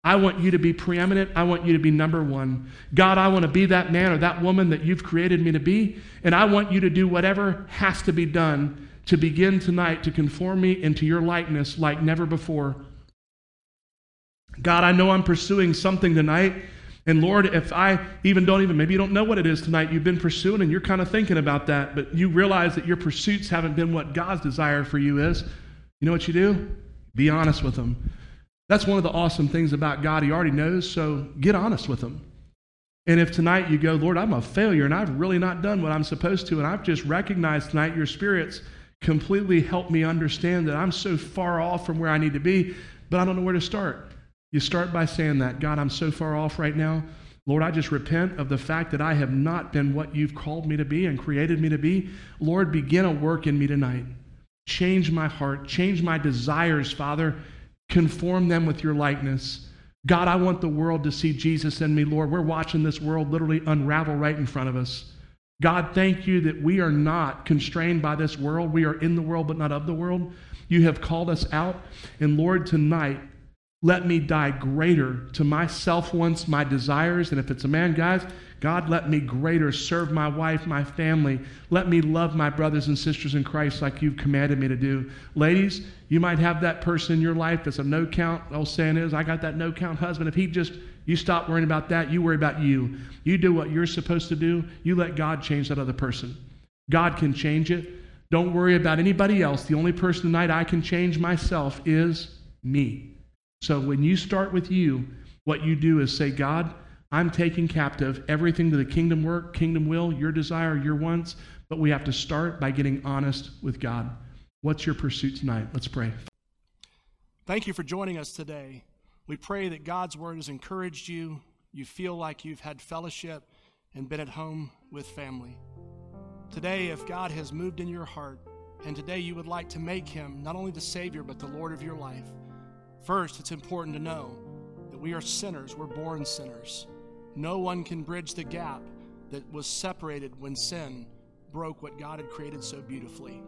I 0.05 0.17
want 0.17 0.39
you 0.39 0.51
to 0.51 0.59
be 0.59 0.75
preeminent. 0.75 1.31
I 1.35 1.45
want 1.45 1.65
you 1.65 1.73
to 1.73 1.79
be 1.79 1.91
number 1.91 2.23
one. 2.23 2.71
God, 2.93 3.17
I 3.17 3.29
want 3.29 3.43
to 3.43 3.49
be 3.49 3.65
that 3.67 3.91
man 3.91 4.13
or 4.13 4.19
that 4.19 4.43
woman 4.43 4.69
that 4.71 4.85
you've 4.85 5.03
created 5.03 5.41
me 5.41 5.51
to 5.53 5.59
be. 5.59 5.97
And 6.23 6.35
I 6.35 6.45
want 6.45 6.71
you 6.71 6.81
to 6.81 6.91
do 6.91 7.09
whatever 7.09 7.65
has 7.71 8.03
to 8.03 8.13
be 8.13 8.27
done 8.27 8.89
to 9.07 9.17
begin 9.17 9.59
tonight 9.59 10.03
to 10.05 10.11
conform 10.11 10.61
me 10.61 10.83
into 10.83 11.07
your 11.07 11.23
likeness 11.23 11.79
like 11.79 12.03
never 12.03 12.27
before. 12.27 12.77
God, 14.61 14.85
I 14.85 14.93
know 14.93 15.11
I'm 15.11 15.23
pursuing 15.23 15.73
something 15.73 16.15
tonight. 16.15 16.55
And 17.07 17.23
Lord, 17.23 17.47
if 17.55 17.73
I 17.73 17.99
even 18.25 18.45
don't 18.45 18.63
even, 18.63 18.77
maybe 18.77 18.93
you 18.93 18.99
don't 18.99 19.13
know 19.13 19.25
what 19.25 19.39
it 19.39 19.47
is 19.47 19.61
tonight 19.61 19.93
you've 19.93 20.05
been 20.05 20.21
pursuing 20.21 20.63
and 20.63 20.71
you're 20.71 20.81
kind 20.81 21.01
of 21.01 21.11
thinking 21.11 21.37
about 21.37 21.67
that, 21.67 21.95
but 21.95 22.15
you 22.15 22.29
realize 22.29 22.75
that 22.75 22.87
your 22.87 22.97
pursuits 22.97 23.49
haven't 23.49 23.75
been 23.75 23.93
what 23.93 24.15
God's 24.15 24.41
desire 24.43 24.85
for 24.85 24.99
you 24.99 25.27
is. 25.27 25.43
You 26.01 26.07
know 26.07 26.13
what 26.13 26.27
you 26.29 26.35
do? 26.35 26.77
Be 27.15 27.29
honest 27.31 27.63
with 27.63 27.75
them. 27.75 28.11
That's 28.69 28.87
one 28.87 28.97
of 28.97 29.05
the 29.05 29.11
awesome 29.11 29.49
things 29.49 29.73
about 29.73 30.03
God. 30.03 30.23
He 30.23 30.33
already 30.33 30.51
knows, 30.51 30.91
so 30.91 31.27
get 31.41 31.55
honest 31.55 31.89
with 31.89 32.01
him. 32.01 32.21
And 33.07 33.21
if 33.21 33.33
tonight 33.33 33.71
you 33.71 33.77
go, 33.77 33.95
Lord, 33.95 34.17
I'm 34.17 34.33
a 34.33 34.41
failure 34.41 34.87
and 34.87 34.95
I've 34.95 35.19
really 35.19 35.39
not 35.39 35.61
done 35.61 35.83
what 35.83 35.93
I'm 35.93 36.05
supposed 36.05 36.47
to, 36.47 36.59
and 36.59 36.67
I've 36.67 36.83
just 36.83 37.05
recognized 37.05 37.71
tonight 37.71 37.97
your 37.97 38.07
spirits 38.07 38.63
completely 39.03 39.61
helped 39.61 39.91
me 39.91 40.03
understand 40.03 40.67
that 40.69 40.77
I'm 40.77 40.91
so 40.91 41.17
far 41.17 41.61
off 41.61 41.85
from 41.85 41.99
where 41.99 42.09
I 42.09 42.17
need 42.17 42.33
to 42.33 42.41
be, 42.41 42.75
but 43.11 43.21
I 43.21 43.25
don't 43.27 43.37
know 43.37 43.43
where 43.43 43.53
to 43.53 43.61
start. 43.61 44.13
You 44.53 44.61
start 44.61 44.93
by 44.93 45.05
saying 45.05 45.39
that, 45.41 45.61
God, 45.61 45.79
I'm 45.79 45.91
so 45.91 46.11
far 46.11 46.35
off 46.35 46.59
right 46.59 46.75
now. 46.75 47.03
Lord, 47.47 47.63
I 47.63 47.71
just 47.71 47.93
repent 47.93 48.41
of 48.41 48.49
the 48.49 48.57
fact 48.57 48.91
that 48.93 49.03
I 49.03 49.13
have 49.13 49.33
not 49.33 49.71
been 49.71 49.95
what 49.95 50.17
you've 50.17 50.35
called 50.35 50.67
me 50.67 50.79
to 50.79 50.85
be 50.87 51.05
and 51.05 51.19
created 51.19 51.61
me 51.61 51.69
to 51.69 51.77
be. 51.77 52.09
Lord, 52.41 52.73
begin 52.73 53.05
a 53.05 53.13
work 53.13 53.47
in 53.47 53.59
me 53.59 53.67
tonight. 53.67 54.07
Change 54.67 55.11
my 55.11 55.29
heart, 55.29 55.69
change 55.69 56.03
my 56.03 56.17
desires, 56.17 56.91
Father. 56.91 57.37
Conform 57.89 58.49
them 58.49 58.67
with 58.67 58.83
your 58.83 58.95
likeness. 58.95 59.69
God, 60.07 60.29
I 60.29 60.37
want 60.37 60.61
the 60.61 60.69
world 60.69 61.05
to 61.05 61.13
see 61.13 61.33
Jesus 61.33 61.81
in 61.81 61.95
me, 61.95 62.05
Lord. 62.05 62.31
We're 62.31 62.43
watching 62.43 62.83
this 62.83 63.01
world 63.01 63.31
literally 63.31 63.63
unravel 63.67 64.17
right 64.17 64.37
in 64.37 64.47
front 64.47 64.69
of 64.69 64.77
us. 64.77 65.13
God, 65.63 65.91
thank 65.95 66.27
you 66.27 66.41
that 66.43 66.61
we 66.61 66.81
are 66.81 66.91
not 66.91 67.47
constrained 67.47 68.03
by 68.03 68.17
this 68.17 68.39
world. 68.39 68.73
We 68.73 68.85
are 68.85 69.01
in 69.01 69.15
the 69.15 69.23
world, 69.23 69.47
but 69.47 69.57
not 69.57 69.73
of 69.73 69.87
the 69.87 69.95
world. 69.95 70.33
You 70.69 70.83
have 70.83 71.01
called 71.01 71.31
us 71.31 71.51
out. 71.53 71.77
And 72.21 72.37
Lord, 72.37 72.67
tonight, 72.67 73.21
let 73.83 74.07
me 74.07 74.19
die 74.19 74.51
greater 74.51 75.29
to 75.35 75.45
myself 75.45 76.13
once, 76.13 76.49
my 76.49 76.65
desires. 76.65 77.31
And 77.31 77.39
if 77.39 77.51
it's 77.51 77.65
a 77.65 77.69
man, 77.69 77.95
guys, 77.95 78.25
God, 78.65 78.89
let 78.89 79.11
me 79.11 79.21
greater 79.21 79.71
serve 79.71 80.11
my 80.11 80.27
wife, 80.27 80.67
my 80.67 80.83
family. 80.83 81.39
Let 81.69 81.87
me 81.87 82.01
love 82.01 82.35
my 82.35 82.49
brothers 82.49 82.89
and 82.89 82.99
sisters 82.99 83.35
in 83.35 83.45
Christ 83.45 83.83
like 83.83 84.01
you've 84.01 84.17
commanded 84.17 84.59
me 84.59 84.69
to 84.69 84.75
do. 84.75 85.11
Ladies, 85.35 85.87
you 86.09 86.19
might 86.19 86.39
have 86.39 86.63
that 86.63 86.81
person 86.81 87.17
in 87.17 87.21
your 87.21 87.35
life 87.35 87.63
that's 87.63 87.79
a 87.79 87.85
no 87.85 88.07
count. 88.07 88.43
Old 88.51 88.67
saying 88.67 88.97
is, 88.97 89.13
I 89.13 89.23
got 89.23 89.43
that 89.43 89.59
no 89.59 89.71
count 89.71 89.99
husband. 89.99 90.31
If 90.31 90.35
he 90.35 90.47
just, 90.47 90.73
you 91.05 91.15
stop 91.15 91.47
worrying 91.47 91.67
about 91.67 91.91
that, 91.91 92.11
you 92.11 92.23
worry 92.23 92.37
about 92.37 92.59
you. 92.59 92.97
You 93.25 93.37
do 93.37 93.53
what 93.53 93.71
you're 93.71 93.85
supposed 93.85 94.31
to 94.31 94.35
do. 94.35 94.65
You 94.83 94.95
let 94.95 95.15
God 95.15 95.43
change 95.43 95.69
that 95.69 95.79
other 95.79 95.93
person. 95.93 96.35
God 96.91 97.19
can 97.19 97.35
change 97.35 97.71
it. 97.71 97.87
Don't 98.31 98.55
worry 98.55 98.77
about 98.77 98.99
anybody 98.99 99.43
else. 99.43 99.65
The 99.65 99.75
only 99.75 99.93
person 99.93 100.23
tonight 100.23 100.51
I 100.51 100.65
can 100.65 100.81
change 100.81 101.19
myself 101.19 101.83
is 101.85 102.39
me. 102.63 103.11
So 103.61 103.79
when 103.79 104.03
you 104.03 104.17
start 104.17 104.55
with 104.55 104.71
you, 104.71 105.07
what 105.45 105.63
you 105.63 105.77
do 105.77 106.01
is 106.01 106.17
say, 106.17 106.31
God, 106.31 106.73
I'm 107.13 107.31
taking 107.31 107.69
captive 107.69 108.25
everything 108.29 108.71
to 108.71 108.77
the 108.77 108.85
kingdom 108.85 109.23
work, 109.23 109.55
kingdom 109.55 109.87
will, 109.87 110.13
your 110.13 110.33
desire, 110.33 110.77
your 110.77 110.97
wants. 110.97 111.37
But 111.69 111.79
we 111.79 111.91
have 111.91 112.05
to 112.05 112.13
start 112.13 112.61
by 112.61 112.71
getting 112.71 113.05
honest 113.05 113.51
with 113.63 113.81
God. 113.81 114.11
What's 114.63 114.87
your 114.87 114.95
pursuit 114.95 115.37
tonight? 115.37 115.69
Let's 115.73 115.89
pray. 115.89 116.13
Thank 117.47 117.67
you 117.67 117.73
for 117.73 117.83
joining 117.83 118.19
us 118.19 118.33
today. 118.33 118.85
We 119.27 119.37
pray 119.37 119.69
that 119.69 119.85
God's 119.85 120.17
word 120.17 120.37
has 120.37 120.49
encouraged 120.49 121.09
you. 121.09 121.41
You 121.73 121.85
feel 121.85 122.17
like 122.17 122.45
you've 122.45 122.61
had 122.61 122.81
fellowship 122.81 123.45
and 123.95 124.09
been 124.09 124.21
at 124.21 124.29
home 124.29 124.71
with 124.91 125.07
family. 125.07 125.57
Today, 126.51 126.89
if 126.89 127.07
God 127.07 127.31
has 127.31 127.53
moved 127.53 127.81
in 127.81 127.89
your 127.89 128.05
heart, 128.05 128.41
and 128.87 128.95
today 128.95 129.19
you 129.19 129.35
would 129.35 129.47
like 129.47 129.69
to 129.71 129.79
make 129.79 130.09
him 130.09 130.43
not 130.43 130.57
only 130.57 130.71
the 130.71 130.81
Savior, 130.81 131.23
but 131.23 131.39
the 131.39 131.47
Lord 131.47 131.73
of 131.73 131.83
your 131.83 131.97
life, 131.97 132.31
First, 133.05 133.39
it's 133.39 133.53
important 133.53 133.95
to 133.97 134.03
know 134.03 134.35
that 134.91 134.99
we 134.99 135.13
are 135.13 135.21
sinners, 135.21 135.77
we're 135.77 135.87
born 135.87 136.25
sinners. 136.25 136.87
No 137.37 137.59
one 137.59 137.85
can 137.85 138.03
bridge 138.03 138.35
the 138.35 138.45
gap 138.45 138.83
that 139.31 139.51
was 139.53 139.67
separated 139.67 140.41
when 140.41 140.55
sin 140.55 141.07
broke 141.53 141.83
what 141.83 141.99
God 141.99 142.21
had 142.21 142.31
created 142.31 142.63
so 142.63 142.81
beautifully. 142.81 143.43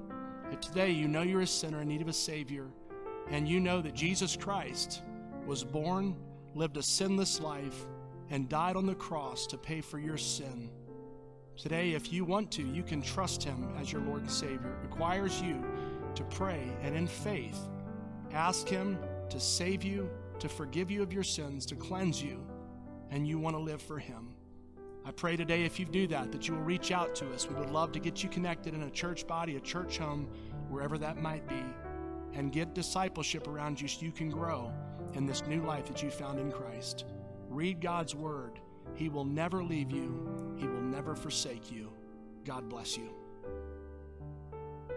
If 0.50 0.60
today 0.60 0.90
you 0.90 1.08
know 1.08 1.22
you're 1.22 1.42
a 1.42 1.46
sinner 1.46 1.82
in 1.82 1.88
need 1.88 2.02
of 2.02 2.08
a 2.08 2.12
Savior, 2.12 2.66
and 3.30 3.48
you 3.48 3.60
know 3.60 3.80
that 3.80 3.94
Jesus 3.94 4.36
Christ 4.36 5.02
was 5.46 5.64
born, 5.64 6.16
lived 6.54 6.76
a 6.76 6.82
sinless 6.82 7.40
life, 7.40 7.86
and 8.30 8.48
died 8.48 8.76
on 8.76 8.86
the 8.86 8.94
cross 8.94 9.46
to 9.48 9.56
pay 9.56 9.80
for 9.80 9.98
your 9.98 10.16
sin. 10.16 10.70
Today, 11.56 11.92
if 11.92 12.12
you 12.12 12.24
want 12.24 12.50
to, 12.52 12.62
you 12.62 12.82
can 12.82 13.02
trust 13.02 13.42
Him 13.42 13.72
as 13.80 13.90
your 13.90 14.02
Lord 14.02 14.22
and 14.22 14.30
Savior. 14.30 14.78
It 14.82 14.88
requires 14.88 15.40
you 15.40 15.64
to 16.14 16.24
pray 16.24 16.60
and 16.82 16.96
in 16.96 17.06
faith 17.06 17.58
ask 18.32 18.68
Him 18.68 18.98
to 19.30 19.40
save 19.40 19.82
you, 19.82 20.10
to 20.38 20.48
forgive 20.48 20.90
you 20.90 21.02
of 21.02 21.12
your 21.12 21.22
sins, 21.22 21.64
to 21.66 21.76
cleanse 21.76 22.22
you, 22.22 22.44
and 23.10 23.26
you 23.26 23.38
want 23.38 23.56
to 23.56 23.60
live 23.60 23.82
for 23.82 23.98
Him. 23.98 24.28
I 25.04 25.12
pray 25.12 25.36
today, 25.36 25.64
if 25.64 25.78
you 25.78 25.86
do 25.86 26.08
that, 26.08 26.32
that 26.32 26.48
you 26.48 26.54
will 26.54 26.62
reach 26.62 26.90
out 26.90 27.14
to 27.16 27.32
us. 27.32 27.48
We 27.48 27.54
would 27.54 27.70
love 27.70 27.92
to 27.92 28.00
get 28.00 28.24
you 28.24 28.28
connected 28.28 28.74
in 28.74 28.82
a 28.82 28.90
church 28.90 29.26
body, 29.26 29.56
a 29.56 29.60
church 29.60 29.98
home, 29.98 30.28
wherever 30.68 30.98
that 30.98 31.22
might 31.22 31.48
be, 31.48 31.62
and 32.32 32.50
get 32.50 32.74
discipleship 32.74 33.46
around 33.46 33.80
you 33.80 33.86
so 33.86 34.04
you 34.04 34.10
can 34.10 34.28
grow 34.28 34.72
in 35.14 35.24
this 35.24 35.46
new 35.46 35.62
life 35.62 35.86
that 35.86 36.02
you 36.02 36.10
found 36.10 36.40
in 36.40 36.50
Christ. 36.50 37.04
Read 37.48 37.80
God's 37.80 38.14
Word. 38.14 38.58
He 38.94 39.08
will 39.08 39.24
never 39.24 39.62
leave 39.62 39.92
you, 39.92 40.56
He 40.56 40.66
will 40.66 40.82
never 40.82 41.14
forsake 41.14 41.70
you. 41.70 41.92
God 42.44 42.68
bless 42.68 42.96
you. 42.96 43.10